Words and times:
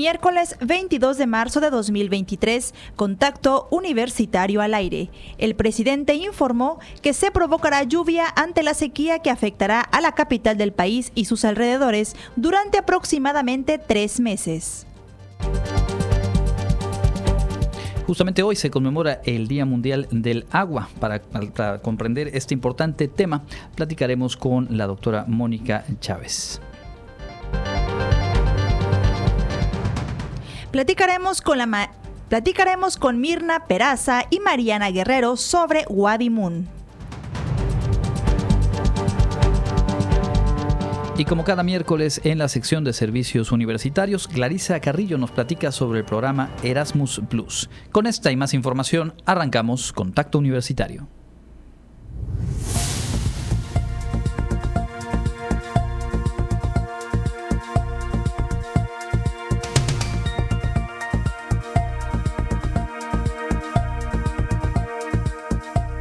Miércoles 0.00 0.56
22 0.62 1.18
de 1.18 1.26
marzo 1.26 1.60
de 1.60 1.68
2023, 1.68 2.72
contacto 2.96 3.68
universitario 3.70 4.62
al 4.62 4.72
aire. 4.72 5.10
El 5.36 5.54
presidente 5.54 6.14
informó 6.14 6.78
que 7.02 7.12
se 7.12 7.30
provocará 7.30 7.82
lluvia 7.82 8.24
ante 8.34 8.62
la 8.62 8.72
sequía 8.72 9.18
que 9.18 9.28
afectará 9.28 9.82
a 9.82 10.00
la 10.00 10.12
capital 10.12 10.56
del 10.56 10.72
país 10.72 11.12
y 11.14 11.26
sus 11.26 11.44
alrededores 11.44 12.16
durante 12.34 12.78
aproximadamente 12.78 13.76
tres 13.76 14.20
meses. 14.20 14.86
Justamente 18.06 18.42
hoy 18.42 18.56
se 18.56 18.70
conmemora 18.70 19.20
el 19.26 19.48
Día 19.48 19.66
Mundial 19.66 20.08
del 20.10 20.46
Agua. 20.50 20.88
Para, 20.98 21.20
para, 21.20 21.82
comprender 21.82 22.30
este 22.32 22.54
importante 22.54 23.06
tema, 23.06 23.42
platicaremos 23.74 24.38
con 24.38 24.78
la 24.78 24.86
doctora 24.86 25.26
Mónica 25.28 25.84
Chávez. 26.00 26.62
Platicaremos 30.70 31.40
con, 31.40 31.58
la 31.58 31.90
platicaremos 32.28 32.96
con 32.96 33.20
Mirna 33.20 33.66
Peraza 33.66 34.22
y 34.30 34.38
Mariana 34.38 34.92
Guerrero 34.92 35.36
sobre 35.36 35.84
Wadi 35.88 36.30
Y 41.18 41.24
como 41.24 41.42
cada 41.42 41.64
miércoles 41.64 42.20
en 42.22 42.38
la 42.38 42.46
sección 42.46 42.84
de 42.84 42.92
servicios 42.92 43.50
universitarios, 43.50 44.28
Clarisa 44.28 44.78
Carrillo 44.78 45.18
nos 45.18 45.32
platica 45.32 45.72
sobre 45.72 45.98
el 45.98 46.04
programa 46.04 46.50
Erasmus 46.62 47.20
Plus. 47.28 47.68
Con 47.90 48.06
esta 48.06 48.30
y 48.30 48.36
más 48.36 48.54
información, 48.54 49.12
arrancamos 49.26 49.92
Contacto 49.92 50.38
Universitario. 50.38 51.08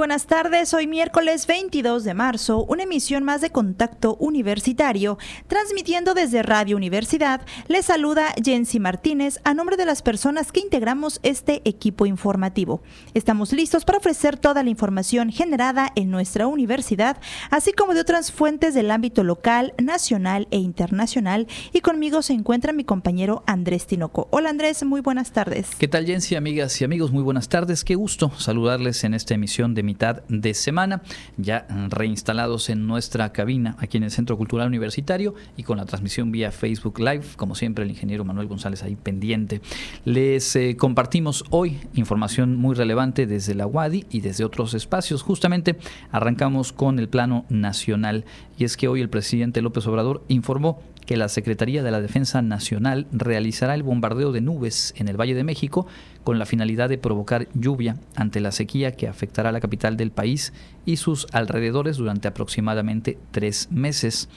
Buenas 0.00 0.26
tardes, 0.26 0.72
hoy 0.72 0.86
miércoles 0.86 1.46
22 1.46 2.04
de 2.04 2.14
marzo, 2.14 2.64
una 2.64 2.84
emisión 2.84 3.22
más 3.22 3.42
de 3.42 3.50
Contacto 3.50 4.16
Universitario, 4.18 5.18
transmitiendo 5.46 6.14
desde 6.14 6.42
Radio 6.42 6.78
Universidad. 6.78 7.42
Les 7.68 7.84
saluda 7.84 8.32
Jensi 8.42 8.80
Martínez 8.80 9.40
a 9.44 9.52
nombre 9.52 9.76
de 9.76 9.84
las 9.84 10.00
personas 10.00 10.52
que 10.52 10.60
integramos 10.60 11.20
este 11.22 11.60
equipo 11.68 12.06
informativo. 12.06 12.80
Estamos 13.12 13.52
listos 13.52 13.84
para 13.84 13.98
ofrecer 13.98 14.38
toda 14.38 14.62
la 14.62 14.70
información 14.70 15.30
generada 15.30 15.92
en 15.94 16.10
nuestra 16.10 16.46
universidad, 16.46 17.18
así 17.50 17.74
como 17.74 17.92
de 17.92 18.00
otras 18.00 18.32
fuentes 18.32 18.72
del 18.72 18.90
ámbito 18.90 19.22
local, 19.22 19.74
nacional 19.76 20.48
e 20.50 20.56
internacional. 20.56 21.46
Y 21.74 21.82
conmigo 21.82 22.22
se 22.22 22.32
encuentra 22.32 22.72
mi 22.72 22.84
compañero 22.84 23.44
Andrés 23.46 23.86
Tinoco. 23.86 24.28
Hola 24.30 24.48
Andrés, 24.48 24.82
muy 24.82 25.02
buenas 25.02 25.32
tardes. 25.32 25.68
¿Qué 25.78 25.88
tal 25.88 26.06
Jensi, 26.06 26.36
amigas 26.36 26.80
y 26.80 26.86
amigos? 26.86 27.12
Muy 27.12 27.22
buenas 27.22 27.50
tardes. 27.50 27.84
Qué 27.84 27.96
gusto 27.96 28.32
saludarles 28.38 29.04
en 29.04 29.12
esta 29.12 29.34
emisión 29.34 29.74
de 29.74 29.89
mitad 29.90 30.22
de 30.28 30.54
semana, 30.54 31.02
ya 31.36 31.66
reinstalados 31.88 32.70
en 32.70 32.86
nuestra 32.86 33.32
cabina 33.32 33.74
aquí 33.80 33.96
en 33.96 34.04
el 34.04 34.12
Centro 34.12 34.36
Cultural 34.36 34.68
Universitario 34.68 35.34
y 35.56 35.64
con 35.64 35.78
la 35.78 35.84
transmisión 35.84 36.30
vía 36.30 36.52
Facebook 36.52 37.00
Live, 37.00 37.24
como 37.34 37.56
siempre 37.56 37.82
el 37.82 37.90
ingeniero 37.90 38.24
Manuel 38.24 38.46
González 38.46 38.84
ahí 38.84 38.94
pendiente. 38.94 39.60
Les 40.04 40.54
eh, 40.54 40.76
compartimos 40.76 41.44
hoy 41.50 41.78
información 41.94 42.54
muy 42.56 42.76
relevante 42.76 43.26
desde 43.26 43.56
la 43.56 43.66
UADI 43.66 44.06
y 44.10 44.20
desde 44.20 44.44
otros 44.44 44.74
espacios. 44.74 45.22
Justamente 45.22 45.76
arrancamos 46.12 46.72
con 46.72 47.00
el 47.00 47.08
plano 47.08 47.46
nacional 47.48 48.24
y 48.56 48.64
es 48.64 48.76
que 48.76 48.86
hoy 48.86 49.00
el 49.00 49.08
presidente 49.08 49.60
López 49.60 49.88
Obrador 49.88 50.22
informó 50.28 50.80
que 51.06 51.16
la 51.16 51.28
Secretaría 51.28 51.82
de 51.82 51.90
la 51.90 52.00
Defensa 52.00 52.42
Nacional 52.42 53.06
realizará 53.12 53.74
el 53.74 53.82
bombardeo 53.82 54.32
de 54.32 54.40
nubes 54.40 54.94
en 54.96 55.08
el 55.08 55.20
Valle 55.20 55.34
de 55.34 55.44
México 55.44 55.86
con 56.24 56.38
la 56.38 56.46
finalidad 56.46 56.88
de 56.88 56.98
provocar 56.98 57.48
lluvia 57.54 57.96
ante 58.14 58.40
la 58.40 58.52
sequía 58.52 58.92
que 58.92 59.08
afectará 59.08 59.48
a 59.48 59.52
la 59.52 59.60
capital 59.60 59.96
del 59.96 60.10
país 60.10 60.52
y 60.84 60.96
sus 60.96 61.26
alrededores 61.32 61.96
durante 61.96 62.28
aproximadamente 62.28 63.18
tres 63.30 63.68
meses. 63.70 64.28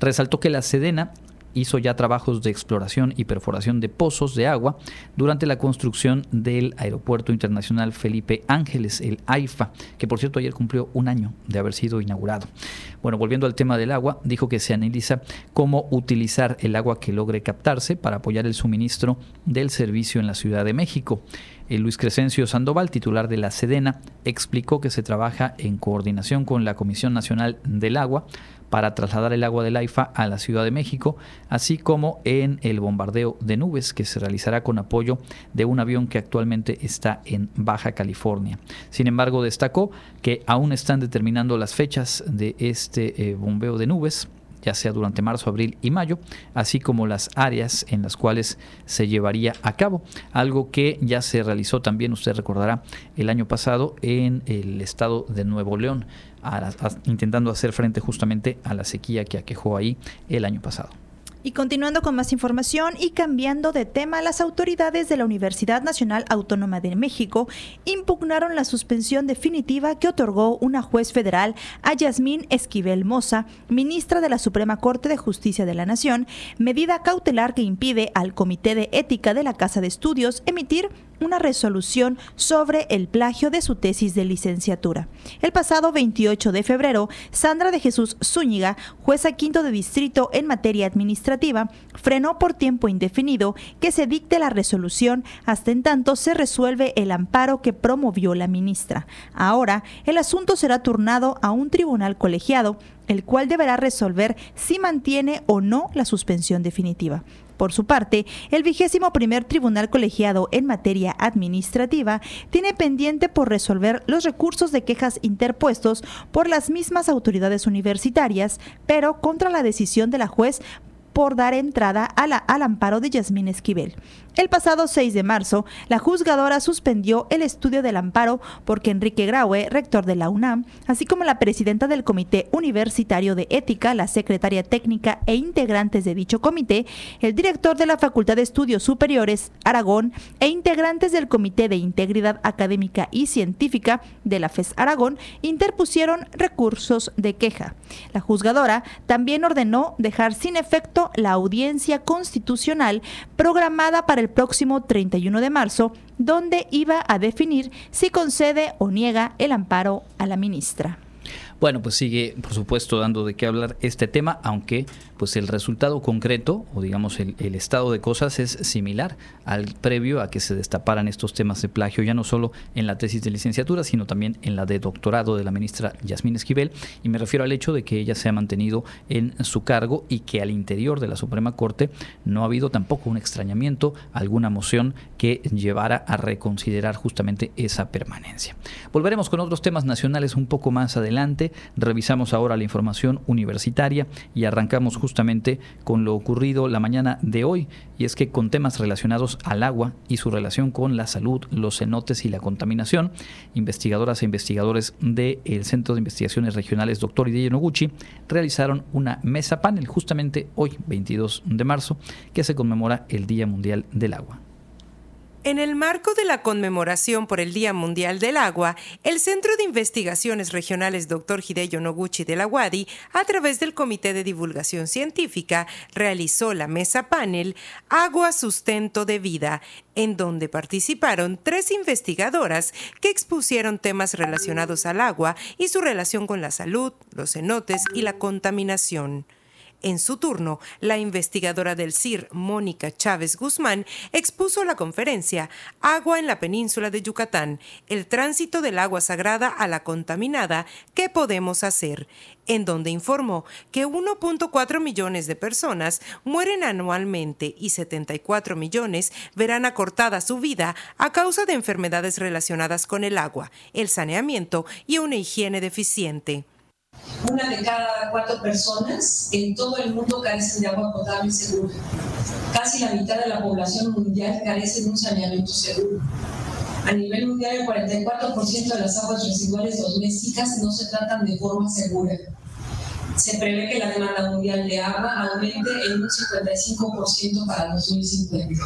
Resaltó 0.00 0.40
que 0.40 0.50
la 0.50 0.62
Sedena 0.62 1.12
hizo 1.54 1.78
ya 1.78 1.96
trabajos 1.96 2.42
de 2.42 2.50
exploración 2.50 3.14
y 3.16 3.24
perforación 3.24 3.80
de 3.80 3.88
pozos 3.88 4.34
de 4.34 4.46
agua 4.46 4.78
durante 5.16 5.46
la 5.46 5.58
construcción 5.58 6.26
del 6.30 6.74
Aeropuerto 6.76 7.32
Internacional 7.32 7.92
Felipe 7.92 8.44
Ángeles, 8.48 9.00
el 9.00 9.20
AIFA, 9.26 9.72
que 9.98 10.06
por 10.06 10.18
cierto 10.18 10.38
ayer 10.38 10.54
cumplió 10.54 10.88
un 10.94 11.08
año 11.08 11.32
de 11.46 11.58
haber 11.58 11.74
sido 11.74 12.00
inaugurado. 12.00 12.46
Bueno, 13.02 13.18
volviendo 13.18 13.46
al 13.46 13.54
tema 13.54 13.78
del 13.78 13.92
agua, 13.92 14.20
dijo 14.24 14.48
que 14.48 14.60
se 14.60 14.74
analiza 14.74 15.22
cómo 15.52 15.88
utilizar 15.90 16.56
el 16.60 16.76
agua 16.76 17.00
que 17.00 17.12
logre 17.12 17.42
captarse 17.42 17.96
para 17.96 18.16
apoyar 18.16 18.46
el 18.46 18.54
suministro 18.54 19.18
del 19.44 19.70
servicio 19.70 20.20
en 20.20 20.26
la 20.26 20.34
Ciudad 20.34 20.64
de 20.64 20.72
México. 20.72 21.22
Luis 21.78 21.96
Crescencio 21.96 22.46
Sandoval, 22.46 22.90
titular 22.90 23.28
de 23.28 23.38
la 23.38 23.50
Sedena, 23.50 24.00
explicó 24.24 24.80
que 24.80 24.90
se 24.90 25.02
trabaja 25.02 25.54
en 25.58 25.78
coordinación 25.78 26.44
con 26.44 26.64
la 26.64 26.74
Comisión 26.74 27.14
Nacional 27.14 27.58
del 27.64 27.96
Agua 27.96 28.26
para 28.72 28.94
trasladar 28.94 29.34
el 29.34 29.44
agua 29.44 29.64
del 29.64 29.76
AIFA 29.76 30.12
a 30.14 30.26
la 30.28 30.38
Ciudad 30.38 30.64
de 30.64 30.70
México, 30.70 31.18
así 31.50 31.76
como 31.76 32.22
en 32.24 32.58
el 32.62 32.80
bombardeo 32.80 33.36
de 33.38 33.58
nubes 33.58 33.92
que 33.92 34.06
se 34.06 34.18
realizará 34.18 34.62
con 34.62 34.78
apoyo 34.78 35.18
de 35.52 35.66
un 35.66 35.78
avión 35.78 36.06
que 36.06 36.16
actualmente 36.16 36.78
está 36.80 37.20
en 37.26 37.50
Baja 37.54 37.92
California. 37.92 38.58
Sin 38.88 39.08
embargo, 39.08 39.42
destacó 39.42 39.90
que 40.22 40.42
aún 40.46 40.72
están 40.72 41.00
determinando 41.00 41.58
las 41.58 41.74
fechas 41.74 42.24
de 42.26 42.56
este 42.58 43.28
eh, 43.28 43.34
bombeo 43.34 43.76
de 43.76 43.86
nubes 43.86 44.30
ya 44.62 44.74
sea 44.74 44.92
durante 44.92 45.22
marzo, 45.22 45.50
abril 45.50 45.76
y 45.82 45.90
mayo, 45.90 46.18
así 46.54 46.80
como 46.80 47.06
las 47.06 47.30
áreas 47.34 47.84
en 47.88 48.02
las 48.02 48.16
cuales 48.16 48.58
se 48.84 49.08
llevaría 49.08 49.54
a 49.62 49.74
cabo, 49.74 50.02
algo 50.32 50.70
que 50.70 50.98
ya 51.02 51.22
se 51.22 51.42
realizó 51.42 51.82
también, 51.82 52.12
usted 52.12 52.34
recordará, 52.34 52.82
el 53.16 53.28
año 53.28 53.46
pasado 53.46 53.96
en 54.02 54.42
el 54.46 54.80
estado 54.80 55.26
de 55.28 55.44
Nuevo 55.44 55.76
León, 55.76 56.06
intentando 57.04 57.50
hacer 57.50 57.72
frente 57.72 58.00
justamente 58.00 58.58
a 58.64 58.74
la 58.74 58.84
sequía 58.84 59.24
que 59.24 59.38
aquejó 59.38 59.76
ahí 59.76 59.96
el 60.28 60.44
año 60.44 60.60
pasado. 60.60 60.90
Y 61.44 61.52
continuando 61.52 62.02
con 62.02 62.14
más 62.14 62.32
información 62.32 62.94
y 63.00 63.10
cambiando 63.10 63.72
de 63.72 63.84
tema, 63.84 64.22
las 64.22 64.40
autoridades 64.40 65.08
de 65.08 65.16
la 65.16 65.24
Universidad 65.24 65.82
Nacional 65.82 66.24
Autónoma 66.28 66.80
de 66.80 66.94
México 66.94 67.48
impugnaron 67.84 68.54
la 68.54 68.64
suspensión 68.64 69.26
definitiva 69.26 69.98
que 69.98 70.06
otorgó 70.06 70.56
una 70.58 70.82
juez 70.82 71.12
federal 71.12 71.56
a 71.82 71.94
Yasmín 71.94 72.46
Esquivel 72.48 73.04
Moza, 73.04 73.46
ministra 73.68 74.20
de 74.20 74.28
la 74.28 74.38
Suprema 74.38 74.76
Corte 74.76 75.08
de 75.08 75.16
Justicia 75.16 75.66
de 75.66 75.74
la 75.74 75.84
Nación, 75.84 76.28
medida 76.58 77.02
cautelar 77.02 77.54
que 77.54 77.62
impide 77.62 78.12
al 78.14 78.34
Comité 78.34 78.76
de 78.76 78.88
Ética 78.92 79.34
de 79.34 79.42
la 79.42 79.54
Casa 79.54 79.80
de 79.80 79.88
Estudios 79.88 80.44
emitir 80.46 80.90
una 81.22 81.38
resolución 81.38 82.18
sobre 82.36 82.86
el 82.90 83.08
plagio 83.08 83.50
de 83.50 83.62
su 83.62 83.76
tesis 83.76 84.14
de 84.14 84.24
licenciatura. 84.24 85.08
El 85.40 85.52
pasado 85.52 85.92
28 85.92 86.52
de 86.52 86.62
febrero, 86.62 87.08
Sandra 87.30 87.70
de 87.70 87.80
Jesús 87.80 88.16
Zúñiga, 88.22 88.76
jueza 89.02 89.32
quinto 89.32 89.62
de 89.62 89.70
distrito 89.70 90.30
en 90.32 90.46
materia 90.46 90.86
administrativa, 90.86 91.70
frenó 91.94 92.38
por 92.38 92.54
tiempo 92.54 92.88
indefinido 92.88 93.54
que 93.80 93.92
se 93.92 94.06
dicte 94.06 94.38
la 94.38 94.50
resolución 94.50 95.24
hasta 95.44 95.70
en 95.70 95.82
tanto 95.82 96.16
se 96.16 96.34
resuelve 96.34 96.92
el 96.96 97.10
amparo 97.10 97.62
que 97.62 97.72
promovió 97.72 98.34
la 98.34 98.48
ministra. 98.48 99.06
Ahora, 99.34 99.84
el 100.04 100.18
asunto 100.18 100.56
será 100.56 100.82
turnado 100.82 101.38
a 101.42 101.50
un 101.50 101.70
tribunal 101.70 102.16
colegiado 102.16 102.78
el 103.08 103.24
cual 103.24 103.48
deberá 103.48 103.76
resolver 103.76 104.36
si 104.54 104.78
mantiene 104.78 105.42
o 105.46 105.60
no 105.60 105.90
la 105.94 106.04
suspensión 106.04 106.62
definitiva. 106.62 107.24
Por 107.62 107.72
su 107.72 107.84
parte, 107.84 108.26
el 108.50 108.64
vigésimo 108.64 109.12
primer 109.12 109.44
tribunal 109.44 109.88
colegiado 109.88 110.48
en 110.50 110.66
materia 110.66 111.14
administrativa 111.16 112.20
tiene 112.50 112.74
pendiente 112.74 113.28
por 113.28 113.48
resolver 113.48 114.02
los 114.08 114.24
recursos 114.24 114.72
de 114.72 114.82
quejas 114.82 115.20
interpuestos 115.22 116.02
por 116.32 116.48
las 116.48 116.70
mismas 116.70 117.08
autoridades 117.08 117.68
universitarias, 117.68 118.58
pero 118.84 119.20
contra 119.20 119.48
la 119.48 119.62
decisión 119.62 120.10
de 120.10 120.18
la 120.18 120.26
juez 120.26 120.60
por 121.12 121.36
dar 121.36 121.54
entrada 121.54 122.04
al 122.04 122.62
amparo 122.62 122.98
de 122.98 123.10
Yasmín 123.10 123.46
Esquivel. 123.46 123.94
El 124.34 124.48
pasado 124.48 124.86
6 124.86 125.12
de 125.12 125.22
marzo, 125.22 125.66
la 125.88 125.98
juzgadora 125.98 126.60
suspendió 126.60 127.26
el 127.28 127.42
estudio 127.42 127.82
del 127.82 127.98
amparo 127.98 128.40
porque 128.64 128.90
Enrique 128.90 129.26
Graue, 129.26 129.68
rector 129.68 130.06
de 130.06 130.16
la 130.16 130.30
UNAM, 130.30 130.64
así 130.86 131.04
como 131.04 131.24
la 131.24 131.38
presidenta 131.38 131.86
del 131.86 132.02
Comité 132.02 132.48
Universitario 132.50 133.34
de 133.34 133.46
Ética, 133.50 133.92
la 133.92 134.06
secretaria 134.06 134.62
técnica 134.62 135.20
e 135.26 135.34
integrantes 135.34 136.04
de 136.04 136.14
dicho 136.14 136.40
comité, 136.40 136.86
el 137.20 137.34
director 137.34 137.76
de 137.76 137.84
la 137.84 137.98
Facultad 137.98 138.36
de 138.36 138.42
Estudios 138.42 138.82
Superiores 138.82 139.52
Aragón 139.64 140.14
e 140.40 140.48
integrantes 140.48 141.12
del 141.12 141.28
Comité 141.28 141.68
de 141.68 141.76
Integridad 141.76 142.40
Académica 142.42 143.08
y 143.10 143.26
Científica 143.26 144.00
de 144.24 144.38
la 144.38 144.48
FES 144.48 144.72
Aragón 144.76 145.18
interpusieron 145.42 146.26
recursos 146.32 147.12
de 147.18 147.34
queja. 147.34 147.74
La 148.14 148.20
juzgadora 148.20 148.82
también 149.04 149.44
ordenó 149.44 149.94
dejar 149.98 150.32
sin 150.32 150.56
efecto 150.56 151.10
la 151.16 151.32
audiencia 151.32 151.98
constitucional 151.98 153.02
programada 153.36 154.06
para 154.06 154.21
el 154.22 154.30
próximo 154.30 154.82
31 154.82 155.40
de 155.40 155.50
marzo, 155.50 155.92
donde 156.18 156.66
iba 156.70 157.04
a 157.06 157.18
definir 157.18 157.70
si 157.90 158.10
concede 158.10 158.74
o 158.78 158.90
niega 158.90 159.34
el 159.38 159.52
amparo 159.52 160.02
a 160.18 160.26
la 160.26 160.36
ministra. 160.36 160.98
Bueno, 161.60 161.80
pues 161.80 161.94
sigue, 161.94 162.34
por 162.42 162.54
supuesto, 162.54 162.98
dando 162.98 163.24
de 163.24 163.34
qué 163.34 163.46
hablar 163.46 163.76
este 163.80 164.08
tema, 164.08 164.40
aunque 164.42 164.86
pues 165.22 165.36
el 165.36 165.46
resultado 165.46 166.02
concreto, 166.02 166.66
o 166.74 166.82
digamos 166.82 167.20
el, 167.20 167.54
estado 167.54 167.92
de 167.92 168.00
cosas, 168.00 168.40
es 168.40 168.58
similar 168.62 169.16
al 169.44 169.66
previo 169.80 170.20
a 170.20 170.30
que 170.30 170.40
se 170.40 170.56
destaparan 170.56 171.06
estos 171.06 171.32
temas 171.32 171.62
de 171.62 171.68
plagio, 171.68 172.02
ya 172.02 172.12
no 172.12 172.24
solo 172.24 172.50
en 172.74 172.88
la 172.88 172.98
tesis 172.98 173.22
de 173.22 173.30
licenciatura, 173.30 173.84
sino 173.84 174.04
también 174.04 174.36
en 174.42 174.56
la 174.56 174.66
de 174.66 174.80
doctorado 174.80 175.36
de 175.36 175.44
la 175.44 175.52
ministra 175.52 175.92
Yasmín 176.02 176.34
Esquivel, 176.34 176.72
y 177.04 177.08
me 177.08 177.18
refiero 177.18 177.44
al 177.44 177.52
hecho 177.52 177.72
de 177.72 177.84
que 177.84 178.00
ella 178.00 178.16
se 178.16 178.30
ha 178.30 178.32
mantenido 178.32 178.82
en 179.08 179.32
su 179.44 179.62
cargo 179.62 180.04
y 180.08 180.18
que 180.18 180.42
al 180.42 180.50
interior 180.50 180.98
de 180.98 181.06
la 181.06 181.14
Suprema 181.14 181.54
Corte 181.54 181.90
no 182.24 182.42
ha 182.42 182.46
habido 182.46 182.70
tampoco 182.70 183.08
un 183.08 183.16
extrañamiento, 183.16 183.94
alguna 184.12 184.50
moción 184.50 184.96
que 185.18 185.40
llevara 185.54 185.98
a 185.98 186.16
reconsiderar 186.16 186.96
justamente 186.96 187.52
esa 187.56 187.92
permanencia. 187.92 188.56
Volveremos 188.92 189.30
con 189.30 189.38
otros 189.38 189.62
temas 189.62 189.84
nacionales 189.84 190.34
un 190.34 190.46
poco 190.46 190.72
más 190.72 190.96
adelante 190.96 191.52
revisamos 191.76 192.34
ahora 192.34 192.56
la 192.56 192.64
información 192.64 193.20
universitaria 193.28 194.08
y 194.34 194.46
arrancamos 194.46 194.96
justamente 194.96 195.11
con 195.84 196.04
lo 196.04 196.14
ocurrido 196.14 196.68
la 196.68 196.80
mañana 196.80 197.18
de 197.22 197.44
hoy, 197.44 197.68
y 197.98 198.04
es 198.04 198.14
que 198.14 198.30
con 198.30 198.50
temas 198.50 198.78
relacionados 198.78 199.38
al 199.44 199.62
agua 199.62 199.92
y 200.08 200.16
su 200.16 200.30
relación 200.30 200.70
con 200.70 200.96
la 200.96 201.06
salud, 201.06 201.42
los 201.50 201.78
cenotes 201.78 202.24
y 202.24 202.28
la 202.28 202.40
contaminación, 202.40 203.12
investigadoras 203.54 204.22
e 204.22 204.24
investigadores 204.24 204.94
del 205.00 205.64
Centro 205.64 205.94
de 205.94 206.00
Investigaciones 206.00 206.54
Regionales 206.54 207.00
Dr. 207.00 207.28
Hideo 207.28 207.50
Noguchi 207.50 207.90
realizaron 208.28 208.84
una 208.92 209.20
mesa 209.22 209.60
panel 209.60 209.86
justamente 209.86 210.48
hoy, 210.54 210.76
22 210.86 211.42
de 211.46 211.64
marzo, 211.64 211.96
que 212.32 212.44
se 212.44 212.54
conmemora 212.54 213.06
el 213.08 213.26
Día 213.26 213.46
Mundial 213.46 213.86
del 213.92 214.14
Agua. 214.14 214.40
En 215.44 215.58
el 215.58 215.74
marco 215.74 216.14
de 216.14 216.24
la 216.24 216.40
conmemoración 216.40 217.26
por 217.26 217.40
el 217.40 217.52
Día 217.52 217.72
Mundial 217.72 218.20
del 218.20 218.36
Agua, 218.36 218.76
el 219.02 219.18
Centro 219.18 219.56
de 219.56 219.64
Investigaciones 219.64 220.52
Regionales 220.52 221.08
Dr. 221.08 221.42
Hideyo 221.42 221.80
Noguchi 221.80 222.22
de 222.22 222.36
la 222.36 222.46
UADI, 222.46 222.86
a 223.12 223.24
través 223.24 223.58
del 223.58 223.74
Comité 223.74 224.12
de 224.12 224.22
Divulgación 224.22 224.86
Científica, 224.86 225.66
realizó 225.96 226.54
la 226.54 226.68
mesa 226.68 227.08
panel 227.08 227.56
Agua 227.88 228.30
Sustento 228.30 229.04
de 229.04 229.18
Vida, 229.18 229.62
en 229.96 230.16
donde 230.16 230.48
participaron 230.48 231.40
tres 231.42 231.72
investigadoras 231.72 232.72
que 233.00 233.10
expusieron 233.10 233.80
temas 233.80 234.14
relacionados 234.14 234.86
al 234.86 235.00
agua 235.00 235.34
y 235.58 235.66
su 235.66 235.80
relación 235.80 236.28
con 236.28 236.40
la 236.40 236.52
salud, 236.52 236.92
los 237.16 237.32
cenotes 237.32 237.82
y 237.92 238.02
la 238.02 238.12
contaminación. 238.12 239.26
En 239.82 239.98
su 239.98 240.16
turno, 240.16 240.60
la 240.80 240.96
investigadora 240.96 241.74
del 241.74 241.92
CIR, 241.92 242.28
Mónica 242.30 242.90
Chávez 242.92 243.36
Guzmán, 243.36 243.84
expuso 244.12 244.64
la 244.64 244.76
conferencia 244.76 245.50
Agua 245.80 246.18
en 246.20 246.26
la 246.26 246.38
península 246.38 246.90
de 246.90 247.02
Yucatán, 247.02 247.60
el 247.88 248.06
tránsito 248.06 248.62
del 248.62 248.78
agua 248.78 249.00
sagrada 249.00 249.48
a 249.48 249.66
la 249.66 249.82
contaminada, 249.82 250.66
¿qué 250.94 251.08
podemos 251.08 251.64
hacer? 251.64 252.06
en 252.46 252.64
donde 252.64 252.90
informó 252.90 253.44
que 253.70 253.86
1.4 253.86 254.80
millones 254.80 255.26
de 255.26 255.36
personas 255.36 256.00
mueren 256.24 256.64
anualmente 256.64 257.54
y 257.58 257.70
74 257.70 258.56
millones 258.56 259.12
verán 259.34 259.64
acortada 259.64 260.20
su 260.20 260.38
vida 260.38 260.74
a 260.98 261.12
causa 261.12 261.44
de 261.44 261.52
enfermedades 261.52 262.18
relacionadas 262.18 262.86
con 262.86 263.04
el 263.04 263.18
agua, 263.18 263.50
el 263.72 263.88
saneamiento 263.88 264.64
y 264.86 264.98
una 264.98 265.16
higiene 265.16 265.60
deficiente. 265.60 266.44
Una 267.30 267.48
de 267.48 267.62
cada 267.62 268.10
cuatro 268.10 268.42
personas 268.42 269.28
en 269.32 269.54
todo 269.54 269.76
el 269.76 269.94
mundo 269.94 270.20
carecen 270.20 270.62
de 270.62 270.68
agua 270.68 270.92
potable 270.92 271.30
segura. 271.30 271.72
Casi 272.52 272.80
la 272.80 272.92
mitad 272.92 273.20
de 273.20 273.28
la 273.28 273.42
población 273.42 273.92
mundial 273.92 274.42
carece 274.44 274.82
de 274.82 274.90
un 274.90 274.98
saneamiento 274.98 275.52
seguro. 275.52 276.00
A 276.84 276.92
nivel 276.92 277.28
mundial, 277.28 277.56
el 277.56 277.66
44% 277.66 278.74
de 278.74 278.80
las 278.80 279.02
aguas 279.04 279.24
residuales 279.24 279.80
domésticas 279.80 280.58
no 280.58 280.72
se 280.72 280.86
tratan 280.86 281.24
de 281.24 281.38
forma 281.38 281.70
segura. 281.70 282.14
Se 283.16 283.38
prevé 283.38 283.70
que 283.70 283.78
la 283.78 283.90
demanda 283.90 284.30
mundial 284.32 284.68
de 284.68 284.80
agua 284.80 285.28
aumente 285.32 285.70
en 285.86 286.02
un 286.02 286.08
55% 286.08 287.46
para 287.46 287.72
2050. 287.72 288.62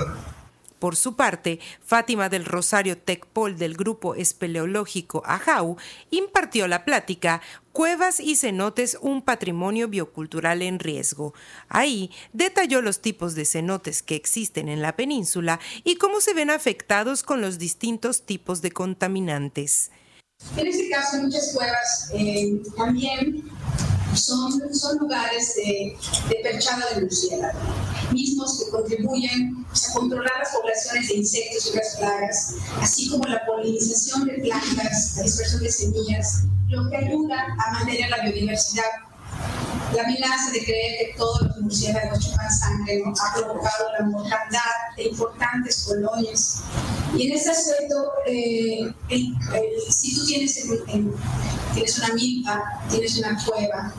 Por 0.79 0.95
su 0.95 1.17
parte, 1.17 1.59
Fátima 1.83 2.29
del 2.29 2.45
Rosario 2.45 2.99
Tecpol 2.99 3.57
del 3.57 3.77
grupo 3.77 4.15
espeleológico 4.15 5.23
AJAU 5.25 5.77
impartió 6.11 6.69
la 6.69 6.85
plática 6.85 7.41
Cuevas 7.73 8.21
y 8.21 8.37
cenotes, 8.37 8.97
un 9.01 9.21
patrimonio 9.21 9.89
biocultural 9.89 10.63
en 10.63 10.79
riesgo. 10.79 11.35
Ahí 11.69 12.11
detalló 12.33 12.81
los 12.81 13.01
tipos 13.01 13.35
de 13.35 13.45
cenotes 13.45 14.03
que 14.03 14.17
existen 14.17 14.69
en 14.69 14.81
la 14.81 14.97
península 14.97 15.61
y 15.85 15.97
cómo 15.97 16.21
se 16.21 16.33
ven 16.33 16.51
afectados 16.51 17.23
con 17.23 17.41
los 17.41 17.59
distintos 17.59 18.23
tipos 18.23 18.63
de 18.63 18.73
contaminantes. 18.73 19.91
En 20.57 20.67
este 20.67 20.89
caso, 20.91 21.19
muchas 21.23 21.53
cuevas 21.55 22.11
eh, 22.15 22.63
también 22.77 23.45
son, 24.17 24.75
son 24.75 24.99
lugares 24.99 25.55
de, 25.57 25.97
de 26.29 26.43
de 26.43 27.01
murciélago, 27.01 27.59
mismos 28.13 28.59
que 28.59 28.71
contribuyen 28.71 29.65
a 29.71 29.93
controlar 29.93 30.33
las 30.39 30.51
poblaciones 30.57 31.09
de 31.09 31.17
insectos 31.17 31.71
y 31.73 31.77
las 31.77 31.97
plagas, 31.97 32.55
así 32.81 33.11
como 33.11 33.25
la 33.25 33.45
polinización 33.47 34.27
de 34.27 34.35
plantas, 34.35 35.15
la 35.17 35.23
dispersión 35.23 35.63
de 35.63 35.71
semillas, 35.71 36.45
lo 36.69 36.89
que 36.91 36.97
ayuda 36.97 37.37
a 37.59 37.73
mantener 37.73 38.11
la 38.11 38.23
biodiversidad 38.23 38.85
la 39.95 40.03
amenaza 40.03 40.51
de 40.53 40.65
creer 40.65 40.99
que 40.99 41.15
todos 41.17 41.43
los 41.43 41.57
murciélagos 41.59 42.19
chupan 42.21 42.51
sangre 42.51 43.03
ha 43.05 43.35
provocado 43.35 43.93
la 43.99 44.07
mortandad 44.07 44.61
de 44.97 45.05
importantes 45.05 45.85
colonias. 45.85 46.63
Y 47.17 47.29
en 47.29 47.37
ese 47.37 47.51
aspecto, 47.51 48.13
eh, 48.27 48.93
si 49.91 50.15
tú 50.15 50.27
tienes, 50.27 50.55
tienes 51.75 51.99
una 51.99 52.15
milpa, 52.15 52.83
tienes 52.91 53.19
una 53.19 53.39
cueva, 53.45 53.95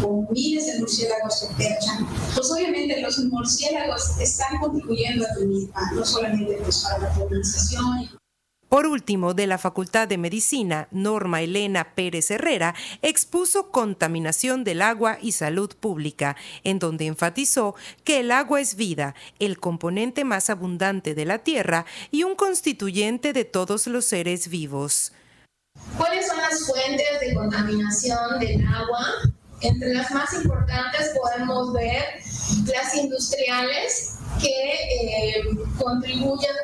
con 0.00 0.26
miles 0.30 0.66
de 0.66 0.78
murciélagos 0.78 1.40
que 1.40 1.64
perchan, 1.64 2.06
pues 2.34 2.50
obviamente 2.50 3.00
los 3.00 3.18
murciélagos 3.18 4.18
están 4.20 4.58
contribuyendo 4.60 5.26
a 5.26 5.34
tu 5.34 5.46
milpa, 5.46 5.80
no 5.94 6.04
solamente 6.04 6.58
pues, 6.62 6.78
para 6.78 6.98
la 6.98 7.14
polinización 7.14 8.08
por 8.74 8.88
último, 8.88 9.34
de 9.34 9.46
la 9.46 9.56
Facultad 9.56 10.08
de 10.08 10.18
Medicina, 10.18 10.88
Norma 10.90 11.42
Elena 11.42 11.94
Pérez 11.94 12.32
Herrera 12.32 12.74
expuso 13.02 13.70
contaminación 13.70 14.64
del 14.64 14.82
agua 14.82 15.16
y 15.22 15.30
salud 15.30 15.72
pública, 15.78 16.34
en 16.64 16.80
donde 16.80 17.06
enfatizó 17.06 17.76
que 18.02 18.18
el 18.18 18.32
agua 18.32 18.60
es 18.60 18.74
vida, 18.74 19.14
el 19.38 19.60
componente 19.60 20.24
más 20.24 20.50
abundante 20.50 21.14
de 21.14 21.24
la 21.24 21.38
tierra 21.38 21.86
y 22.10 22.24
un 22.24 22.34
constituyente 22.34 23.32
de 23.32 23.44
todos 23.44 23.86
los 23.86 24.06
seres 24.06 24.48
vivos. 24.48 25.12
¿Cuáles 25.96 26.26
son 26.26 26.38
las 26.38 26.66
fuentes 26.66 27.20
de 27.20 27.32
contaminación 27.32 28.40
del 28.40 28.66
agua? 28.66 29.06
Entre 29.64 29.94
las 29.94 30.10
más 30.10 30.30
importantes 30.34 31.12
podemos 31.18 31.72
ver 31.72 32.04
las 32.66 32.94
industriales 32.94 34.16
que 34.38 34.48
eh, 34.48 35.42
contribuyen 35.82 36.54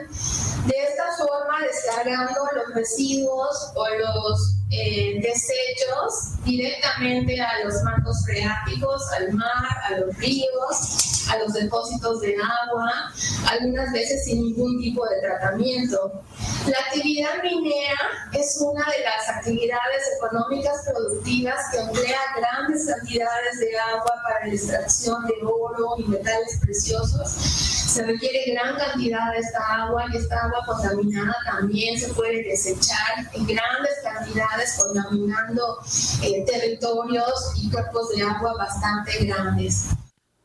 de 0.67 0.77
esta 0.77 1.05
forma 1.17 1.61
descargando 1.67 2.41
los 2.55 2.75
residuos 2.75 3.73
o 3.75 3.89
los 3.89 4.57
eh, 4.71 5.19
desechos 5.23 6.45
directamente 6.45 7.41
a 7.41 7.65
los 7.65 7.83
mantos 7.85 8.23
freáticos, 8.27 9.03
al 9.13 9.33
mar, 9.33 9.79
a 9.89 9.97
los 9.97 10.15
ríos, 10.19 11.27
a 11.31 11.39
los 11.39 11.53
depósitos 11.55 12.21
de 12.21 12.37
agua, 12.37 13.13
algunas 13.49 13.93
veces 13.93 14.25
sin 14.25 14.43
ningún 14.43 14.79
tipo 14.81 15.07
de 15.09 15.21
tratamiento. 15.21 16.23
La 16.67 16.79
actividad 16.79 17.43
minera 17.43 17.99
es 18.33 18.59
una 18.61 18.85
de 18.91 19.05
las 19.05 19.29
actividades 19.29 20.03
económicas 20.17 20.83
productivas 20.87 21.59
que 21.73 21.79
emplea 21.79 22.19
grandes 22.37 22.89
cantidades 22.91 23.61
de 23.61 23.79
agua 23.79 24.13
para 24.23 24.47
la 24.47 24.53
extracción 24.53 25.25
de 25.27 25.35
oro 25.45 25.95
y 25.99 26.05
metales 26.05 26.59
preciosos 26.61 27.71
se 27.91 28.05
requiere 28.05 28.53
gran 28.53 28.77
cantidad 28.77 29.33
de 29.33 29.39
esta 29.39 29.83
agua 29.83 30.05
y 30.13 30.17
esta 30.17 30.45
agua 30.45 30.65
contaminada 30.65 31.35
también 31.45 31.99
se 31.99 32.13
puede 32.15 32.45
desechar 32.45 33.27
en 33.33 33.47
grandes 33.47 33.93
cantidades 34.05 34.79
contaminando 34.81 35.79
eh, 36.23 36.45
territorios 36.47 37.53
y 37.57 37.69
cuerpos 37.71 38.11
de 38.11 38.23
agua 38.23 38.55
bastante 38.57 39.25
grandes. 39.25 39.89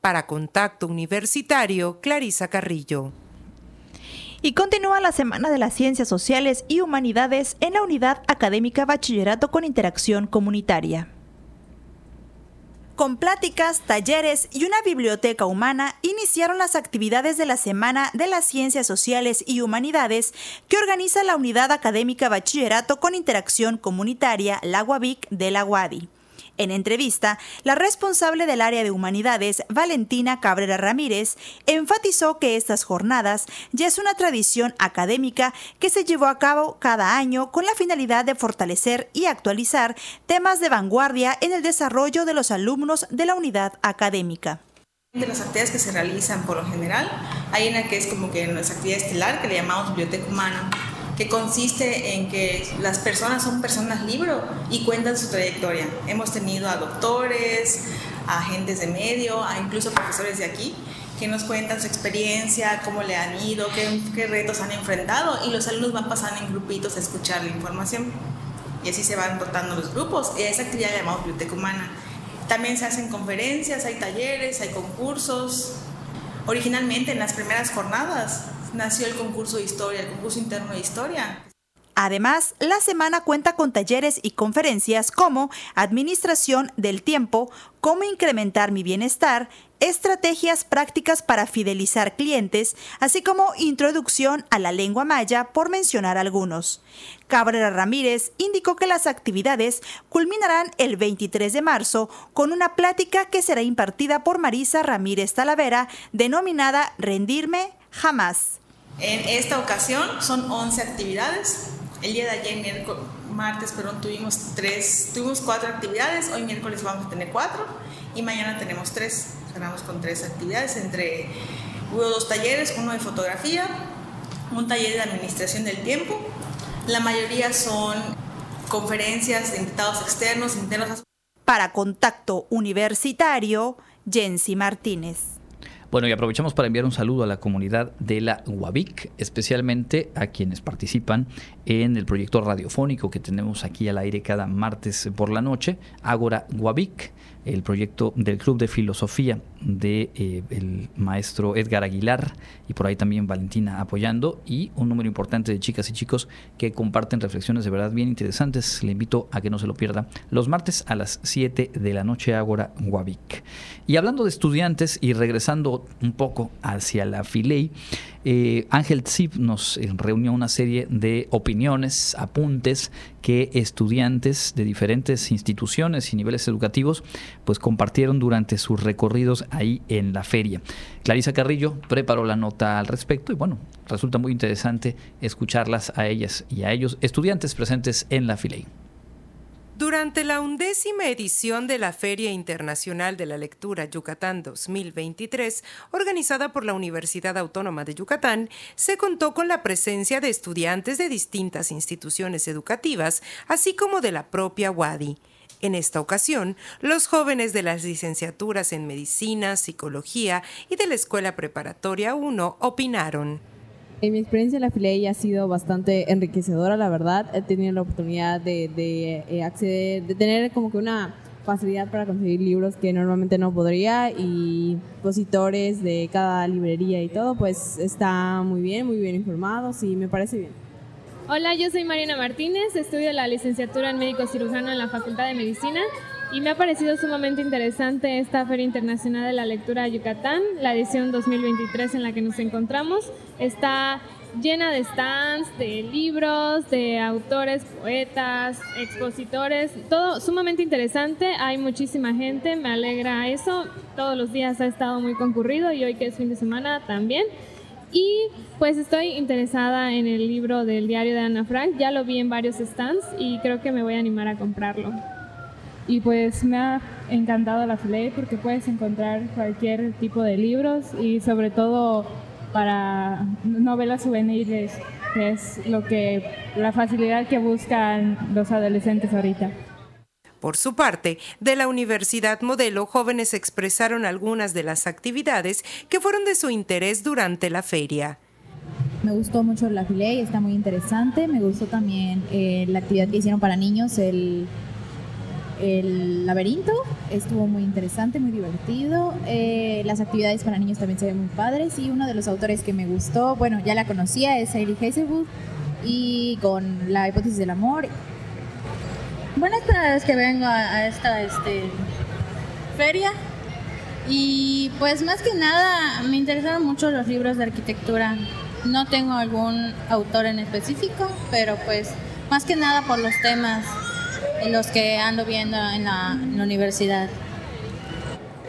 Para 0.02 0.25
Contacto 0.25 0.88
Universitario, 0.88 2.00
Clarisa 2.02 2.48
Carrillo. 2.48 3.12
Y 4.42 4.54
continúa 4.54 5.00
la 5.00 5.12
Semana 5.12 5.50
de 5.50 5.58
las 5.58 5.74
Ciencias 5.74 6.08
Sociales 6.08 6.66
y 6.68 6.82
Humanidades 6.82 7.58
en 7.60 7.74
la 7.74 7.84
Unidad 7.84 8.22
Académica 8.28 8.86
Bachillerato 8.86 9.50
con 9.50 9.64
Interacción 9.64 10.28
Comunitaria. 10.28 11.14
Con 12.96 13.18
pláticas, 13.18 13.82
talleres 13.82 14.48
y 14.54 14.64
una 14.64 14.82
biblioteca 14.86 15.46
humana 15.46 15.96
iniciaron 16.02 16.58
las 16.58 16.78
actividades 16.78 17.36
de 17.36 17.46
la 17.46 17.58
Semana 17.58 18.10
de 18.14 18.25
las 18.28 18.46
Ciencias 18.46 18.88
Sociales 18.88 19.44
y 19.46 19.60
Humanidades 19.60 20.34
que 20.70 20.78
organiza 20.78 21.22
la 21.25 21.36
Unidad 21.36 21.74
Académica 21.74 22.30
Bachillerato 22.30 23.02
con 23.02 23.14
Interacción 23.14 23.78
Comunitaria, 23.78 24.62
la 24.64 24.82
UABIC 24.82 25.28
de 25.30 25.52
la 25.52 25.66
UADI. 25.66 26.08
En 26.58 26.72
entrevista, 26.72 27.38
la 27.64 27.76
responsable 27.76 28.46
del 28.46 28.62
área 28.62 28.84
de 28.84 28.92
humanidades, 28.92 29.64
Valentina 29.68 30.40
Cabrera 30.40 30.78
Ramírez, 30.78 31.36
enfatizó 31.66 32.40
que 32.40 32.56
estas 32.56 32.86
jornadas 32.86 33.46
ya 33.74 33.88
es 33.88 33.98
una 33.98 34.14
tradición 34.14 34.74
académica 34.80 35.54
que 35.80 35.90
se 35.90 36.06
llevó 36.06 36.28
a 36.28 36.40
cabo 36.40 36.78
cada 36.80 37.18
año 37.18 37.52
con 37.52 37.66
la 37.66 37.76
finalidad 37.76 38.24
de 38.24 38.36
fortalecer 38.36 39.10
y 39.12 39.26
actualizar 39.26 39.96
temas 40.26 40.60
de 40.60 40.70
vanguardia 40.70 41.38
en 41.42 41.52
el 41.52 41.62
desarrollo 41.62 42.26
de 42.26 42.34
los 42.34 42.52
alumnos 42.52 43.06
de 43.10 43.26
la 43.26 43.36
unidad 43.36 43.74
académica. 43.82 44.62
De 45.14 45.28
las 45.28 45.40
actividades 45.40 45.72
que 45.72 45.80
se 45.80 45.92
realizan 45.92 46.44
por 46.44 46.58
lo 46.58 46.66
general, 46.70 47.10
hay 47.52 47.70
una 47.70 47.88
que 47.88 47.98
es 47.98 48.08
como 48.08 48.32
que 48.32 48.48
nuestra 48.48 48.76
actividad 48.76 49.00
estelar, 49.00 49.42
que 49.42 49.48
le 49.48 49.56
llamamos 49.56 49.88
biblioteca 49.90 50.28
humana, 50.28 50.70
que 51.17 51.29
consiste 51.29 52.15
en 52.15 52.29
que 52.29 52.67
las 52.81 53.00
personas 53.00 53.43
son 53.43 53.62
personas 53.62 54.03
libro 54.03 54.43
y 54.69 54.84
cuentan 54.84 55.17
su 55.17 55.29
trayectoria. 55.29 55.88
Hemos 56.07 56.31
tenido 56.31 56.69
a 56.69 56.75
doctores, 56.75 57.86
a 58.27 58.39
agentes 58.39 58.79
de 58.79 58.88
medio, 58.88 59.43
a 59.43 59.60
incluso 59.60 59.91
profesores 59.91 60.38
de 60.39 60.45
aquí 60.45 60.75
que 61.19 61.27
nos 61.27 61.43
cuentan 61.43 61.79
su 61.79 61.88
experiencia, 61.88 62.81
cómo 62.84 63.01
le 63.01 63.15
han 63.15 63.41
ido, 63.41 63.67
qué, 63.74 64.27
retos 64.27 64.60
han 64.60 64.72
enfrentado 64.72 65.48
y 65.48 65.51
los 65.51 65.67
alumnos 65.67 65.93
van 65.93 66.10
pasando 66.10 66.41
en 66.41 66.50
grupitos 66.51 66.98
a 66.98 67.00
escuchar 67.00 67.43
la 67.43 67.50
información. 67.50 68.12
Y 68.84 68.89
así 68.89 69.03
se 69.03 69.15
van 69.15 69.39
rotando 69.39 69.75
los 69.75 69.93
grupos. 69.93 70.34
Y 70.38 70.43
a 70.43 70.50
esa 70.50 70.63
actividad 70.63 70.91
la 70.91 70.98
llamamos 70.98 71.25
biblioteca 71.25 71.53
humana. 71.53 71.89
También 72.48 72.77
se 72.77 72.86
hacen 72.86 73.10
conferencias, 73.10 73.86
hay 73.86 73.95
talleres, 73.95 74.62
hay 74.62 74.69
concursos. 74.69 75.74
Originalmente 76.45 77.13
en 77.13 77.19
las 77.19 77.34
primeras 77.34 77.72
jornadas 77.72 78.41
nació 78.75 79.08
el 79.08 79.15
concurso 79.15 79.58
de 79.58 79.63
historia, 79.63 80.01
el 80.01 80.08
concurso 80.08 80.39
interno 80.39 80.72
de 80.72 80.79
historia. 80.79 81.44
Además, 81.98 82.55
la 82.60 82.82
semana 82.82 83.22
cuenta 83.22 83.55
con 83.55 83.72
talleres 83.72 84.20
y 84.22 84.32
conferencias 84.32 85.12
como 85.12 85.50
Administración 85.75 86.72
del 86.75 87.01
Tiempo, 87.01 87.50
Cómo 87.79 88.03
incrementar 88.03 88.72
mi 88.72 88.84
bienestar, 88.84 89.48
Estrategias 89.79 90.63
prácticas 90.63 91.22
para 91.22 91.46
fidelizar 91.46 92.15
clientes, 92.15 92.75
así 93.00 93.22
como 93.22 93.46
Introducción 93.58 94.44
a 94.50 94.60
la 94.60 94.72
lengua 94.72 95.05
maya, 95.05 95.53
por 95.53 95.70
mencionar 95.70 96.17
algunos. 96.17 96.82
Cabrera 97.27 97.70
Ramírez 97.70 98.34
indicó 98.38 98.75
que 98.75 98.88
las 98.88 99.08
actividades 99.08 99.82
culminarán 100.10 100.72
el 100.77 100.98
23 100.98 101.53
de 101.53 101.62
marzo 101.62 102.10
con 102.34 102.51
una 102.51 102.75
plática 102.75 103.25
que 103.25 103.41
será 103.41 103.62
impartida 103.62 104.24
por 104.24 104.39
Marisa 104.39 104.84
Ramírez 104.84 105.34
Talavera, 105.34 105.88
denominada 106.12 106.94
Rendirme 106.98 107.74
Jamás. 107.91 108.64
En 109.00 109.28
esta 109.28 109.60
ocasión 109.60 110.22
son 110.22 110.50
11 110.50 110.82
actividades. 110.82 111.68
El 112.02 112.14
día 112.14 112.25
de 112.25 112.40
ayer, 112.40 112.86
martes, 113.32 113.74
perdón, 113.74 114.00
tuvimos 114.00 114.56
tres, 114.56 115.12
tuvimos 115.14 115.42
cuatro 115.42 115.68
actividades. 115.68 116.30
Hoy 116.32 116.44
miércoles 116.44 116.82
vamos 116.82 117.08
a 117.08 117.10
tener 117.10 117.30
cuatro 117.30 117.66
y 118.16 118.22
mañana 118.22 118.58
tenemos 118.58 118.92
tres. 118.92 119.34
Ganamos 119.54 119.82
con 119.82 120.00
tres 120.00 120.24
actividades. 120.24 120.78
Entre 120.78 121.28
hubo 121.92 122.04
dos 122.04 122.30
talleres, 122.30 122.74
uno 122.78 122.94
de 122.94 123.00
fotografía, 123.00 123.68
un 124.52 124.68
taller 124.68 124.94
de 124.94 125.02
administración 125.02 125.66
del 125.66 125.84
tiempo. 125.84 126.18
La 126.88 127.02
mayoría 127.02 127.52
son 127.52 127.96
conferencias 128.70 129.52
de 129.52 129.60
invitados 129.60 130.02
externos, 130.02 130.56
internos. 130.56 131.04
Para 131.44 131.74
contacto 131.74 132.48
universitario, 132.50 133.78
Jensi 134.10 134.56
Martínez. 134.56 135.35
Bueno, 135.96 136.10
y 136.10 136.12
aprovechamos 136.12 136.54
para 136.54 136.68
enviar 136.68 136.84
un 136.84 136.92
saludo 136.92 137.24
a 137.24 137.25
la 137.25 137.38
comunidad 137.38 137.94
de 138.00 138.20
la 138.20 138.44
UABIC, 138.48 139.12
especialmente 139.18 140.12
a 140.14 140.28
quienes 140.28 140.60
participan 140.60 141.25
en 141.66 141.96
el 141.96 142.06
proyecto 142.06 142.42
radiofónico 142.42 143.10
que 143.10 143.22
tenemos 143.22 143.64
aquí 143.64 143.88
al 143.88 143.98
aire 144.00 144.22
cada 144.22 144.46
martes 144.46 145.10
por 145.16 145.30
la 145.30 145.42
noche, 145.42 145.78
Ágora 146.04 146.48
UABIC 146.54 147.14
el 147.46 147.64
proyecto 147.64 148.14
del 148.16 148.38
Club 148.38 148.58
de 148.58 148.68
Filosofía 148.68 149.40
de 149.62 150.10
eh, 150.16 150.44
el 150.50 150.90
maestro 150.96 151.56
Edgar 151.56 151.84
Aguilar 151.84 152.34
y 152.68 152.74
por 152.74 152.88
ahí 152.88 152.96
también 152.96 153.28
Valentina 153.28 153.80
apoyando 153.80 154.42
y 154.46 154.72
un 154.75 154.90
número 154.90 155.08
importante 155.08 155.52
de 155.52 155.60
chicas 155.60 155.90
y 155.90 155.94
chicos 155.94 156.28
que 156.58 156.72
comparten 156.72 157.22
reflexiones 157.22 157.64
de 157.64 157.72
verdad 157.72 157.92
bien 157.92 158.10
interesantes. 158.10 158.84
Le 158.84 158.92
invito 158.92 159.30
a 159.32 159.42
que 159.42 159.50
no 159.50 159.60
se 159.60 159.68
lo 159.68 159.74
pierda 159.74 160.08
los 160.30 160.48
martes 160.48 160.84
a 160.88 160.96
las 160.96 161.20
7 161.24 161.72
de 161.74 161.94
la 161.94 162.04
noche 162.04 162.36
Ágora 162.36 162.74
Guavic. 162.80 163.44
Y 163.88 163.98
hablando 163.98 164.24
de 164.24 164.30
estudiantes 164.30 164.98
y 165.02 165.14
regresando 165.14 165.86
un 166.02 166.12
poco 166.12 166.52
hacia 166.62 167.06
la 167.06 167.24
Filey, 167.24 167.72
eh, 168.25 168.65
Ángel 168.72 169.03
Zip 169.08 169.36
nos 169.36 169.77
eh, 169.77 169.88
reunió 169.96 170.34
una 170.34 170.48
serie 170.48 170.88
de 170.89 171.27
opiniones, 171.29 172.15
apuntes 172.17 172.91
que 173.22 173.51
estudiantes 173.53 174.53
de 174.55 174.63
diferentes 174.63 175.32
instituciones 175.32 176.12
y 176.12 176.15
niveles 176.15 176.48
educativos 176.48 177.03
pues 177.44 177.60
compartieron 177.60 178.17
durante 178.17 178.58
sus 178.58 178.82
recorridos 178.82 179.46
ahí 179.51 179.84
en 179.89 180.12
la 180.12 180.24
feria. 180.24 180.62
Clarisa 181.03 181.34
Carrillo 181.34 181.79
preparó 181.88 182.25
la 182.25 182.36
nota 182.36 182.79
al 182.79 182.88
respecto 182.88 183.32
y 183.32 183.36
bueno, 183.36 183.60
resulta 183.88 184.17
muy 184.17 184.32
interesante 184.32 184.96
escucharlas 185.22 185.94
a 185.96 186.08
ellas 186.08 186.46
y 186.50 186.63
a 186.63 186.72
ellos, 186.72 186.98
estudiantes 187.01 187.53
presentes 187.53 188.08
en 188.10 188.25
la 188.25 188.38
Filey. 188.38 188.65
Durante 189.77 190.24
la 190.24 190.39
undécima 190.39 191.10
edición 191.10 191.67
de 191.67 191.77
la 191.77 191.91
Feria 191.91 192.32
Internacional 192.32 193.17
de 193.17 193.25
la 193.25 193.38
Lectura 193.38 193.84
Yucatán 193.84 194.41
2023, 194.41 195.65
organizada 195.91 196.53
por 196.53 196.63
la 196.63 196.74
Universidad 196.74 197.38
Autónoma 197.38 197.84
de 197.84 197.94
Yucatán, 197.94 198.50
se 198.75 198.96
contó 198.96 199.34
con 199.34 199.50
la 199.50 199.63
presencia 199.63 200.22
de 200.22 200.29
estudiantes 200.29 200.98
de 200.98 201.10
distintas 201.10 201.72
instituciones 201.72 202.48
educativas, 202.48 203.22
así 203.50 203.75
como 203.75 204.00
de 204.00 204.13
la 204.13 204.32
propia 204.32 204.72
WADI. 204.72 205.17
En 205.60 205.75
esta 205.75 206.00
ocasión, 206.00 206.55
los 206.79 207.08
jóvenes 207.08 207.51
de 207.51 207.63
las 207.63 207.84
licenciaturas 207.84 208.72
en 208.72 208.88
Medicina, 208.88 209.58
Psicología 209.58 210.41
y 210.70 210.77
de 210.77 210.88
la 210.88 210.96
Escuela 210.96 211.36
Preparatoria 211.36 212.15
1 212.15 212.55
opinaron. 212.62 213.55
En 214.02 214.12
mi 214.12 214.20
experiencia 214.20 214.58
en 214.58 214.62
la 214.62 214.72
FILEI 214.72 215.08
ha 215.08 215.14
sido 215.14 215.48
bastante 215.48 216.12
enriquecedora, 216.12 216.75
la 216.75 216.90
verdad. 216.90 217.34
He 217.34 217.42
tenido 217.42 217.72
la 217.72 217.82
oportunidad 217.82 218.42
de, 218.42 218.66
eh, 219.30 219.44
acceder, 219.44 220.04
de 220.04 220.16
tener 220.16 220.52
como 220.52 220.70
que 220.70 220.78
una 220.78 221.16
facilidad 221.46 221.90
para 221.90 222.06
conseguir 222.06 222.42
libros 222.42 222.75
que 222.75 222.92
normalmente 222.92 223.38
no 223.38 223.54
podría 223.54 224.12
y 224.12 224.78
expositores 224.96 225.82
de 225.82 226.10
cada 226.12 226.48
librería 226.48 227.02
y 227.04 227.08
todo, 227.08 227.36
pues 227.36 227.78
está 227.78 228.42
muy 228.42 228.62
bien, 228.62 228.88
muy 228.88 228.98
bien 228.98 229.16
informados 229.16 229.82
y 229.84 229.96
me 229.96 230.08
parece 230.08 230.40
bien. 230.40 230.52
Hola, 231.30 231.56
yo 231.56 231.70
soy 231.70 231.84
Marina 231.86 232.18
Martínez, 232.18 232.75
estudio 232.75 233.14
la 233.14 233.28
licenciatura 233.28 233.92
en 233.92 234.00
médico 234.00 234.28
cirujano 234.28 234.72
en 234.72 234.78
la 234.78 234.90
Facultad 234.90 235.28
de 235.28 235.36
Medicina 235.36 235.82
y 236.36 236.42
me 236.42 236.50
ha 236.50 236.58
parecido 236.58 236.98
sumamente 236.98 237.42
interesante 237.42 238.20
esta 238.20 238.46
Feria 238.46 238.65
Internacional 238.65 239.24
de 239.24 239.32
la 239.32 239.46
Lectura 239.46 239.84
de 239.84 239.92
Yucatán, 239.92 240.42
la 240.62 240.75
edición 240.75 241.13
2023 241.13 241.96
en 241.96 242.04
la 242.04 242.12
que 242.12 242.22
nos 242.22 242.38
encontramos. 242.39 243.10
Está 243.39 244.01
llena 244.42 244.70
de 244.70 244.84
stands, 244.84 245.58
de 245.58 245.84
libros, 245.84 246.70
de 246.70 247.00
autores, 247.00 247.63
poetas, 247.63 248.60
expositores, 248.77 249.72
todo 249.89 250.20
sumamente 250.20 250.62
interesante. 250.62 251.27
Hay 251.39 251.58
muchísima 251.58 252.13
gente, 252.13 252.58
me 252.58 252.68
alegra 252.68 253.30
eso. 253.30 253.63
Todos 253.96 254.18
los 254.18 254.34
días 254.34 254.60
ha 254.60 254.65
estado 254.65 255.00
muy 255.00 255.13
concurrido 255.13 255.72
y 255.72 255.86
hoy 255.86 255.96
que 255.96 256.08
es 256.08 256.15
fin 256.15 256.27
de 256.27 256.36
semana 256.36 256.82
también. 256.86 257.24
Y 257.94 258.24
pues 258.60 258.75
estoy 258.75 259.12
interesada 259.12 259.94
en 259.94 260.06
el 260.06 260.27
libro 260.27 260.65
del 260.65 260.88
diario 260.88 261.13
de 261.13 261.22
Ana 261.22 261.46
Frank, 261.46 261.77
ya 261.77 261.92
lo 261.92 262.04
vi 262.04 262.20
en 262.20 262.30
varios 262.30 262.58
stands 262.58 263.06
y 263.18 263.39
creo 263.39 263.62
que 263.62 263.72
me 263.72 263.84
voy 263.84 263.94
a 263.94 264.00
animar 264.00 264.27
a 264.27 264.36
comprarlo 264.36 264.92
y 265.88 266.00
pues 266.00 266.44
me 266.44 266.58
ha 266.58 266.82
encantado 267.10 267.65
la 267.65 267.77
Filey 267.77 268.10
porque 268.12 268.38
puedes 268.38 268.68
encontrar 268.68 269.27
cualquier 269.36 269.94
tipo 269.94 270.22
de 270.22 270.38
libros 270.38 270.86
y 271.00 271.20
sobre 271.20 271.51
todo 271.51 272.06
para 272.51 273.25
novelas 273.44 274.04
juveniles, 274.04 274.72
que 275.13 275.32
es 275.32 275.65
lo 275.68 275.84
que 275.84 276.24
la 276.56 276.72
facilidad 276.72 277.27
que 277.27 277.38
buscan 277.38 278.18
los 278.34 278.51
adolescentes 278.51 279.13
ahorita. 279.13 279.51
Por 280.39 280.58
su 280.58 280.75
parte, 280.75 281.18
de 281.39 281.56
la 281.56 281.68
Universidad 281.68 282.42
Modelo, 282.42 282.86
jóvenes 282.86 283.34
expresaron 283.34 284.06
algunas 284.06 284.54
de 284.54 284.63
las 284.63 284.88
actividades 284.88 285.63
que 285.89 286.00
fueron 286.00 286.24
de 286.24 286.36
su 286.36 286.50
interés 286.50 287.04
durante 287.04 287.50
la 287.50 287.63
feria. 287.63 288.20
Me 289.04 289.12
gustó 289.12 289.44
mucho 289.44 289.70
la 289.70 289.86
Filey, 289.86 290.20
está 290.20 290.39
muy 290.39 290.54
interesante. 290.54 291.27
Me 291.27 291.39
gustó 291.39 291.65
también 291.65 292.24
eh, 292.32 292.65
la 292.68 292.80
actividad 292.80 293.08
que 293.08 293.18
hicieron 293.18 293.39
para 293.39 293.56
niños, 293.56 293.98
el 293.98 294.48
El 295.62 296.26
laberinto 296.26 296.74
estuvo 297.12 297.48
muy 297.48 297.64
interesante, 297.64 298.20
muy 298.20 298.32
divertido. 298.32 299.14
Eh, 299.26 299.84
las 299.86 300.02
actividades 300.02 300.44
para 300.44 300.58
niños 300.58 300.80
también 300.80 301.00
se 301.00 301.06
ven 301.06 301.18
muy 301.18 301.28
padres. 301.28 301.80
Y 301.80 301.90
uno 301.90 302.08
de 302.08 302.14
los 302.14 302.28
autores 302.28 302.62
que 302.62 302.74
me 302.74 302.86
gustó, 302.86 303.36
bueno, 303.36 303.62
ya 303.64 303.74
la 303.74 303.86
conocía, 303.86 304.38
es 304.40 304.50
Hazelwood. 304.50 305.26
Y 305.86 306.38
con 306.42 306.92
la 306.92 307.08
hipótesis 307.08 307.38
del 307.38 307.52
amor. 307.52 307.88
Bueno, 309.38 309.56
esta 309.58 309.94
vez 309.94 310.04
que 310.04 310.16
vengo 310.16 310.46
a, 310.46 310.88
esta 310.88 311.22
este, 311.22 311.64
feria. 312.76 313.12
Y 314.10 314.72
pues 314.78 315.04
más 315.04 315.22
que 315.22 315.34
nada 315.36 316.04
me 316.04 316.18
interesaron 316.18 316.66
mucho 316.66 316.92
los 316.92 317.08
libros 317.08 317.38
de 317.38 317.44
arquitectura. 317.44 318.18
No 318.66 318.86
tengo 318.88 319.14
algún 319.14 319.74
autor 319.90 320.26
en 320.26 320.40
específico, 320.40 321.10
pero 321.32 321.56
pues 321.66 321.92
más 322.30 322.44
que 322.44 322.56
nada 322.56 322.82
por 322.82 323.00
los 323.00 323.14
temas 323.22 323.64
los 324.52 324.68
que 324.68 324.98
ando 324.98 325.25
viendo 325.25 325.58
en 325.58 325.86
la, 325.86 326.18
universidad. 326.44 327.10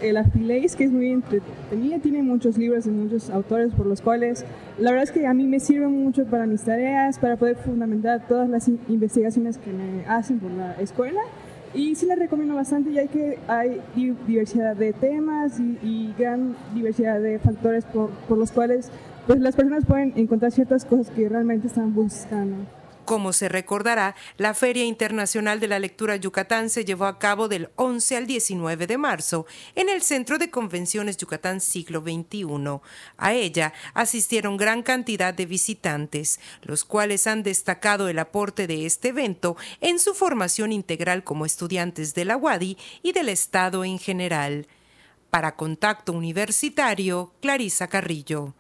El 0.03 0.19
Afileis, 0.19 0.77
que 0.77 0.85
es 0.85 0.93
muy 0.93 1.11
entretenida, 1.11 1.99
tiene 1.99 2.23
muchos 2.23 2.59
libros 2.59 2.87
y 2.87 2.91
muchos 2.91 3.31
autores 3.31 3.73
por 3.73 3.87
los 3.87 4.03
cuales 4.03 4.45
la 4.79 4.91
verdad 4.91 5.05
es 5.05 5.13
que 5.13 5.27
a 5.27 5.33
mí 5.33 5.47
me 5.47 5.59
sirve 5.59 5.89
mucho 5.89 6.27
para 6.27 6.47
mis 6.47 6.63
tareas, 6.63 7.19
para 7.19 7.37
poder 7.37 7.57
fundamentar 7.57 8.27
todas 8.29 8.49
las 8.49 8.69
investigaciones 8.69 9.57
que 9.57 9.73
me 9.73 10.05
hacen 10.07 10.39
por 10.39 10.51
la 10.51 10.75
escuela. 10.75 11.21
Y 11.73 11.95
sí 11.95 12.07
les 12.07 12.19
recomiendo 12.19 12.55
bastante, 12.55 12.93
ya 12.93 13.07
que 13.07 13.39
hay 13.49 13.81
diversidad 14.27 14.77
de 14.77 14.93
temas 14.93 15.59
y, 15.59 15.79
y 15.83 16.15
gran 16.19 16.57
diversidad 16.75 17.21
de 17.21 17.39
factores 17.39 17.85
por, 17.85 18.11
por 18.29 18.39
los 18.39 18.53
cuales 18.53 18.91
pues, 19.27 19.41
las 19.41 19.57
personas 19.57 19.85
pueden 19.85 20.13
encontrar 20.17 20.53
ciertas 20.53 20.85
cosas 20.85 21.11
que 21.11 21.29
realmente 21.29 21.67
están 21.67 21.95
buscando. 21.95 22.57
Como 23.07 23.33
se 23.33 23.49
recordará, 23.49 24.17
la 24.37 24.53
Feria 24.53 24.85
Internacional 24.85 25.61
de 25.61 25.69
la 25.69 25.79
Lectura 25.79 26.17
Yucatán 26.17 26.69
se 26.69 26.85
llevó 26.85 27.05
a 27.05 27.21
cabo 27.21 27.47
del 27.47 27.71
11 27.77 28.17
al 28.17 28.27
19 28.27 28.89
de 28.89 28.99
marzo 28.99 29.47
en 29.77 29.89
el 29.89 30.03
Centro 30.03 30.39
de 30.39 30.51
Convenciones 30.51 31.17
Yucatán 31.17 31.61
Siglo 31.61 32.01
XXI. 32.01 32.81
A 33.17 33.33
ella 33.33 33.73
asistieron 33.95 34.57
gran 34.57 34.83
cantidad 34.83 35.33
de 35.33 35.47
visitantes, 35.47 36.41
los 36.63 36.85
cuales 36.85 37.29
han 37.29 37.45
destacado 37.45 38.09
el 38.09 38.19
aporte 38.19 38.67
de 38.67 38.87
este 38.87 39.09
evento 39.09 39.57
en 39.81 40.01
su 40.01 40.13
formación 40.13 40.73
integral 40.73 41.23
como 41.23 41.47
estudiantes 41.47 42.13
de 42.13 42.25
la 42.25 42.37
UADI 42.37 42.77
y 43.05 43.13
del 43.13 43.29
Estado 43.29 43.85
en 43.85 44.01
general. 44.01 44.67
Para 45.31 45.55
Contacto 45.55 46.13
Universitario, 46.13 47.33
Clarisa 47.41 47.87
Carrillo. 47.87 48.55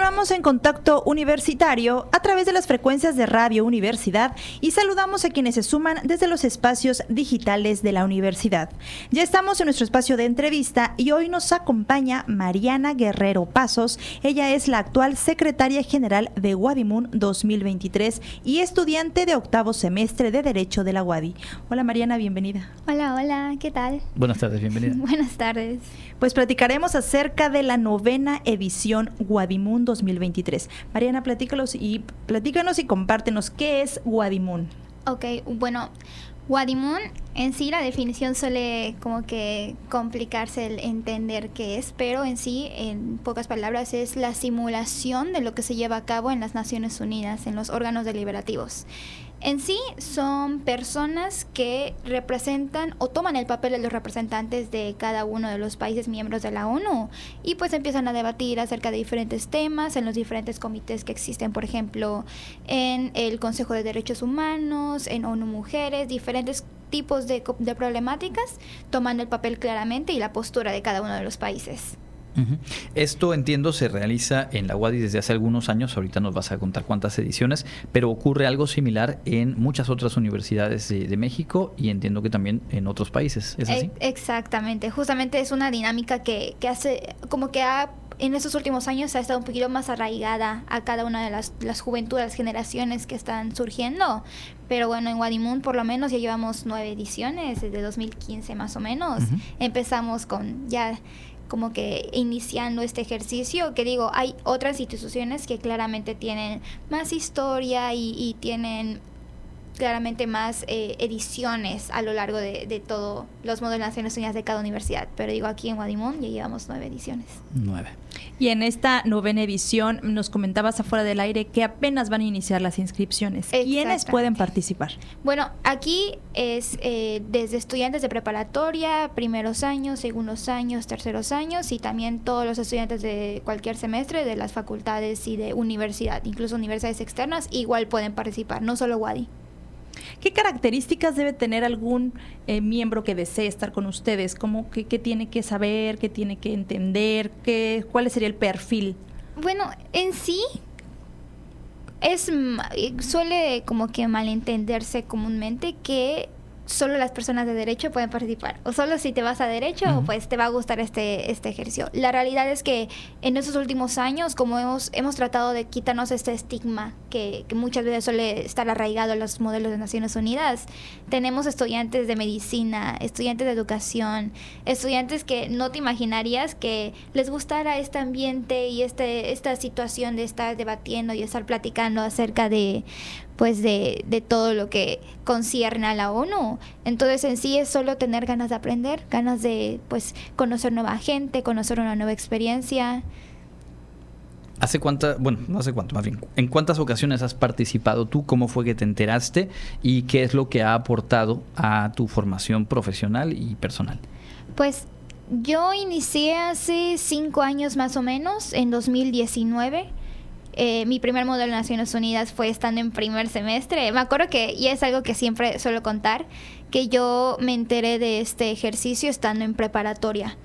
Continuamos 0.00 0.30
en 0.30 0.40
contacto 0.40 1.02
universitario 1.04 2.08
a 2.10 2.22
través 2.22 2.46
de 2.46 2.54
las 2.54 2.66
frecuencias 2.66 3.16
de 3.16 3.26
Radio 3.26 3.66
Universidad 3.66 4.34
y 4.62 4.70
saludamos 4.70 5.26
a 5.26 5.28
quienes 5.28 5.56
se 5.56 5.62
suman 5.62 5.98
desde 6.04 6.26
los 6.26 6.42
espacios 6.42 7.02
digitales 7.10 7.82
de 7.82 7.92
la 7.92 8.06
universidad. 8.06 8.70
Ya 9.10 9.22
estamos 9.22 9.60
en 9.60 9.66
nuestro 9.66 9.84
espacio 9.84 10.16
de 10.16 10.24
entrevista 10.24 10.94
y 10.96 11.10
hoy 11.10 11.28
nos 11.28 11.52
acompaña 11.52 12.24
Mariana 12.28 12.94
Guerrero 12.94 13.44
Pasos. 13.44 13.98
Ella 14.22 14.54
es 14.54 14.68
la 14.68 14.78
actual 14.78 15.18
secretaria 15.18 15.82
general 15.82 16.30
de 16.34 16.54
Guadimun 16.54 17.10
2023 17.12 18.22
y 18.42 18.60
estudiante 18.60 19.26
de 19.26 19.34
octavo 19.34 19.74
semestre 19.74 20.30
de 20.30 20.42
Derecho 20.42 20.82
de 20.82 20.94
la 20.94 21.02
Guadi. 21.02 21.34
Hola 21.68 21.84
Mariana, 21.84 22.16
bienvenida. 22.16 22.70
Hola, 22.88 23.16
hola, 23.16 23.54
¿qué 23.60 23.70
tal? 23.70 24.00
Buenas 24.14 24.38
tardes, 24.38 24.62
bienvenida. 24.62 24.94
Buenas 24.96 25.32
tardes. 25.32 25.80
Pues 26.18 26.32
platicaremos 26.32 26.94
acerca 26.94 27.50
de 27.50 27.62
la 27.62 27.76
novena 27.76 28.40
edición 28.46 29.10
Guadimun 29.18 29.89
2023. 29.90 30.70
Mariana, 30.94 31.22
platícanos 31.22 31.74
y, 31.74 32.04
platícanos 32.26 32.78
y 32.78 32.86
compártenos 32.86 33.50
qué 33.50 33.82
es 33.82 34.00
Guadimun. 34.04 34.68
Ok, 35.06 35.24
bueno, 35.46 35.90
Guadimun 36.48 36.98
en 37.34 37.52
sí 37.52 37.70
la 37.70 37.80
definición 37.80 38.34
suele 38.34 38.96
como 39.00 39.22
que 39.22 39.76
complicarse 39.88 40.66
el 40.66 40.80
entender 40.80 41.50
qué 41.50 41.78
es, 41.78 41.94
pero 41.96 42.24
en 42.24 42.36
sí, 42.36 42.68
en 42.74 43.18
pocas 43.18 43.46
palabras, 43.46 43.94
es 43.94 44.16
la 44.16 44.34
simulación 44.34 45.32
de 45.32 45.40
lo 45.40 45.54
que 45.54 45.62
se 45.62 45.76
lleva 45.76 45.96
a 45.96 46.04
cabo 46.04 46.30
en 46.30 46.40
las 46.40 46.54
Naciones 46.54 47.00
Unidas, 47.00 47.46
en 47.46 47.54
los 47.54 47.70
órganos 47.70 48.04
deliberativos. 48.04 48.84
En 49.42 49.58
sí 49.58 49.78
son 49.96 50.60
personas 50.60 51.46
que 51.54 51.94
representan 52.04 52.94
o 52.98 53.08
toman 53.08 53.36
el 53.36 53.46
papel 53.46 53.72
de 53.72 53.78
los 53.78 53.90
representantes 53.90 54.70
de 54.70 54.94
cada 54.98 55.24
uno 55.24 55.48
de 55.48 55.56
los 55.56 55.76
países 55.76 56.08
miembros 56.08 56.42
de 56.42 56.50
la 56.50 56.66
ONU 56.66 57.08
y 57.42 57.54
pues 57.54 57.72
empiezan 57.72 58.06
a 58.06 58.12
debatir 58.12 58.60
acerca 58.60 58.90
de 58.90 58.98
diferentes 58.98 59.48
temas 59.48 59.96
en 59.96 60.04
los 60.04 60.14
diferentes 60.14 60.60
comités 60.60 61.04
que 61.04 61.12
existen, 61.12 61.54
por 61.54 61.64
ejemplo, 61.64 62.26
en 62.66 63.12
el 63.14 63.40
Consejo 63.40 63.72
de 63.72 63.82
Derechos 63.82 64.20
Humanos, 64.20 65.06
en 65.06 65.24
ONU 65.24 65.46
Mujeres, 65.46 66.06
diferentes 66.06 66.64
tipos 66.90 67.26
de, 67.26 67.42
de 67.58 67.74
problemáticas, 67.74 68.58
tomando 68.90 69.22
el 69.22 69.28
papel 69.30 69.58
claramente 69.58 70.12
y 70.12 70.18
la 70.18 70.34
postura 70.34 70.70
de 70.70 70.82
cada 70.82 71.00
uno 71.00 71.14
de 71.14 71.22
los 71.22 71.38
países. 71.38 71.96
Esto 72.94 73.34
entiendo 73.34 73.72
se 73.72 73.88
realiza 73.88 74.48
en 74.52 74.66
la 74.66 74.76
UADI 74.76 74.98
desde 74.98 75.18
hace 75.18 75.32
algunos 75.32 75.68
años, 75.68 75.96
ahorita 75.96 76.20
nos 76.20 76.34
vas 76.34 76.52
a 76.52 76.58
contar 76.58 76.84
cuántas 76.84 77.18
ediciones, 77.18 77.66
pero 77.92 78.10
ocurre 78.10 78.46
algo 78.46 78.66
similar 78.66 79.20
en 79.24 79.60
muchas 79.60 79.90
otras 79.90 80.16
universidades 80.16 80.88
de, 80.88 81.20
México 81.20 81.74
y 81.76 81.90
entiendo 81.90 82.22
que 82.22 82.30
también 82.30 82.62
en 82.70 82.86
otros 82.86 83.10
países, 83.10 83.54
¿es 83.58 83.68
así? 83.68 83.90
Exactamente, 84.00 84.90
justamente 84.90 85.38
es 85.40 85.52
una 85.52 85.70
dinámica 85.70 86.22
que, 86.22 86.56
que 86.58 86.68
hace, 86.68 87.14
como 87.28 87.50
que 87.50 87.62
ha 87.62 87.90
en 88.20 88.34
estos 88.34 88.54
últimos 88.54 88.86
años 88.86 89.16
ha 89.16 89.20
estado 89.20 89.38
un 89.38 89.44
poquito 89.44 89.68
más 89.68 89.88
arraigada 89.88 90.62
a 90.68 90.82
cada 90.82 91.04
una 91.04 91.24
de 91.24 91.30
las, 91.30 91.52
las 91.60 91.80
juventudes, 91.80 92.26
las 92.26 92.34
generaciones 92.34 93.06
que 93.06 93.14
están 93.14 93.56
surgiendo. 93.56 94.22
Pero 94.68 94.88
bueno, 94.88 95.10
en 95.10 95.16
Wadimun 95.16 95.62
por 95.62 95.74
lo 95.74 95.84
menos 95.84 96.12
ya 96.12 96.18
llevamos 96.18 96.66
nueve 96.66 96.92
ediciones, 96.92 97.62
desde 97.62 97.80
2015 97.82 98.54
más 98.54 98.76
o 98.76 98.80
menos. 98.80 99.22
Empezamos 99.58 100.26
con 100.26 100.68
ya 100.68 100.98
como 101.50 101.72
que 101.74 102.08
iniciando 102.12 102.80
este 102.80 103.02
ejercicio, 103.02 103.74
que 103.74 103.84
digo, 103.84 104.10
hay 104.14 104.34
otras 104.44 104.78
instituciones 104.80 105.46
que 105.48 105.58
claramente 105.58 106.14
tienen 106.14 106.62
más 106.88 107.12
historia 107.12 107.92
y, 107.92 108.36
tienen 108.40 109.00
claramente 109.80 110.28
más 110.28 110.64
eh, 110.68 110.94
ediciones 110.98 111.90
a 111.90 112.02
lo 112.02 112.12
largo 112.12 112.36
de, 112.36 112.66
de 112.68 112.78
todos 112.78 113.24
los 113.42 113.62
modelos 113.62 113.80
de 113.80 113.86
Naciones 113.86 114.16
Unidas 114.16 114.34
de 114.34 114.44
cada 114.44 114.60
universidad. 114.60 115.08
Pero 115.16 115.32
digo, 115.32 115.46
aquí 115.46 115.70
en 115.70 115.76
Guadimón 115.76 116.20
ya 116.20 116.28
llevamos 116.28 116.66
nueve 116.68 116.86
ediciones. 116.86 117.26
Nueve. 117.54 117.88
Y 118.38 118.48
en 118.48 118.62
esta 118.62 119.02
novena 119.04 119.42
edición 119.42 120.00
nos 120.02 120.30
comentabas 120.30 120.80
afuera 120.80 121.04
del 121.04 121.20
aire 121.20 121.46
que 121.46 121.64
apenas 121.64 122.10
van 122.10 122.20
a 122.20 122.24
iniciar 122.24 122.60
las 122.60 122.78
inscripciones. 122.78 123.48
¿Quiénes 123.48 124.04
pueden 124.04 124.34
participar? 124.34 124.92
Bueno, 125.24 125.50
aquí 125.64 126.18
es 126.34 126.78
eh, 126.82 127.22
desde 127.30 127.56
estudiantes 127.56 128.02
de 128.02 128.08
preparatoria, 128.08 129.10
primeros 129.14 129.62
años, 129.64 130.00
segundos 130.00 130.48
años, 130.48 130.86
terceros 130.86 131.32
años 131.32 131.72
y 131.72 131.78
también 131.78 132.20
todos 132.20 132.44
los 132.44 132.58
estudiantes 132.58 133.02
de 133.02 133.42
cualquier 133.44 133.76
semestre 133.76 134.24
de 134.24 134.36
las 134.36 134.52
facultades 134.52 135.26
y 135.26 135.36
de 135.36 135.54
universidad, 135.54 136.24
incluso 136.24 136.54
universidades 136.56 137.00
externas, 137.00 137.48
igual 137.50 137.86
pueden 137.86 138.12
participar, 138.12 138.62
no 138.62 138.76
solo 138.76 138.98
Wadi. 138.98 139.28
¿Qué 140.20 140.32
características 140.32 141.16
debe 141.16 141.32
tener 141.32 141.64
algún 141.64 142.12
eh, 142.46 142.60
miembro 142.60 143.04
que 143.04 143.14
desee 143.14 143.46
estar 143.46 143.72
con 143.72 143.86
ustedes? 143.86 144.34
¿Cómo, 144.34 144.70
qué, 144.70 144.84
tiene 144.84 145.30
que 145.30 145.42
saber? 145.42 145.98
¿Qué 145.98 146.08
tiene 146.08 146.36
que 146.36 146.52
entender? 146.52 147.30
¿Qué, 147.42 147.84
¿Cuál 147.90 148.10
sería 148.10 148.28
el 148.28 148.34
perfil? 148.34 148.96
Bueno, 149.40 149.70
en 149.92 150.12
sí 150.12 150.40
es 152.02 152.30
suele 153.00 153.62
como 153.64 153.88
que 153.88 154.08
malentenderse 154.08 155.04
comúnmente 155.04 155.74
que 155.82 156.28
solo 156.70 156.96
las 156.98 157.10
personas 157.10 157.46
de 157.46 157.54
derecho 157.54 157.90
pueden 157.90 158.10
participar. 158.10 158.60
O 158.64 158.72
solo 158.72 158.98
si 158.98 159.12
te 159.12 159.22
vas 159.22 159.40
a 159.40 159.46
derecho, 159.46 160.02
pues 160.06 160.28
te 160.28 160.36
va 160.36 160.44
a 160.44 160.48
gustar 160.48 160.78
este, 160.80 161.30
este 161.30 161.48
ejercicio. 161.48 161.88
La 161.92 162.12
realidad 162.12 162.50
es 162.50 162.62
que 162.62 162.88
en 163.22 163.36
estos 163.36 163.56
últimos 163.56 163.98
años, 163.98 164.34
como 164.34 164.58
hemos, 164.58 164.90
hemos 164.92 165.16
tratado 165.16 165.52
de 165.52 165.64
quitarnos 165.64 166.10
este 166.12 166.32
estigma 166.32 166.94
que, 167.10 167.44
que 167.48 167.54
muchas 167.54 167.84
veces 167.84 168.04
suele 168.04 168.46
estar 168.46 168.68
arraigado 168.70 169.12
en 169.12 169.18
los 169.18 169.40
modelos 169.40 169.72
de 169.72 169.78
Naciones 169.78 170.14
Unidas, 170.14 170.66
tenemos 171.08 171.46
estudiantes 171.46 172.06
de 172.06 172.14
medicina, 172.16 172.96
estudiantes 173.00 173.46
de 173.46 173.52
educación, 173.52 174.32
estudiantes 174.64 175.24
que 175.24 175.48
no 175.48 175.70
te 175.72 175.78
imaginarías 175.78 176.54
que 176.54 176.94
les 177.14 177.30
gustara 177.30 177.78
este 177.78 177.98
ambiente 177.98 178.68
y 178.68 178.82
este, 178.82 179.32
esta 179.32 179.56
situación 179.56 180.14
de 180.14 180.22
estar 180.22 180.56
debatiendo 180.56 181.14
y 181.14 181.22
estar 181.22 181.46
platicando 181.46 182.00
acerca 182.00 182.48
de 182.48 182.84
pues 183.40 183.62
de, 183.62 184.04
de, 184.06 184.20
todo 184.20 184.52
lo 184.52 184.68
que 184.68 185.00
concierne 185.24 185.86
a 185.86 185.94
la 185.94 186.12
ONU. 186.12 186.58
Entonces 186.84 187.24
en 187.24 187.38
sí 187.38 187.56
es 187.56 187.70
solo 187.70 187.96
tener 187.96 188.26
ganas 188.26 188.50
de 188.50 188.54
aprender, 188.54 189.00
ganas 189.10 189.40
de 189.40 189.80
pues 189.88 190.14
conocer 190.36 190.74
nueva 190.74 190.98
gente, 190.98 191.42
conocer 191.42 191.80
una 191.80 191.96
nueva 191.96 192.12
experiencia. 192.12 193.02
¿Hace 194.60 194.78
cuántas, 194.78 195.18
bueno, 195.18 195.38
no 195.48 195.58
hace 195.58 195.72
cuánto, 195.72 195.94
más 195.94 196.04
bien, 196.04 196.20
en 196.36 196.48
cuántas 196.48 196.78
ocasiones 196.78 197.22
has 197.22 197.32
participado 197.32 198.04
tú? 198.04 198.26
¿Cómo 198.26 198.46
fue 198.46 198.62
que 198.62 198.74
te 198.74 198.84
enteraste? 198.84 199.48
¿Y 199.82 200.02
qué 200.02 200.22
es 200.22 200.34
lo 200.34 200.50
que 200.50 200.62
ha 200.62 200.74
aportado 200.74 201.42
a 201.56 201.92
tu 201.96 202.08
formación 202.08 202.66
profesional 202.66 203.32
y 203.32 203.54
personal? 203.54 204.00
Pues 204.54 204.86
yo 205.30 205.72
inicié 205.72 206.36
hace 206.36 206.96
cinco 206.98 207.40
años 207.40 207.78
más 207.78 207.96
o 207.96 208.02
menos, 208.02 208.52
en 208.52 208.70
2019 208.70 209.98
eh, 210.52 210.84
mi 210.86 210.98
primer 210.98 211.24
modelo 211.24 211.52
de 211.52 211.58
Naciones 211.58 211.94
Unidas 211.94 212.32
fue 212.32 212.48
estando 212.48 212.80
en 212.80 212.90
primer 212.90 213.28
semestre. 213.28 213.92
Me 213.92 214.00
acuerdo 214.00 214.28
que, 214.28 214.52
y 214.52 214.68
es 214.68 214.82
algo 214.82 215.02
que 215.02 215.14
siempre 215.14 215.58
suelo 215.58 215.82
contar, 215.82 216.26
que 216.70 216.88
yo 216.88 217.36
me 217.40 217.54
enteré 217.54 217.98
de 217.98 218.20
este 218.20 218.50
ejercicio 218.50 219.08
estando 219.10 219.44
en 219.44 219.54
preparatoria. 219.54 220.36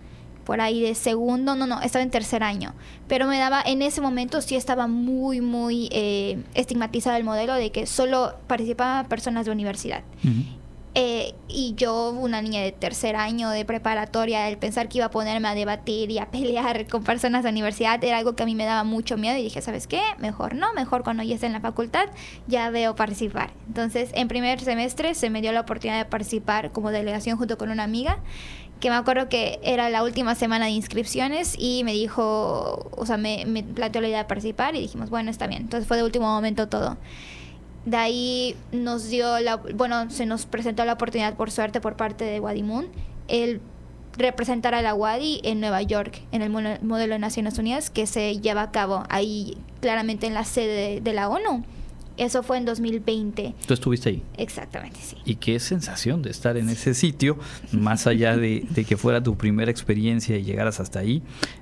Por 0.44 0.62
ahí 0.62 0.80
de 0.80 0.94
segundo, 0.94 1.56
no, 1.56 1.66
no, 1.66 1.82
estaba 1.82 2.04
en 2.04 2.12
tercer 2.12 2.44
año. 2.44 2.76
Pero 3.08 3.26
me 3.26 3.40
daba, 3.40 3.64
en 3.66 3.82
ese 3.82 4.00
momento 4.00 4.42
sí 4.42 4.56
estaba 4.56 4.86
muy, 4.86 5.42
muy 5.42 5.90
eh, 5.92 6.38
estigmatizado 6.54 7.18
el 7.18 7.24
modelo 7.24 7.56
de 7.56 7.72
que 7.72 7.88
solo 7.88 8.36
participaban 8.46 9.08
personas 9.08 9.46
de 9.46 9.52
universidad. 9.52 10.04
Eh, 10.98 11.36
y 11.50 11.76
yo, 11.76 12.12
una 12.12 12.42
niña 12.42 12.62
de 12.62 12.72
tercer 12.72 13.18
año 13.18 13.50
de 13.50 13.66
preparatoria, 13.66 14.48
el 14.48 14.58
pensar 14.58 14.88
que 14.88 15.00
iba 15.00 15.08
a 15.08 15.12
ponerme 15.12 15.50
a 15.50 15.54
debatir 15.54 16.10
y 16.10 16.20
a 16.20 16.26
pelear 16.32 16.88
con 16.88 17.04
personas 17.04 17.44
de 17.44 17.50
universidad 17.50 18.02
era 18.02 18.18
algo 18.18 18.38
que 18.38 18.44
a 18.44 18.46
mí 18.46 18.56
me 18.56 18.64
daba 18.64 18.86
mucho 18.86 19.18
miedo 19.18 19.38
y 19.38 19.44
dije, 19.44 19.62
¿sabes 19.62 19.88
qué? 19.88 20.02
Mejor 20.20 20.56
no, 20.56 20.74
mejor 20.74 21.04
cuando 21.04 21.22
ya 21.22 21.36
esté 21.36 21.48
en 21.48 21.52
la 21.52 21.60
facultad 21.60 22.08
ya 22.48 22.70
veo 22.70 22.96
participar. 22.96 23.52
Entonces, 23.68 24.10
en 24.14 24.30
primer 24.30 24.62
semestre 24.62 25.16
se 25.16 25.30
me 25.30 25.42
dio 25.42 25.52
la 25.52 25.62
oportunidad 25.62 25.98
de 25.98 26.06
participar 26.06 26.72
como 26.72 26.92
delegación 26.92 27.38
junto 27.38 27.58
con 27.58 27.70
una 27.72 27.84
amiga 27.84 28.20
que 28.80 28.90
me 28.90 28.96
acuerdo 28.96 29.28
que 29.28 29.60
era 29.64 29.90
la 29.90 30.02
última 30.04 30.36
semana 30.36 30.66
de 30.66 30.72
inscripciones 30.72 31.56
y 31.58 31.84
me 31.84 31.92
dijo, 31.92 32.90
o 32.96 33.06
sea, 33.06 33.18
me 33.18 33.46
planteó 33.74 34.02
la 34.02 34.08
idea 34.08 34.20
de 34.20 34.26
participar 34.26 34.76
y 34.76 34.80
dijimos, 34.80 35.10
bueno, 35.10 35.30
está 35.30 35.48
bien. 35.48 35.64
Entonces 35.64 35.88
fue 35.88 35.98
de 35.98 36.04
último 36.04 36.28
momento 36.28 36.68
todo. 36.70 36.98
De 37.86 37.98
ahí 37.98 38.56
nos 38.72 39.10
dio 39.10 39.40
la, 39.40 39.58
bueno, 39.58 40.10
se 40.10 40.26
nos 40.26 40.46
presentó 40.46 40.86
la 40.86 40.94
oportunidad 40.94 41.36
por 41.36 41.52
suerte 41.52 41.82
por 41.82 41.96
parte 41.96 42.26
de 42.26 42.40
Wadimun 42.40 42.88
el 43.28 43.62
representar 44.18 44.74
a 44.74 44.82
la 44.82 44.94
Wadi 44.94 45.42
en 45.44 45.60
Nueva 45.60 45.82
York, 45.82 46.22
en 46.32 46.42
el 46.42 46.50
modelo 46.50 47.14
de 47.14 47.20
Naciones 47.20 47.58
Unidas 47.58 47.90
que 47.90 48.08
se 48.08 48.40
lleva 48.40 48.64
a 48.64 48.72
cabo 48.72 49.04
ahí 49.10 49.58
claramente 49.82 50.26
en 50.26 50.34
la 50.34 50.46
sede 50.46 51.02
de, 51.02 51.14
la 51.14 51.30
ONU. 51.30 51.64
Eso 52.18 52.44
fue 52.44 52.58
en 52.58 52.66
2020. 52.66 53.56
¿Tú 53.68 53.74
estuviste 53.74 54.10
ahí? 54.10 54.24
Exactamente, 54.38 55.00
sí. 55.02 55.18
Y 55.26 55.36
qué 55.36 55.60
sensación 55.60 56.22
de 56.22 56.30
estar 56.32 56.56
en 56.58 56.70
ese 56.70 56.94
sitio, 56.94 57.38
más 57.72 58.08
allá 58.08 58.38
de, 58.38 58.66
que 58.88 58.98
fuera 58.98 59.22
tu 59.22 59.36
primera 59.36 59.70
experiencia 59.70 60.38
y 60.38 60.44
llegaras 60.44 60.80
hasta 60.80 61.00
ahí, 61.00 61.22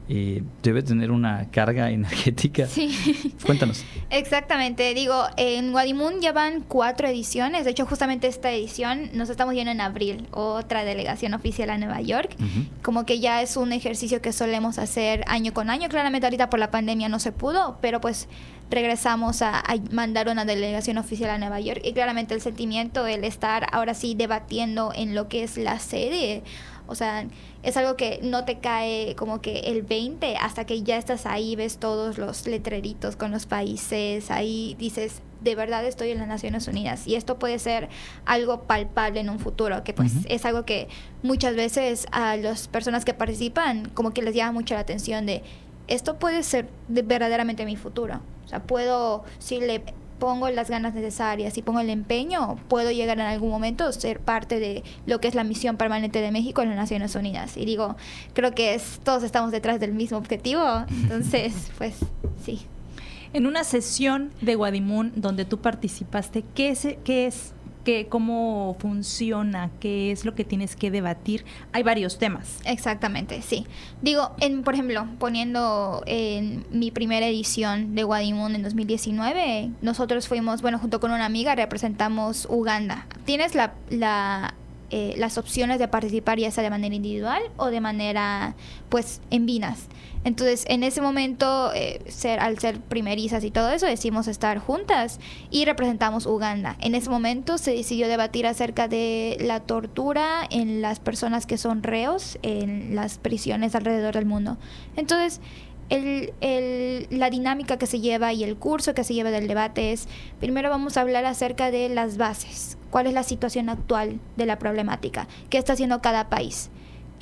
eh, 0.10 0.44
debe 0.62 0.84
tener 0.84 1.12
una 1.12 1.50
carga 1.50 1.90
energética. 1.90 2.68
Sí. 2.68 3.34
Cuéntanos. 3.46 3.84
Exactamente, 4.10 4.94
digo, 4.94 5.26
en 5.38 5.72
Guadimun 5.72 6.22
ya 6.22 6.34
van 6.34 6.62
cuatro 6.62 7.08
ediciones, 7.08 7.66
de 7.66 7.72
hecho 7.72 7.86
justamente 7.86 8.28
esta 8.28 8.52
edición 8.52 9.10
nos 9.14 9.30
estamos 9.30 9.56
yendo 9.56 9.72
en 9.72 9.82
abril, 9.82 10.28
otra 10.32 10.84
delegación 10.84 11.34
oficial 11.34 11.70
a 11.70 11.78
Nueva 11.78 12.02
York, 12.02 12.36
como 12.82 13.06
que 13.06 13.20
ya 13.20 13.42
es 13.42 13.58
un 13.58 13.74
ejercicio 13.74 14.22
que 14.22 14.34
solemos 14.34 14.78
hacer 14.78 15.24
año 15.28 15.54
con 15.54 15.70
año, 15.70 15.90
claramente 15.90 16.28
ahorita 16.28 16.50
por 16.50 16.60
la 16.60 16.72
pandemia 16.72 17.10
no 17.10 17.20
se 17.20 17.32
pudo, 17.32 17.78
pero 17.82 18.02
pues 18.02 18.28
regresamos 18.70 19.42
a, 19.42 19.64
mandar 19.92 20.30
una 20.30 20.46
delegación 20.46 20.98
oficial 20.98 21.30
a 21.30 21.38
Nueva 21.38 21.60
York. 21.60 21.82
Y 21.84 21.94
claramente 21.94 22.34
el 22.34 22.42
sentimiento, 22.42 23.06
el 23.08 23.24
estar 23.24 23.68
ahora 23.72 23.94
sí 23.94 24.16
debatiendo 24.16 24.92
en 24.96 25.16
lo 25.16 25.28
que 25.28 25.44
es 25.44 25.58
la 25.58 25.80
sede, 25.80 26.44
o 26.86 26.96
sea, 26.96 27.26
es 27.64 27.78
algo 27.78 27.96
que 27.96 28.20
no 28.24 28.44
te 28.44 28.60
cae 28.60 29.16
como 29.16 29.42
que 29.42 29.60
el 29.62 29.84
20 29.84 30.36
hasta 30.36 30.66
que 30.66 30.84
ya 30.84 30.98
estás 30.98 31.26
ahí, 31.26 31.56
ves 31.56 31.78
todos 31.78 32.18
los 32.18 32.46
letreritos 32.46 33.16
con 33.16 33.32
los 33.32 33.46
países, 33.46 34.30
ahí 34.30 34.76
dices, 34.78 35.22
de 35.42 35.56
verdad 35.56 35.86
estoy 35.86 36.12
en 36.12 36.20
las 36.20 36.28
Naciones 36.28 36.68
Unidas 36.68 37.08
y 37.08 37.16
esto 37.16 37.40
puede 37.40 37.60
ser 37.60 37.90
algo 38.26 38.64
palpable 38.64 39.22
en 39.22 39.30
un 39.30 39.40
futuro, 39.40 39.84
que 39.84 39.94
pues 39.94 40.14
es 40.28 40.46
algo 40.46 40.66
que 40.66 40.90
muchas 41.22 41.56
veces 41.56 42.06
a 42.12 42.36
las 42.36 42.68
personas 42.68 43.06
que 43.06 43.14
participan 43.14 43.90
como 43.94 44.14
que 44.14 44.22
les 44.22 44.36
llama 44.36 44.52
mucho 44.52 44.74
la 44.74 44.82
atención 44.82 45.26
de 45.26 45.42
esto 45.88 46.18
puede 46.18 46.44
ser 46.44 46.68
verdaderamente 46.88 47.66
mi 47.66 47.76
futuro. 47.76 48.22
Sea, 48.54 48.62
puedo, 48.62 49.24
si 49.40 49.60
le 49.60 49.82
pongo 50.20 50.48
las 50.50 50.70
ganas 50.70 50.94
necesarias 50.94 51.58
y 51.58 51.64
pongo 51.64 51.80
el 51.80 51.90
empeño, 51.90 52.58
puedo 52.68 52.92
llegar 52.92 53.20
en 53.20 53.26
algún 53.26 53.50
momento 53.50 53.86
a 53.86 53.92
ser 53.92 54.20
parte 54.20 54.60
de 54.60 54.84
lo 55.08 55.20
que 55.20 55.28
es 55.28 55.36
la 55.36 55.44
misión 55.44 55.76
permanente 55.76 56.22
de 56.22 56.32
México 56.32 56.62
en 56.62 56.70
las 56.70 56.78
Naciones 56.78 57.16
Unidas. 57.16 57.58
Y 57.58 57.66
digo, 57.66 57.96
creo 58.34 58.54
que 58.54 58.76
es, 58.76 59.00
todos 59.04 59.24
estamos 59.24 59.52
detrás 59.52 59.80
del 59.80 59.94
mismo 59.94 60.20
objetivo, 60.20 60.64
entonces, 60.90 61.72
pues 61.78 61.96
sí. 62.46 62.62
En 63.34 63.48
una 63.48 63.64
sesión 63.64 64.32
de 64.42 64.54
Guadimun 64.54 65.14
donde 65.16 65.46
tú 65.46 65.58
participaste, 65.58 66.44
¿qué 66.54 66.70
es, 66.70 66.88
qué 67.04 67.26
es 67.26 67.54
que, 67.84 68.08
cómo 68.08 68.76
funciona, 68.80 69.70
qué 69.80 70.12
es 70.12 70.26
lo 70.26 70.36
que 70.36 70.44
tienes 70.44 70.76
que 70.76 70.92
debatir. 70.92 71.46
Hay 71.72 71.84
varios 71.84 72.18
temas. 72.18 72.60
Exactamente, 72.66 73.42
sí. 73.42 73.66
Digo, 74.02 74.32
en, 74.40 74.64
por 74.64 74.74
ejemplo, 74.74 75.06
poniendo 75.20 76.04
en 76.06 76.66
mi 76.72 76.92
primera 76.92 77.28
edición 77.28 77.96
de 77.96 78.04
Guadimun 78.04 78.56
en 78.56 78.64
2019, 78.64 79.72
nosotros 79.82 80.28
fuimos, 80.28 80.62
bueno, 80.62 80.80
junto 80.80 81.00
con 81.00 81.12
una 81.12 81.26
amiga 81.26 81.56
representamos 81.56 82.48
Uganda. 82.50 83.08
Tienes 83.26 83.56
la, 83.56 83.74
la 83.90 84.54
eh, 84.96 85.16
las 85.18 85.40
opciones 85.40 85.80
de 85.80 85.88
participar 85.88 86.38
ya 86.38 86.52
sea 86.52 86.64
de 86.64 86.70
manera 86.70 86.94
individual 86.94 87.42
o 87.58 87.72
de 87.72 87.82
manera, 87.82 88.56
pues, 88.90 89.22
en 89.32 89.48
vinas. 89.48 89.88
Entonces, 90.24 90.66
en 90.68 90.84
ese 90.84 91.02
momento, 91.02 91.72
eh, 91.74 92.00
al 92.40 92.60
ser 92.60 92.80
primerizas 92.80 93.44
y 93.44 93.50
todo 93.50 93.72
eso, 93.72 93.88
decidimos 93.88 94.28
estar 94.28 94.60
juntas 94.60 95.20
y 95.50 95.66
representamos 95.66 96.28
Uganda. 96.28 96.78
En 96.80 96.94
ese 96.94 97.10
momento 97.10 97.58
se 97.58 97.74
decidió 97.74 98.08
debatir 98.08 98.46
acerca 98.46 98.88
de 98.88 99.36
la 99.40 99.62
tortura 99.62 100.48
en 100.52 100.84
las 100.84 101.00
personas 101.00 101.48
que 101.48 101.58
son 101.58 101.82
reos 101.82 102.38
en 102.44 102.94
las 102.94 103.18
prisiones 103.18 103.74
alrededor 103.74 104.14
del 104.14 104.28
mundo. 104.28 104.60
Entonces, 104.96 105.42
el, 105.90 106.34
el, 106.42 107.08
la 107.10 107.30
dinámica 107.30 107.78
que 107.78 107.88
se 107.88 108.00
lleva 108.00 108.34
y 108.34 108.44
el 108.44 108.56
curso 108.58 108.94
que 108.94 109.04
se 109.04 109.14
lleva 109.14 109.32
del 109.32 109.48
debate 109.48 109.92
es, 109.92 110.08
primero 110.40 110.70
vamos 110.70 110.98
a 110.98 111.02
hablar 111.02 111.26
acerca 111.26 111.72
de 111.72 111.90
las 111.90 112.18
bases, 112.18 112.78
cuál 112.90 113.08
es 113.08 113.14
la 113.14 113.24
situación 113.24 113.70
actual 113.70 114.20
de 114.36 114.46
la 114.46 114.60
problemática, 114.60 115.28
qué 115.50 115.58
está 115.58 115.74
haciendo 115.74 116.02
cada 116.02 116.30
país 116.30 116.70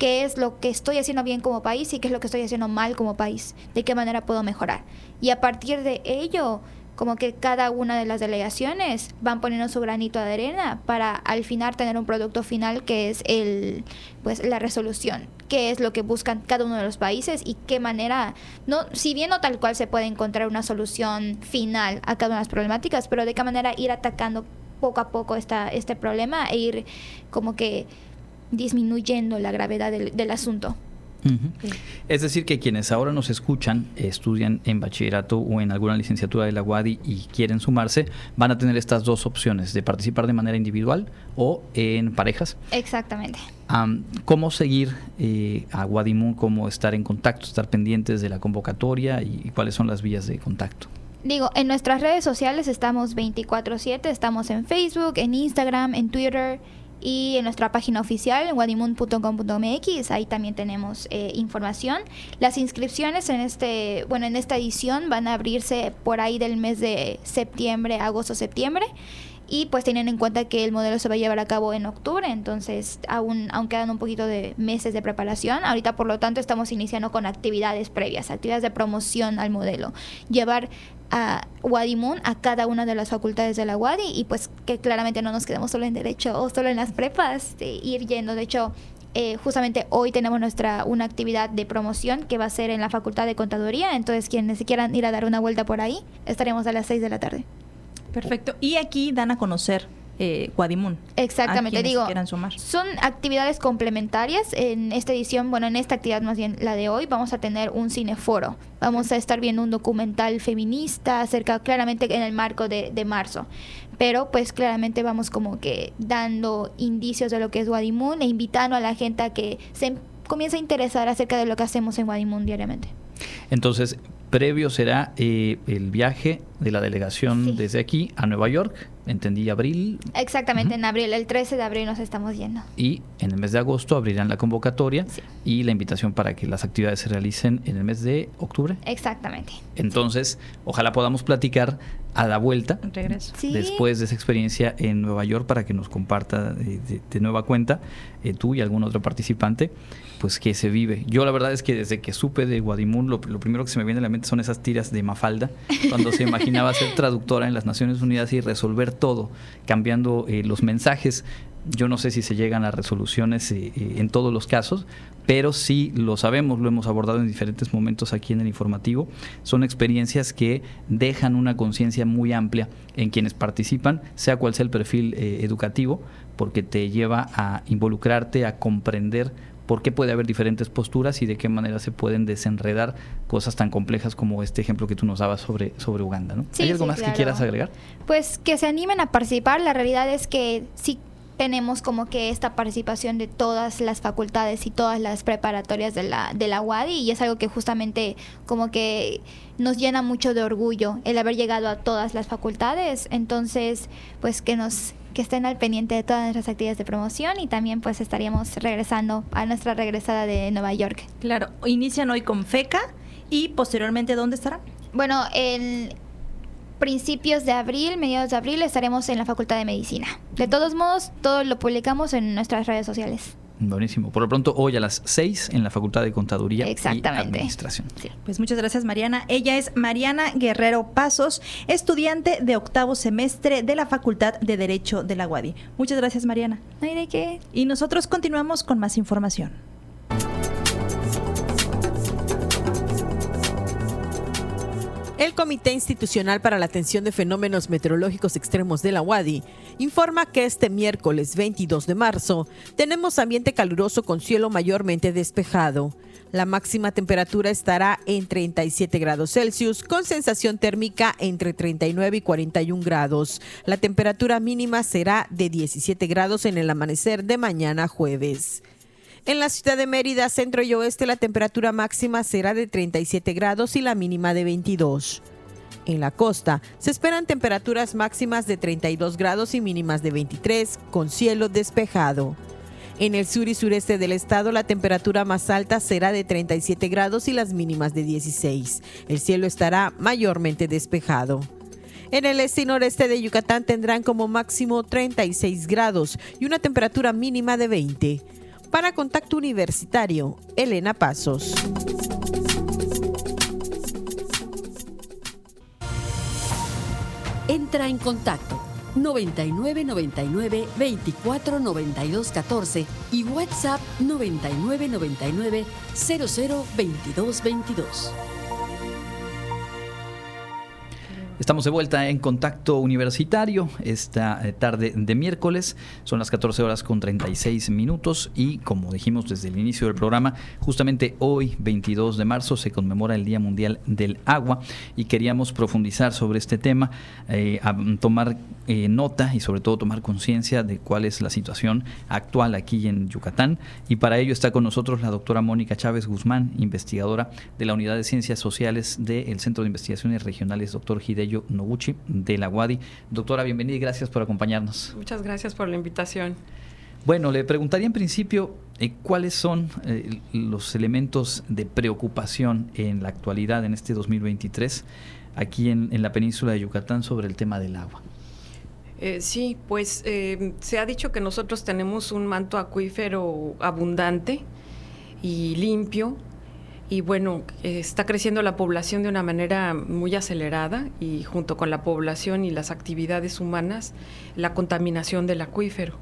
qué 0.02 0.24
es 0.24 0.36
lo 0.36 0.58
que 0.58 0.68
estoy 0.68 0.98
haciendo 0.98 1.22
bien 1.22 1.40
como 1.40 1.62
país 1.62 1.92
y 1.92 2.00
qué 2.00 2.08
es 2.08 2.12
lo 2.12 2.18
que 2.18 2.26
estoy 2.26 2.42
haciendo 2.42 2.66
mal 2.66 2.96
como 2.96 3.16
país, 3.16 3.54
de 3.72 3.84
qué 3.84 3.94
manera 3.94 4.26
puedo 4.26 4.42
mejorar. 4.42 4.82
Y 5.20 5.30
a 5.30 5.40
partir 5.40 5.84
de 5.84 6.02
ello, 6.04 6.60
como 7.02 7.16
que 7.16 7.32
cada 7.32 7.72
una 7.72 7.98
de 7.98 8.06
las 8.06 8.20
delegaciones 8.20 9.12
van 9.20 9.40
poniendo 9.40 9.68
su 9.68 9.80
granito 9.80 10.20
de 10.20 10.34
arena 10.34 10.82
para 10.86 11.16
al 11.16 11.42
final 11.42 11.74
tener 11.74 11.98
un 11.98 12.06
producto 12.06 12.44
final 12.44 12.84
que 12.84 13.10
es 13.10 13.24
el 13.26 13.82
pues 14.22 14.46
la 14.46 14.60
resolución, 14.60 15.26
qué 15.48 15.72
es 15.72 15.80
lo 15.80 15.92
que 15.92 16.02
buscan 16.02 16.42
cada 16.42 16.64
uno 16.64 16.76
de 16.76 16.84
los 16.84 16.98
países 16.98 17.42
y 17.44 17.54
qué 17.66 17.80
manera 17.80 18.36
no 18.68 18.86
si 18.92 19.14
bien 19.14 19.30
no 19.30 19.40
tal 19.40 19.58
cual 19.58 19.74
se 19.74 19.88
puede 19.88 20.04
encontrar 20.04 20.46
una 20.46 20.62
solución 20.62 21.38
final 21.40 22.00
a 22.06 22.14
cada 22.14 22.28
una 22.28 22.36
de 22.36 22.42
las 22.42 22.48
problemáticas, 22.48 23.08
pero 23.08 23.24
de 23.24 23.34
qué 23.34 23.42
manera 23.42 23.74
ir 23.76 23.90
atacando 23.90 24.44
poco 24.80 25.00
a 25.00 25.08
poco 25.08 25.34
esta, 25.34 25.70
este 25.70 25.96
problema 25.96 26.46
e 26.52 26.56
ir 26.56 26.84
como 27.30 27.56
que 27.56 27.88
disminuyendo 28.52 29.40
la 29.40 29.50
gravedad 29.50 29.90
del, 29.90 30.30
asunto. 30.30 30.76
Es 32.08 32.22
decir, 32.22 32.44
que 32.44 32.58
quienes 32.58 32.92
ahora 32.92 33.12
nos 33.12 33.30
escuchan, 33.30 33.86
estudian 33.96 34.60
en 34.64 34.80
bachillerato 34.80 35.38
o 35.38 35.60
en 35.60 35.72
alguna 35.72 35.96
licenciatura 35.96 36.46
de 36.46 36.52
la 36.52 36.62
UADI 36.62 36.98
y 37.04 37.26
quieren 37.32 37.60
sumarse, 37.60 38.06
van 38.36 38.50
a 38.50 38.58
tener 38.58 38.76
estas 38.76 39.04
dos 39.04 39.26
opciones, 39.26 39.72
de 39.72 39.82
participar 39.82 40.26
de 40.26 40.32
manera 40.32 40.56
individual 40.56 41.06
o 41.36 41.62
en 41.74 42.12
parejas. 42.12 42.56
Exactamente. 42.70 43.38
¿Cómo 44.24 44.50
seguir 44.50 44.94
eh, 45.18 45.66
a 45.72 45.86
Wadimun? 45.86 46.34
¿Cómo 46.34 46.68
estar 46.68 46.94
en 46.94 47.04
contacto, 47.04 47.46
estar 47.46 47.70
pendientes 47.70 48.20
de 48.20 48.28
la 48.28 48.38
convocatoria 48.38 49.22
y, 49.22 49.40
y 49.44 49.50
cuáles 49.50 49.74
son 49.74 49.86
las 49.86 50.02
vías 50.02 50.26
de 50.26 50.38
contacto? 50.38 50.88
Digo, 51.24 51.50
en 51.54 51.68
nuestras 51.68 52.00
redes 52.00 52.24
sociales 52.24 52.66
estamos 52.66 53.14
24/7, 53.14 54.06
estamos 54.10 54.50
en 54.50 54.66
Facebook, 54.66 55.14
en 55.16 55.34
Instagram, 55.34 55.94
en 55.94 56.10
Twitter 56.10 56.58
y 57.02 57.36
en 57.36 57.44
nuestra 57.44 57.72
página 57.72 58.00
oficial, 58.00 58.52
wadimun.com.mx, 58.52 60.10
ahí 60.10 60.26
también 60.26 60.54
tenemos 60.54 61.08
eh, 61.10 61.32
información. 61.34 61.98
Las 62.38 62.58
inscripciones 62.58 63.28
en 63.28 63.40
este, 63.40 64.06
bueno, 64.08 64.26
en 64.26 64.36
esta 64.36 64.56
edición 64.56 65.08
van 65.08 65.26
a 65.26 65.34
abrirse 65.34 65.92
por 66.04 66.20
ahí 66.20 66.38
del 66.38 66.56
mes 66.56 66.78
de 66.78 67.18
septiembre, 67.24 67.96
agosto, 67.96 68.34
septiembre. 68.34 68.86
Y 69.48 69.66
pues 69.66 69.84
teniendo 69.84 70.10
en 70.10 70.16
cuenta 70.16 70.46
que 70.46 70.64
el 70.64 70.72
modelo 70.72 70.98
se 70.98 71.08
va 71.08 71.14
a 71.14 71.18
llevar 71.18 71.38
a 71.38 71.44
cabo 71.44 71.74
en 71.74 71.84
octubre, 71.84 72.26
entonces 72.26 73.00
aún, 73.06 73.48
aún 73.52 73.68
quedan 73.68 73.90
un 73.90 73.98
poquito 73.98 74.26
de 74.26 74.54
meses 74.56 74.94
de 74.94 75.02
preparación. 75.02 75.62
Ahorita 75.64 75.94
por 75.94 76.06
lo 76.06 76.18
tanto 76.18 76.40
estamos 76.40 76.72
iniciando 76.72 77.12
con 77.12 77.26
actividades 77.26 77.90
previas, 77.90 78.30
actividades 78.30 78.62
de 78.62 78.70
promoción 78.70 79.38
al 79.38 79.50
modelo. 79.50 79.92
Llevar 80.30 80.70
a 81.12 81.46
Wadimun 81.62 82.20
a 82.24 82.34
cada 82.34 82.66
una 82.66 82.86
de 82.86 82.96
las 82.96 83.10
facultades 83.10 83.56
de 83.56 83.64
la 83.64 83.76
Wadi 83.76 84.10
y 84.14 84.24
pues 84.24 84.50
que 84.66 84.78
claramente 84.78 85.22
no 85.22 85.30
nos 85.30 85.46
quedemos 85.46 85.70
solo 85.70 85.84
en 85.84 85.94
derecho 85.94 86.42
o 86.42 86.50
solo 86.50 86.68
en 86.70 86.76
las 86.76 86.90
prepas, 86.90 87.56
de 87.58 87.66
ir 87.66 88.06
yendo. 88.06 88.34
De 88.34 88.42
hecho, 88.42 88.72
eh, 89.14 89.36
justamente 89.36 89.86
hoy 89.90 90.10
tenemos 90.10 90.40
nuestra 90.40 90.84
una 90.84 91.04
actividad 91.04 91.50
de 91.50 91.66
promoción 91.66 92.24
que 92.24 92.38
va 92.38 92.46
a 92.46 92.50
ser 92.50 92.70
en 92.70 92.80
la 92.80 92.88
Facultad 92.88 93.26
de 93.26 93.34
Contaduría, 93.36 93.94
entonces 93.94 94.28
quienes 94.28 94.64
quieran 94.64 94.94
ir 94.94 95.04
a 95.04 95.12
dar 95.12 95.26
una 95.26 95.38
vuelta 95.38 95.66
por 95.66 95.82
ahí, 95.82 95.98
estaremos 96.24 96.66
a 96.66 96.72
las 96.72 96.86
6 96.86 97.02
de 97.02 97.08
la 97.10 97.20
tarde. 97.20 97.44
Perfecto. 98.12 98.54
Y 98.60 98.76
aquí 98.76 99.12
dan 99.12 99.30
a 99.30 99.38
conocer 99.38 99.86
eh, 100.24 100.52
Exactamente, 101.16 101.82
digo, 101.82 102.06
son 102.56 102.86
actividades 103.00 103.58
complementarias. 103.58 104.52
En 104.52 104.92
esta 104.92 105.12
edición, 105.12 105.50
bueno, 105.50 105.66
en 105.66 105.74
esta 105.74 105.96
actividad 105.96 106.22
más 106.22 106.36
bien 106.36 106.56
la 106.60 106.76
de 106.76 106.88
hoy, 106.88 107.06
vamos 107.06 107.32
a 107.32 107.38
tener 107.38 107.70
un 107.70 107.90
cineforo. 107.90 108.56
Vamos 108.78 109.10
a 109.10 109.16
estar 109.16 109.40
viendo 109.40 109.64
un 109.64 109.70
documental 109.70 110.40
feminista 110.40 111.22
acerca, 111.22 111.58
claramente 111.58 112.14
en 112.14 112.22
el 112.22 112.32
marco 112.32 112.68
de, 112.68 113.04
marzo. 113.04 113.46
Pero 113.98 114.30
pues 114.30 114.52
claramente 114.52 115.02
vamos 115.02 115.28
como 115.28 115.58
que 115.58 115.92
dando 115.98 116.72
indicios 116.78 117.32
de 117.32 117.40
lo 117.40 117.50
que 117.50 117.58
es 117.58 117.68
Guadimun 117.68 118.22
e 118.22 118.26
invitando 118.26 118.76
a 118.76 118.80
la 118.80 118.94
gente 118.94 119.24
a 119.24 119.30
que 119.30 119.58
se 119.72 119.96
comience 120.28 120.56
a 120.56 120.60
interesar 120.60 121.08
acerca 121.08 121.36
de 121.36 121.46
lo 121.46 121.56
que 121.56 121.64
hacemos 121.64 121.98
en 121.98 122.06
Guadimun 122.06 122.46
diariamente. 122.46 122.88
Entonces, 123.50 123.98
previo 124.32 124.70
será 124.70 125.12
eh, 125.18 125.58
el 125.68 125.90
viaje 125.90 126.40
de 126.58 126.70
la 126.72 126.80
delegación 126.80 127.54
desde 127.54 127.78
aquí 127.78 128.10
a 128.16 128.26
Nueva 128.26 128.48
York, 128.48 128.88
entendí 129.06 129.48
abril. 129.50 130.00
Exactamente, 130.14 130.74
en 130.74 130.84
abril, 130.86 131.12
el 131.12 131.26
13 131.26 131.56
de 131.56 131.62
abril 131.62 131.84
nos 131.84 131.98
estamos 131.98 132.34
yendo. 132.36 132.62
Y 132.76 133.02
en 133.18 133.32
el 133.32 133.38
mes 133.38 133.52
de 133.52 133.58
agosto 133.58 133.94
abrirán 133.94 134.28
la 134.28 134.38
convocatoria 134.38 135.06
y 135.44 135.64
la 135.64 135.72
invitación 135.72 136.14
para 136.14 136.34
que 136.34 136.46
las 136.46 136.64
actividades 136.64 137.00
se 137.00 137.10
realicen 137.10 137.60
en 137.66 137.76
el 137.76 137.84
mes 137.84 138.02
de 138.02 138.30
octubre. 138.38 138.76
Exactamente. 138.86 139.52
Entonces, 139.76 140.38
ojalá 140.64 140.92
podamos 140.92 141.22
platicar 141.22 141.78
a 142.14 142.26
la 142.26 142.38
vuelta, 142.38 142.78
Regreso. 142.92 143.32
después 143.42 143.98
de 143.98 144.04
esa 144.04 144.14
experiencia 144.14 144.74
en 144.78 145.00
Nueva 145.00 145.24
York, 145.24 145.46
para 145.46 145.64
que 145.64 145.72
nos 145.72 145.88
comparta 145.88 146.52
de, 146.52 147.20
nueva 147.20 147.44
cuenta, 147.44 147.80
eh, 148.22 148.34
tú 148.34 148.54
y 148.54 148.60
algún 148.60 148.84
otro 148.84 149.00
participante, 149.00 149.70
pues 150.18 150.38
que 150.38 150.54
se 150.54 150.68
vive. 150.68 151.04
Yo 151.06 151.24
la 151.24 151.30
verdad 151.30 151.52
es 151.52 151.62
que 151.62 151.74
desde 151.74 152.00
que 152.00 152.12
supe 152.12 152.46
de 152.46 152.60
Guadimun, 152.60 153.08
lo, 153.08 153.20
lo 153.26 153.40
primero 153.40 153.64
que 153.64 153.70
se 153.70 153.78
me 153.78 153.84
viene 153.84 153.98
a 153.98 154.02
la 154.02 154.08
mente 154.08 154.28
son 154.28 154.40
esas 154.40 154.62
tiras 154.62 154.92
de 154.92 155.02
Mafalda, 155.02 155.50
cuando 155.88 156.12
se 156.12 156.22
imaginaba 156.22 156.72
ser 156.74 156.94
traductora 156.94 157.48
en 157.48 157.54
las 157.54 157.66
Naciones 157.66 158.02
Unidas 158.02 158.32
y 158.32 158.40
resolver 158.40 158.92
todo, 158.92 159.30
cambiando 159.66 160.26
eh, 160.28 160.42
los 160.44 160.62
mensajes 160.62 161.24
Yo 161.64 161.88
no 161.88 161.96
sé 161.96 162.10
si 162.10 162.22
se 162.22 162.34
llegan 162.34 162.64
a 162.64 162.70
resoluciones 162.70 163.52
eh, 163.52 163.72
eh, 163.76 163.94
en 163.98 164.08
todos 164.08 164.32
los 164.32 164.46
casos, 164.46 164.86
pero 165.26 165.52
sí 165.52 165.92
lo 165.94 166.16
sabemos, 166.16 166.58
lo 166.58 166.68
hemos 166.68 166.86
abordado 166.86 167.20
en 167.20 167.28
diferentes 167.28 167.72
momentos 167.72 168.12
aquí 168.12 168.32
en 168.32 168.40
el 168.40 168.48
informativo. 168.48 169.08
Son 169.44 169.62
experiencias 169.62 170.32
que 170.32 170.62
dejan 170.88 171.36
una 171.36 171.56
conciencia 171.56 172.04
muy 172.04 172.32
amplia 172.32 172.68
en 172.96 173.10
quienes 173.10 173.34
participan, 173.34 174.02
sea 174.16 174.36
cual 174.36 174.54
sea 174.54 174.64
el 174.64 174.70
perfil 174.70 175.14
eh, 175.14 175.40
educativo, 175.42 176.02
porque 176.36 176.62
te 176.62 176.90
lleva 176.90 177.28
a 177.34 177.62
involucrarte, 177.66 178.44
a 178.44 178.58
comprender 178.58 179.32
por 179.66 179.82
qué 179.82 179.92
puede 179.92 180.12
haber 180.12 180.26
diferentes 180.26 180.68
posturas 180.68 181.22
y 181.22 181.26
de 181.26 181.36
qué 181.36 181.48
manera 181.48 181.78
se 181.78 181.92
pueden 181.92 182.26
desenredar 182.26 182.94
cosas 183.28 183.54
tan 183.56 183.70
complejas 183.70 184.16
como 184.16 184.42
este 184.42 184.60
ejemplo 184.60 184.86
que 184.86 184.96
tú 184.96 185.06
nos 185.06 185.20
dabas 185.20 185.40
sobre, 185.40 185.72
sobre 185.76 186.02
Uganda. 186.02 186.34
¿no? 186.34 186.44
¿Hay 186.58 186.70
algo 186.70 186.86
más 186.86 187.00
que 187.00 187.12
quieras 187.12 187.40
agregar? 187.40 187.70
Pues 188.06 188.38
que 188.38 188.58
se 188.58 188.66
animen 188.66 189.00
a 189.00 189.12
participar. 189.12 189.60
La 189.60 189.72
realidad 189.72 190.12
es 190.12 190.26
que 190.26 190.64
sí 190.74 190.98
tenemos 191.36 191.82
como 191.82 192.06
que 192.06 192.30
esta 192.30 192.54
participación 192.54 193.18
de 193.18 193.26
todas 193.26 193.80
las 193.80 194.00
facultades 194.00 194.66
y 194.66 194.70
todas 194.70 195.00
las 195.00 195.22
preparatorias 195.22 195.94
de 195.94 196.04
la, 196.04 196.32
de 196.34 196.48
la 196.48 196.60
UADI 196.60 196.92
y 196.92 197.10
es 197.10 197.20
algo 197.22 197.36
que 197.36 197.48
justamente 197.48 198.16
como 198.46 198.70
que 198.70 199.20
nos 199.58 199.76
llena 199.76 200.02
mucho 200.02 200.34
de 200.34 200.42
orgullo 200.42 200.98
el 201.04 201.18
haber 201.18 201.36
llegado 201.36 201.68
a 201.68 201.76
todas 201.76 202.14
las 202.14 202.26
facultades. 202.26 203.08
Entonces, 203.10 203.88
pues 204.20 204.42
que 204.42 204.56
nos 204.56 204.94
que 205.12 205.20
estén 205.22 205.44
al 205.44 205.58
pendiente 205.58 205.94
de 205.94 206.02
todas 206.02 206.22
nuestras 206.22 206.48
actividades 206.48 206.78
de 206.78 206.84
promoción 206.84 207.38
y 207.38 207.46
también 207.46 207.82
pues 207.82 208.00
estaríamos 208.00 208.56
regresando 208.56 209.24
a 209.32 209.44
nuestra 209.44 209.74
regresada 209.74 210.26
de 210.26 210.50
Nueva 210.50 210.72
York. 210.72 211.04
Claro, 211.20 211.48
inician 211.66 212.10
hoy 212.10 212.22
con 212.22 212.44
FECA 212.44 212.80
y 213.28 213.48
posteriormente 213.48 214.14
¿dónde 214.14 214.36
estarán? 214.36 214.60
Bueno, 214.94 215.22
el 215.34 215.94
principios 216.82 217.44
de 217.44 217.52
abril, 217.52 217.96
mediados 217.96 218.30
de 218.30 218.36
abril, 218.36 218.60
estaremos 218.60 219.08
en 219.08 219.16
la 219.16 219.24
Facultad 219.24 219.56
de 219.56 219.64
Medicina. 219.64 220.08
De 220.34 220.48
todos 220.48 220.74
modos, 220.74 221.12
todo 221.20 221.44
lo 221.44 221.56
publicamos 221.56 222.12
en 222.12 222.34
nuestras 222.34 222.66
redes 222.66 222.84
sociales. 222.86 223.36
Buenísimo. 223.60 224.10
Por 224.10 224.24
lo 224.24 224.28
pronto, 224.28 224.52
hoy 224.56 224.76
a 224.76 224.80
las 224.80 225.00
6 225.04 225.50
en 225.52 225.62
la 225.62 225.70
Facultad 225.70 226.02
de 226.02 226.10
Contaduría 226.10 226.68
y 226.68 226.74
Administración. 227.06 227.86
Pues 228.24 228.40
muchas 228.40 228.58
gracias, 228.58 228.84
Mariana. 228.84 229.26
Ella 229.28 229.58
es 229.58 229.70
Mariana 229.76 230.32
Guerrero 230.34 230.88
Pasos, 230.92 231.40
estudiante 231.68 232.38
de 232.42 232.56
octavo 232.56 232.96
semestre 232.96 233.62
de 233.62 233.76
la 233.76 233.86
Facultad 233.86 234.40
de 234.40 234.56
Derecho 234.56 235.04
de 235.04 235.14
la 235.14 235.28
UADI. 235.28 235.54
Muchas 235.78 235.98
gracias, 235.98 236.26
Mariana. 236.26 236.58
No 236.80 236.88
hay 236.88 236.96
de 236.96 237.06
qué. 237.06 237.38
Y 237.52 237.66
nosotros 237.66 238.08
continuamos 238.08 238.64
con 238.64 238.80
más 238.80 238.98
información. 238.98 239.52
El 245.22 245.34
Comité 245.34 245.70
Institucional 245.72 246.40
para 246.40 246.58
la 246.58 246.64
Atención 246.64 247.04
de 247.04 247.12
Fenómenos 247.12 247.70
Meteorológicos 247.70 248.34
Extremos 248.34 248.82
de 248.82 248.90
la 248.90 249.02
UADI 249.02 249.44
informa 249.78 250.26
que 250.26 250.44
este 250.44 250.68
miércoles 250.68 251.36
22 251.36 251.86
de 251.86 251.94
marzo 251.94 252.48
tenemos 252.74 253.20
ambiente 253.20 253.54
caluroso 253.54 254.02
con 254.02 254.20
cielo 254.20 254.50
mayormente 254.50 255.12
despejado. 255.12 255.94
La 256.32 256.44
máxima 256.44 256.90
temperatura 256.90 257.50
estará 257.50 258.00
en 258.06 258.26
37 258.26 258.98
grados 258.98 259.30
Celsius 259.30 259.84
con 259.84 260.04
sensación 260.04 260.58
térmica 260.58 261.14
entre 261.20 261.52
39 261.52 262.16
y 262.16 262.20
41 262.20 262.82
grados. 262.82 263.40
La 263.64 263.76
temperatura 263.76 264.40
mínima 264.40 264.82
será 264.82 265.28
de 265.30 265.50
17 265.50 266.04
grados 266.08 266.46
en 266.46 266.58
el 266.58 266.68
amanecer 266.68 267.22
de 267.22 267.38
mañana 267.38 267.86
jueves. 267.86 268.64
En 269.24 269.38
la 269.38 269.50
ciudad 269.50 269.76
de 269.76 269.86
Mérida, 269.86 270.28
centro 270.28 270.64
y 270.64 270.74
oeste, 270.74 271.06
la 271.06 271.14
temperatura 271.14 271.70
máxima 271.70 272.24
será 272.24 272.54
de 272.54 272.66
37 272.66 273.34
grados 273.34 273.76
y 273.76 273.80
la 273.80 273.94
mínima 273.94 274.34
de 274.34 274.42
22. 274.42 275.22
En 275.86 276.00
la 276.00 276.10
costa 276.10 276.60
se 276.80 276.90
esperan 276.90 277.26
temperaturas 277.26 277.94
máximas 277.94 278.48
de 278.48 278.56
32 278.56 279.16
grados 279.16 279.54
y 279.54 279.60
mínimas 279.60 280.02
de 280.02 280.10
23, 280.10 280.76
con 280.90 281.08
cielo 281.08 281.48
despejado. 281.48 282.34
En 282.98 283.14
el 283.14 283.24
sur 283.26 283.48
y 283.48 283.54
sureste 283.54 283.96
del 283.96 284.10
estado 284.10 284.50
la 284.50 284.64
temperatura 284.64 285.24
más 285.24 285.50
alta 285.50 285.78
será 285.78 286.10
de 286.10 286.24
37 286.24 286.88
grados 286.88 287.28
y 287.28 287.32
las 287.32 287.52
mínimas 287.52 287.94
de 287.94 288.02
16. 288.02 288.82
El 289.06 289.20
cielo 289.20 289.46
estará 289.46 289.92
mayormente 290.00 290.66
despejado. 290.66 291.40
En 292.10 292.26
el 292.26 292.40
este 292.40 292.62
y 292.62 292.64
noreste 292.66 293.06
de 293.06 293.22
Yucatán 293.22 293.62
tendrán 293.62 294.02
como 294.02 294.26
máximo 294.26 294.82
36 294.82 295.68
grados 295.68 296.18
y 296.40 296.44
una 296.44 296.58
temperatura 296.58 297.12
mínima 297.12 297.56
de 297.56 297.68
20. 297.68 298.22
Para 298.72 298.94
Contacto 298.94 299.36
Universitario, 299.36 300.38
Elena 300.56 300.94
Pasos. 300.94 301.54
Entra 307.48 307.86
en 307.88 307.98
contacto 307.98 308.58
9999 308.94 310.66
24 310.78 311.60
92 311.60 312.32
14 312.32 312.86
y 313.12 313.24
WhatsApp 313.24 313.78
9999 314.00 315.66
00 315.92 316.64
22 316.74 317.42
22. 317.42 318.12
Estamos 321.38 321.64
de 321.64 321.70
vuelta 321.70 322.08
en 322.08 322.18
contacto 322.18 322.78
universitario 322.78 323.68
esta 323.82 324.46
eh, 324.46 324.52
tarde 324.52 324.92
de 324.94 325.14
miércoles. 325.14 325.76
Son 326.04 326.18
las 326.18 326.30
14 326.30 326.62
horas 326.62 326.82
con 326.82 327.00
36 327.00 327.70
minutos 327.70 328.30
y 328.34 328.58
como 328.58 328.92
dijimos 328.92 329.28
desde 329.28 329.48
el 329.48 329.58
inicio 329.58 329.86
del 329.86 329.96
programa, 329.96 330.34
justamente 330.60 331.16
hoy, 331.18 331.56
22 331.58 332.18
de 332.18 332.24
marzo, 332.26 332.56
se 332.56 332.70
conmemora 332.70 333.14
el 333.14 333.24
Día 333.24 333.40
Mundial 333.40 333.80
del 333.86 334.18
Agua 334.26 334.60
y 334.94 335.06
queríamos 335.06 335.52
profundizar 335.52 336.12
sobre 336.12 336.38
este 336.38 336.58
tema, 336.58 336.90
eh, 337.28 337.60
tomar 337.98 338.36
eh, 338.68 338.88
nota 338.88 339.34
y 339.34 339.40
sobre 339.40 339.60
todo 339.60 339.78
tomar 339.78 340.02
conciencia 340.02 340.62
de 340.62 340.78
cuál 340.78 341.04
es 341.04 341.22
la 341.22 341.30
situación 341.30 341.82
actual 342.08 342.54
aquí 342.54 342.86
en 342.86 343.08
Yucatán. 343.08 343.58
Y 343.88 343.96
para 343.96 344.18
ello 344.18 344.32
está 344.32 344.52
con 344.52 344.64
nosotros 344.64 345.00
la 345.00 345.10
doctora 345.10 345.40
Mónica 345.40 345.76
Chávez 345.76 346.06
Guzmán, 346.06 346.52
investigadora 346.58 347.30
de 347.58 347.64
la 347.64 347.74
Unidad 347.74 347.96
de 347.96 348.04
Ciencias 348.04 348.38
Sociales 348.38 348.98
del 349.00 349.40
Centro 349.40 349.64
de 349.64 349.68
Investigaciones 349.68 350.22
Regionales, 350.22 350.72
doctor 350.72 351.02
Hideyo 351.04 351.31
Noguchi 351.48 351.94
de 352.06 352.38
la 352.38 352.48
UADI. 352.48 352.78
Doctora, 353.10 353.42
bienvenida 353.42 353.76
y 353.76 353.80
gracias 353.80 354.10
por 354.10 354.22
acompañarnos. 354.22 354.94
Muchas 354.96 355.22
gracias 355.22 355.54
por 355.54 355.68
la 355.68 355.76
invitación. 355.76 356.36
Bueno, 357.04 357.32
le 357.32 357.42
preguntaría 357.42 357.86
en 357.86 357.92
principio 357.92 358.54
eh, 358.78 358.92
cuáles 359.02 359.34
son 359.34 359.68
eh, 359.86 360.20
los 360.32 360.74
elementos 360.76 361.42
de 361.48 361.66
preocupación 361.66 362.70
en 362.74 363.02
la 363.02 363.08
actualidad, 363.08 363.64
en 363.64 363.74
este 363.74 363.92
2023, 363.92 364.84
aquí 365.34 365.70
en, 365.70 365.90
la 366.00 366.12
península 366.12 366.52
de 366.52 366.60
Yucatán 366.60 367.02
sobre 367.02 367.26
el 367.26 367.34
tema 367.34 367.58
del 367.58 367.74
agua. 367.74 368.02
Eh, 369.00 369.20
sí, 369.20 369.56
pues 369.66 370.04
se 370.60 370.78
ha 370.78 370.86
dicho 370.86 371.10
que 371.10 371.20
nosotros 371.20 371.64
tenemos 371.64 372.12
un 372.12 372.24
manto 372.24 372.56
acuífero 372.56 373.56
abundante 373.58 374.42
y 375.22 375.56
limpio, 375.56 376.16
y 376.92 377.00
bueno, 377.00 377.40
está 377.62 378.04
creciendo 378.04 378.42
la 378.42 378.54
población 378.54 379.02
de 379.02 379.08
una 379.08 379.22
manera 379.22 379.72
muy 379.72 380.14
acelerada 380.14 380.90
y 381.00 381.22
junto 381.22 381.56
con 381.56 381.70
la 381.70 381.84
población 381.84 382.44
y 382.44 382.50
las 382.50 382.70
actividades 382.70 383.40
humanas, 383.40 383.94
la 384.36 384.52
contaminación 384.52 385.26
del 385.26 385.40
acuífero. 385.40 385.94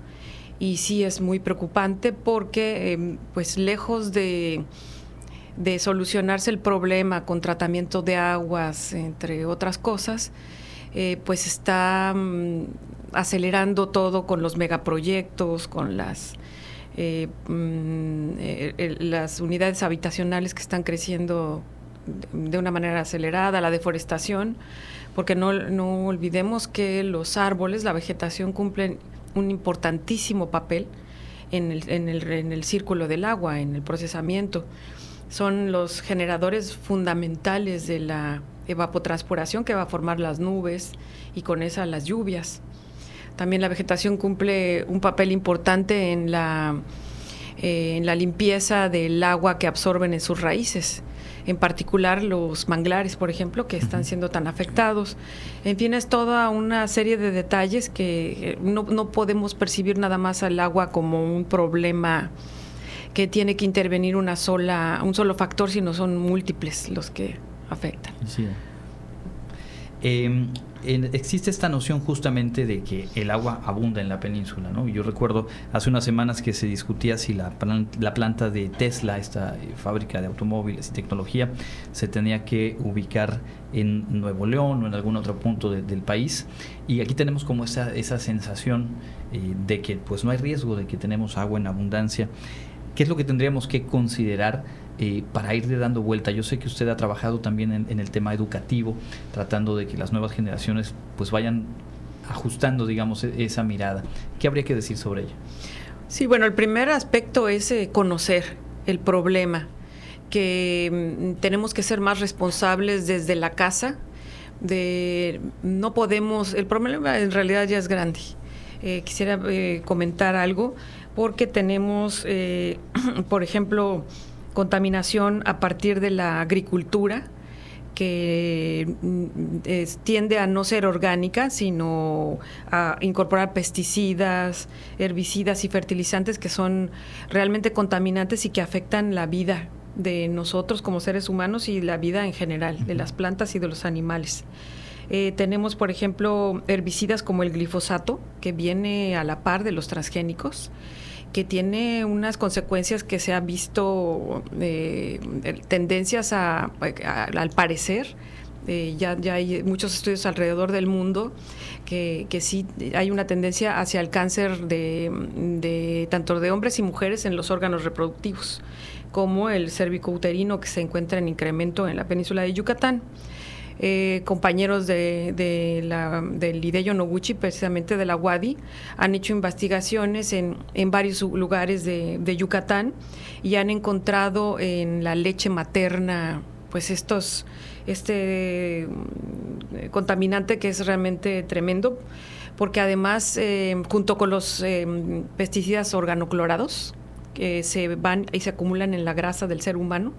Y 0.59 0.79
sí 0.79 1.05
es 1.05 1.21
muy 1.21 1.39
preocupante 1.39 2.13
porque, 2.13 2.91
em, 2.91 3.19
pues 3.35 3.57
lejos 3.57 4.11
de, 4.11 4.65
de 5.57 5.79
solucionarse 5.79 6.51
el 6.51 6.59
problema 6.59 7.25
con 7.25 7.41
tratamiento 7.41 8.03
de 8.03 8.17
aguas, 8.17 8.93
entre 8.93 9.47
otras 9.47 9.79
cosas, 9.79 10.33
eh, 10.93 11.19
pues 11.25 11.47
está 11.47 12.13
mm, 12.17 12.65
acelerando 13.13 13.91
todo 13.91 14.27
con 14.27 14.43
los 14.43 14.57
megaproyectos, 14.57 15.69
con 15.69 15.97
las 15.97 16.33
eh, 17.03 17.29
mm, 17.49 18.33
eh, 18.39 18.97
las 19.01 19.41
unidades 19.41 19.83
habitacionales 19.83 20.53
que 20.53 20.61
están 20.61 20.83
creciendo 20.83 21.63
de 22.35 22.59
una 22.59 22.71
manera 22.71 23.01
acelerada, 23.01 23.63
la 23.63 23.71
deforestación, 23.71 24.55
porque 25.15 25.35
no, 25.35 25.55
no 25.55 26.05
olvidemos 26.05 26.69
que 26.69 27.03
los 27.03 27.39
árboles, 27.39 27.85
la 27.85 27.95
vegetación 27.95 28.53
cumplen 28.53 28.99
un 29.35 29.51
importantísimo 29.51 30.51
papel 30.51 30.89
en 31.53 31.73
el, 31.73 31.89
en, 31.89 32.11
el, 32.11 32.31
en 32.31 32.53
el 32.53 32.65
círculo 32.65 33.09
del 33.09 33.25
agua, 33.25 33.61
en 33.61 33.77
el 33.77 33.81
procesamiento. 33.81 34.67
Son 35.31 35.73
los 35.73 36.03
generadores 36.03 36.77
fundamentales 36.77 37.87
de 37.87 38.01
la 38.01 38.43
evapotranspiración 38.69 39.65
que 39.65 39.75
va 39.75 39.83
a 39.83 39.87
formar 39.87 40.21
las 40.21 40.39
nubes 40.39 40.93
y 41.35 41.41
con 41.41 41.63
esa 41.63 41.87
las 41.87 42.05
lluvias. 42.05 42.61
También 43.37 43.63
la 43.63 43.69
vegetación 43.69 44.17
cumple 44.17 44.85
un 44.89 45.01
papel 45.01 45.33
importante 45.33 46.13
en 46.13 46.31
la, 46.31 46.77
eh, 47.63 47.97
en 47.97 48.07
la 48.07 48.15
limpieza 48.15 48.89
del 48.89 49.23
agua 49.23 49.59
que 49.59 49.67
absorben 49.67 50.15
en 50.15 50.21
sus 50.21 50.41
raíces 50.41 51.03
en 51.47 51.57
particular 51.57 52.23
los 52.23 52.69
manglares, 52.69 53.17
por 53.17 53.31
ejemplo, 53.31 53.67
que 53.67 53.77
están 53.77 54.05
siendo 54.05 54.31
tan 54.31 54.47
afectados. 54.47 55.17
En 55.65 55.77
fin, 55.77 55.95
es 55.95 56.09
toda 56.09 56.49
una 56.49 56.87
serie 56.89 57.17
de 57.17 57.31
detalles 57.31 57.89
que 57.89 58.53
eh, 58.53 58.59
no, 58.63 58.85
no, 58.85 59.11
podemos 59.11 59.55
percibir 59.55 59.99
nada 59.99 60.19
más 60.19 60.43
al 60.43 60.59
agua 60.61 60.91
como 60.91 61.25
un 61.25 61.45
problema 61.45 62.31
que 63.15 63.27
tiene 63.27 63.57
que 63.57 63.65
intervenir 63.65 64.17
una 64.17 64.37
sola, 64.37 65.01
un 65.03 65.15
solo 65.15 65.35
factor, 65.35 65.71
sino 65.71 65.95
son 65.95 66.17
múltiples 66.17 66.89
los 66.91 67.11
que 67.11 67.37
afectan. 67.69 68.15
Em, 70.03 70.49
existe 70.85 71.51
esta 71.51 71.69
noción 71.69 72.01
justamente 72.01 72.67
de 72.67 72.83
que 72.83 73.09
el 73.15 73.31
agua 73.31 73.61
abunda 73.65 74.01
en 74.01 74.09
la 74.09 74.21
península, 74.21 74.71
¿no? 74.71 74.89
Yo 74.89 75.03
recuerdo 75.03 75.47
hace 75.73 75.91
unas 75.91 76.05
semanas 76.05 76.43
que 76.43 76.53
se 76.53 76.67
discutía 76.67 77.19
si 77.19 77.35
la, 77.35 77.53
la 77.99 78.15
planta 78.15 78.51
de 78.51 78.69
Tesla, 78.69 79.19
esta 79.19 79.57
eh, 79.57 79.73
fábrica 79.77 80.21
de 80.21 80.29
automóviles 80.29 80.89
y 80.89 80.93
tecnología, 80.93 81.51
se 81.93 82.09
tenía 82.09 82.45
que 82.45 82.77
ubicar 82.81 83.41
en 83.73 84.21
Nuevo 84.21 84.47
León 84.47 84.83
o 84.83 84.87
en 84.87 84.95
algún 84.95 85.17
otro 85.17 85.37
punto 85.39 85.71
del 85.71 86.03
país. 86.03 86.47
Y 86.89 87.01
aquí 87.01 87.15
tenemos 87.15 87.45
como 87.45 87.65
esa, 87.65 87.95
esa 87.95 88.19
sensación 88.19 88.89
eh, 89.33 89.55
de 89.67 89.81
que 89.81 89.97
pues 89.97 90.25
no 90.25 90.31
hay 90.31 90.39
riesgo 90.39 90.77
de 90.77 90.87
que 90.87 90.97
tenemos 90.97 91.37
agua 91.37 91.59
en 91.59 91.67
abundancia. 91.67 92.29
¿Qué 92.95 93.05
es 93.05 93.09
lo 93.09 93.17
que 93.17 93.25
tendríamos 93.25 93.69
que 93.69 93.85
considerar 93.85 94.65
eh, 95.03 95.25
para 95.33 95.55
irle 95.55 95.79
dando 95.79 96.03
vuelta. 96.03 96.31
Yo 96.31 96.43
sé 96.43 96.59
que 96.59 96.67
usted 96.67 96.87
ha 96.91 96.97
trabajado 96.99 97.41
también 97.41 97.87
en, 97.89 98.01
el 98.01 98.11
tema 98.11 98.35
educativo, 98.35 98.95
tratando 99.33 99.75
de 99.75 99.87
que 99.87 99.97
las 99.97 100.13
nuevas 100.13 100.33
generaciones 100.33 100.95
pues 101.17 101.31
vayan 101.31 101.65
ajustando, 102.29 102.85
digamos, 102.85 103.25
e, 103.25 103.43
esa 103.43 103.63
mirada. 103.63 104.03
¿Qué 104.39 104.47
habría 104.47 104.63
que 104.63 104.75
decir 104.75 104.99
sobre 104.99 105.23
ella? 105.23 105.33
Sí, 106.09 106.27
bueno, 106.27 106.45
el 106.45 106.53
primer 106.53 106.91
aspecto 106.91 107.49
es 107.49 107.71
eh, 107.71 107.89
conocer 107.91 108.59
el 108.85 108.99
problema, 108.99 109.69
que 110.29 110.91
mm, 110.93 111.41
tenemos 111.41 111.73
que 111.73 111.83
ser 111.83 112.03
más 112.03 112.21
responsables 112.21 113.07
desde 113.07 113.37
la 113.37 113.53
casa, 113.53 113.97
de 114.61 115.41
no 115.63 115.95
podemos, 115.95 116.53
el 116.53 116.67
problema 116.67 117.21
en 117.21 117.31
realidad 117.31 117.67
ya 117.67 117.79
es 117.79 117.89
grande. 117.89 118.21
Eh, 118.83 119.01
quisiera 119.03 119.41
comentar 119.87 120.37
algo 120.37 120.75
porque 121.17 121.47
tenemos, 121.47 122.27
por 123.31 123.43
ejemplo, 123.43 124.05
contaminación 124.53 125.43
a 125.47 125.61
partir 125.61 126.01
de 126.01 126.11
la 126.11 126.41
agricultura, 126.41 127.25
que 127.95 128.97
mm, 129.03 129.57
tiende 130.05 130.39
a 130.39 130.47
no 130.47 130.65
ser 130.65 130.87
orgánica, 130.87 131.51
sino 131.51 132.39
a 132.71 132.97
incorporar 133.01 133.53
pesticidas, 133.53 134.69
herbicidas 134.99 135.65
y 135.65 135.69
fertilizantes 135.69 136.39
que 136.39 136.49
son 136.49 136.91
realmente 137.29 137.73
contaminantes 137.73 138.47
y 138.47 138.51
que 138.51 138.61
afectan 138.61 139.15
la 139.15 139.27
vida 139.27 139.69
de 139.97 140.29
nosotros 140.29 140.83
como 140.83 141.01
seres 141.01 141.29
humanos 141.29 141.69
y 141.69 141.81
la 141.81 141.97
vida 141.97 142.25
en 142.25 142.33
general, 142.33 142.87
de 142.87 142.95
las 142.95 143.13
plantas 143.13 143.55
y 143.55 143.59
de 143.59 143.69
los 143.69 143.85
animales. 143.85 144.45
Eh, 145.11 145.33
tenemos, 145.37 145.75
por 145.75 145.91
ejemplo, 145.91 146.63
herbicidas 146.69 147.23
como 147.23 147.43
el 147.43 147.51
glifosato, 147.51 148.21
que 148.41 148.53
viene 148.53 149.17
a 149.17 149.25
la 149.25 149.43
par 149.43 149.65
de 149.65 149.73
los 149.73 149.89
transgénicos 149.89 150.71
que 151.33 151.45
tiene 151.45 152.05
unas 152.05 152.37
consecuencias 152.37 153.05
que 153.05 153.19
se 153.19 153.33
ha 153.33 153.41
visto 153.41 154.43
eh, 154.61 155.21
tendencias 155.69 156.33
a, 156.33 156.71
al 157.11 157.51
parecer. 157.51 158.17
Eh, 158.67 158.95
ya, 158.99 159.17
hay 159.33 159.63
muchos 159.63 159.95
estudios 159.95 160.27
alrededor 160.27 160.71
del 160.71 160.87
mundo 160.87 161.33
que, 161.87 162.27
que 162.29 162.41
sí 162.41 162.67
hay 162.95 163.11
una 163.11 163.27
tendencia 163.27 163.81
hacia 163.81 164.01
el 164.01 164.11
cáncer 164.11 164.67
de, 164.69 165.11
de, 165.61 166.07
tanto 166.11 166.39
de 166.41 166.51
hombres 166.51 166.79
y 166.79 166.83
mujeres 166.83 167.25
en 167.25 167.37
los 167.37 167.51
órganos 167.51 167.85
reproductivos, 167.85 168.61
como 169.13 169.49
el 169.49 169.71
cervicouterino 169.71 170.61
que 170.61 170.69
se 170.69 170.83
encuentra 170.83 171.19
en 171.19 171.29
incremento 171.29 171.89
en 171.89 171.97
la 171.97 172.05
península 172.07 172.43
de 172.43 172.53
Yucatán. 172.53 173.03
Eh, 173.83 174.21
compañeros 174.27 174.87
de, 174.87 175.81
la, 175.85 176.23
del 176.23 176.63
Hideyo 176.63 176.93
Noguchi, 176.93 177.33
precisamente 177.33 177.97
de 177.97 178.05
la 178.05 178.15
Wadi, 178.15 178.59
han 178.99 179.15
hecho 179.15 179.33
investigaciones 179.33 180.35
en, 180.35 180.59
en 180.75 180.91
varios 180.91 181.23
lugares 181.23 181.85
de, 181.85 182.19
de, 182.21 182.37
Yucatán 182.37 182.93
y 183.43 183.55
han 183.55 183.71
encontrado 183.71 184.59
en 184.59 185.03
la 185.03 185.15
leche 185.15 185.49
materna 185.49 186.43
pues 186.71 186.91
estos 186.91 187.47
este 187.87 188.87
mm, 188.87 189.89
contaminante 189.91 190.59
que 190.59 190.69
es 190.69 190.85
realmente 190.87 191.43
tremendo 191.43 191.99
porque 192.57 192.81
además 192.81 193.39
eh, 193.39 193.83
junto 193.91 194.19
con 194.19 194.29
los 194.29 194.63
eh, 194.63 194.87
pesticidas 195.39 195.95
organoclorados 195.95 196.95
que 197.33 197.63
se 197.63 197.89
van 197.97 198.27
y 198.33 198.41
se 198.41 198.51
acumulan 198.51 198.93
en 198.93 199.07
la 199.07 199.15
grasa 199.15 199.47
del 199.47 199.63
ser 199.63 199.79
humano 199.79 200.13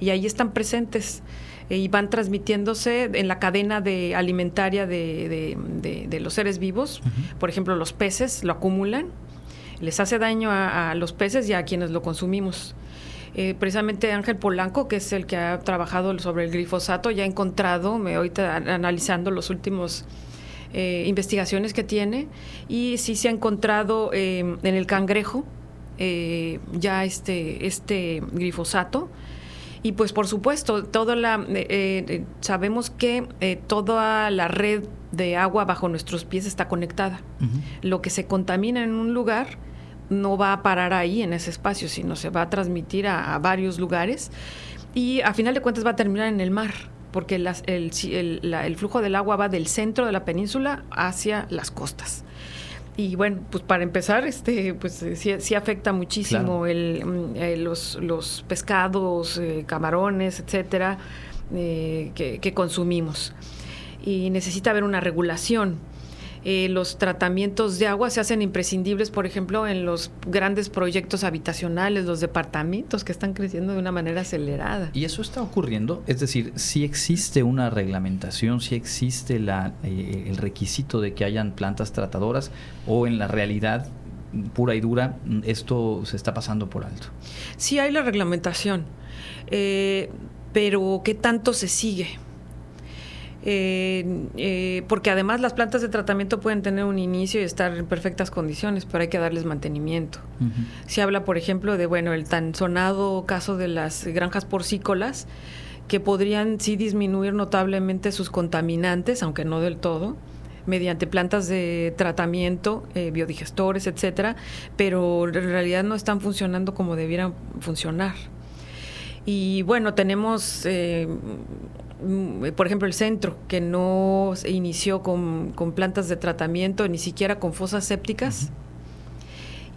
y 0.00 0.10
ahí 0.10 0.26
están 0.26 0.52
presentes 0.52 1.22
y 1.70 1.86
van 1.88 2.10
transmitiéndose 2.10 3.10
en 3.14 3.28
la 3.28 3.38
cadena 3.38 3.80
de 3.80 4.16
alimentaria 4.16 4.86
de, 4.86 6.18
los 6.20 6.34
seres 6.34 6.58
vivos. 6.58 7.00
Por 7.38 7.48
ejemplo, 7.48 7.76
los 7.76 7.92
peces 7.92 8.42
lo 8.42 8.52
acumulan, 8.52 9.06
les 9.80 10.00
hace 10.00 10.18
daño 10.18 10.50
a, 10.50 10.94
los 10.96 11.12
peces 11.12 11.48
y 11.48 11.52
a 11.52 11.64
quienes 11.64 11.90
lo 11.90 12.02
consumimos. 12.02 12.74
Eh, 13.36 13.54
precisamente 13.56 14.10
Ángel 14.10 14.36
Polanco, 14.36 14.88
que 14.88 14.96
es 14.96 15.12
el 15.12 15.24
que 15.26 15.36
ha 15.36 15.60
trabajado 15.60 16.18
sobre 16.18 16.44
el 16.44 16.50
glifosato, 16.50 17.12
ya 17.12 17.22
ha 17.22 17.26
encontrado, 17.26 17.96
me 17.96 18.16
ahorita 18.16 18.56
analizando 18.56 19.30
los 19.30 19.50
últimos 19.50 20.04
eh, 20.74 21.04
investigaciones 21.06 21.72
que 21.72 21.84
tiene, 21.84 22.26
y 22.68 22.96
sí 22.98 23.14
se 23.14 23.28
ha 23.28 23.30
encontrado 23.30 24.10
eh, 24.12 24.40
en 24.40 24.74
el 24.74 24.86
cangrejo 24.86 25.44
ya 26.72 27.04
este, 27.04 27.66
este 27.66 28.22
glifosato 28.32 29.10
y 29.82 29.92
pues 29.92 30.12
por 30.12 30.26
supuesto, 30.26 30.84
toda 30.84 31.16
la, 31.16 31.44
eh, 31.48 31.66
eh, 32.06 32.24
sabemos 32.40 32.90
que 32.90 33.26
eh, 33.40 33.60
toda 33.66 34.30
la 34.30 34.48
red 34.48 34.84
de 35.12 35.36
agua 35.36 35.64
bajo 35.64 35.88
nuestros 35.88 36.24
pies 36.24 36.46
está 36.46 36.68
conectada. 36.68 37.20
Lo 37.82 38.02
que 38.02 38.10
se 38.10 38.26
contamina 38.26 38.84
en 38.84 38.92
un 38.92 39.14
lugar 39.14 39.58
no 40.10 40.36
va 40.36 40.52
a 40.52 40.62
parar 40.62 40.92
ahí 40.92 41.22
en 41.22 41.32
ese 41.32 41.50
espacio, 41.50 41.88
sino 41.88 42.14
se 42.14 42.28
va 42.28 42.42
a 42.42 42.50
transmitir 42.50 43.06
a, 43.08 43.38
varios 43.38 43.78
lugares. 43.78 44.30
Y 44.94 45.22
a 45.22 45.32
final 45.32 45.54
de 45.54 45.62
cuentas 45.62 45.86
va 45.86 45.90
a 45.90 45.96
terminar 45.96 46.28
en 46.28 46.40
el 46.40 46.50
mar 46.50 46.74
porque 47.10 47.36
el, 47.36 47.48
el, 47.66 48.76
flujo 48.76 49.00
del 49.00 49.16
agua 49.16 49.34
va 49.34 49.48
del 49.48 49.66
centro 49.66 50.06
de 50.06 50.12
la 50.12 50.24
península 50.24 50.84
hacia 50.92 51.46
las 51.50 51.72
costas 51.72 52.24
y 52.96 53.16
bueno, 53.16 53.40
pues 53.50 53.62
para 53.64 53.82
empezar, 53.82 54.26
este, 54.26 54.74
pues 54.74 55.02
eh, 55.02 55.40
sí, 55.40 55.54
afecta 55.54 55.92
muchísimo 55.92 56.66
el, 56.66 57.04
mm, 57.04 57.36
eh, 57.36 57.56
los, 57.56 57.96
los, 57.96 58.44
pescados, 58.46 59.38
eh, 59.38 59.64
camarones, 59.66 60.40
etcétera, 60.40 60.98
que, 61.50 62.38
que, 62.40 62.54
consumimos. 62.54 63.32
Y 64.04 64.30
necesita 64.30 64.70
haber 64.70 64.84
una 64.84 65.00
regulación. 65.00 65.78
Eh, 66.44 66.68
los 66.70 66.96
tratamientos 66.98 67.78
de 67.78 67.86
agua 67.86 68.08
se 68.08 68.20
hacen 68.20 68.40
imprescindibles, 68.40 69.10
por 69.10 69.26
ejemplo, 69.26 69.66
en 69.66 69.84
los 69.84 70.10
grandes 70.26 70.70
proyectos 70.70 71.22
habitacionales, 71.22 72.06
los 72.06 72.20
departamentos 72.20 73.04
que 73.04 73.12
están 73.12 73.34
creciendo 73.34 73.74
de 73.74 73.78
una 73.78 73.92
manera 73.92 74.22
acelerada. 74.22 74.90
¿Y 74.94 75.04
eso 75.04 75.20
está 75.20 75.42
ocurriendo? 75.42 76.02
Es 76.06 76.20
decir, 76.20 76.52
si 76.56 76.84
existe 76.84 77.42
una 77.42 77.68
reglamentación, 77.68 78.60
si 78.60 78.74
existe 78.74 79.38
la, 79.38 79.74
eh, 79.82 80.24
el 80.28 80.38
requisito 80.38 81.00
de 81.00 81.12
que 81.12 81.24
hayan 81.24 81.52
plantas 81.52 81.92
tratadoras 81.92 82.50
o 82.86 83.06
en 83.06 83.18
la 83.18 83.28
realidad 83.28 83.86
pura 84.54 84.74
y 84.74 84.80
dura, 84.80 85.16
esto 85.44 86.02
se 86.04 86.16
está 86.16 86.32
pasando 86.32 86.70
por 86.70 86.84
alto. 86.84 87.08
Sí 87.56 87.78
hay 87.78 87.90
la 87.90 88.02
reglamentación, 88.02 88.84
eh, 89.48 90.10
pero 90.52 91.02
¿qué 91.04 91.14
tanto 91.14 91.52
se 91.52 91.68
sigue? 91.68 92.18
Eh, 93.42 94.26
eh, 94.36 94.82
porque 94.86 95.10
además 95.10 95.40
las 95.40 95.54
plantas 95.54 95.80
de 95.80 95.88
tratamiento 95.88 96.40
pueden 96.40 96.60
tener 96.60 96.84
un 96.84 96.98
inicio 96.98 97.40
y 97.40 97.44
estar 97.44 97.74
en 97.74 97.86
perfectas 97.86 98.30
condiciones, 98.30 98.84
pero 98.84 99.02
hay 99.02 99.08
que 99.08 99.18
darles 99.18 99.44
mantenimiento. 99.44 100.18
Se 100.86 101.02
habla, 101.02 101.24
por 101.24 101.38
ejemplo, 101.38 101.76
de 101.76 101.86
bueno 101.86 102.12
el 102.12 102.24
tan 102.24 102.54
sonado 102.54 103.24
caso 103.26 103.56
de 103.56 103.68
las 103.68 104.06
granjas 104.06 104.44
porcícolas, 104.44 105.26
que 105.88 106.00
podrían 106.00 106.60
sí 106.60 106.76
disminuir 106.76 107.32
notablemente 107.34 108.12
sus 108.12 108.30
contaminantes, 108.30 109.22
aunque 109.22 109.44
no 109.44 109.60
del 109.60 109.76
todo, 109.76 110.16
mediante 110.66 111.06
plantas 111.06 111.48
de 111.48 111.94
tratamiento, 111.96 112.84
eh, 112.94 113.10
biodigestores, 113.10 113.86
etcétera, 113.86 114.36
pero 114.76 115.26
en 115.26 115.34
realidad 115.34 115.82
no 115.82 115.94
están 115.94 116.20
funcionando 116.20 116.74
como 116.74 116.94
debieran 116.94 117.34
funcionar. 117.60 118.14
Y 119.26 119.62
bueno, 119.62 119.94
tenemos 119.94 120.64
eh, 120.64 121.08
por 122.56 122.66
ejemplo, 122.66 122.86
el 122.86 122.94
centro, 122.94 123.36
que 123.48 123.60
no 123.60 124.32
se 124.34 124.50
inició 124.50 125.02
con, 125.02 125.52
plantas 125.74 126.08
de 126.08 126.16
tratamiento, 126.16 126.88
ni 126.88 126.98
siquiera 126.98 127.38
con 127.38 127.52
fosas 127.52 127.84
sépticas. 127.84 128.50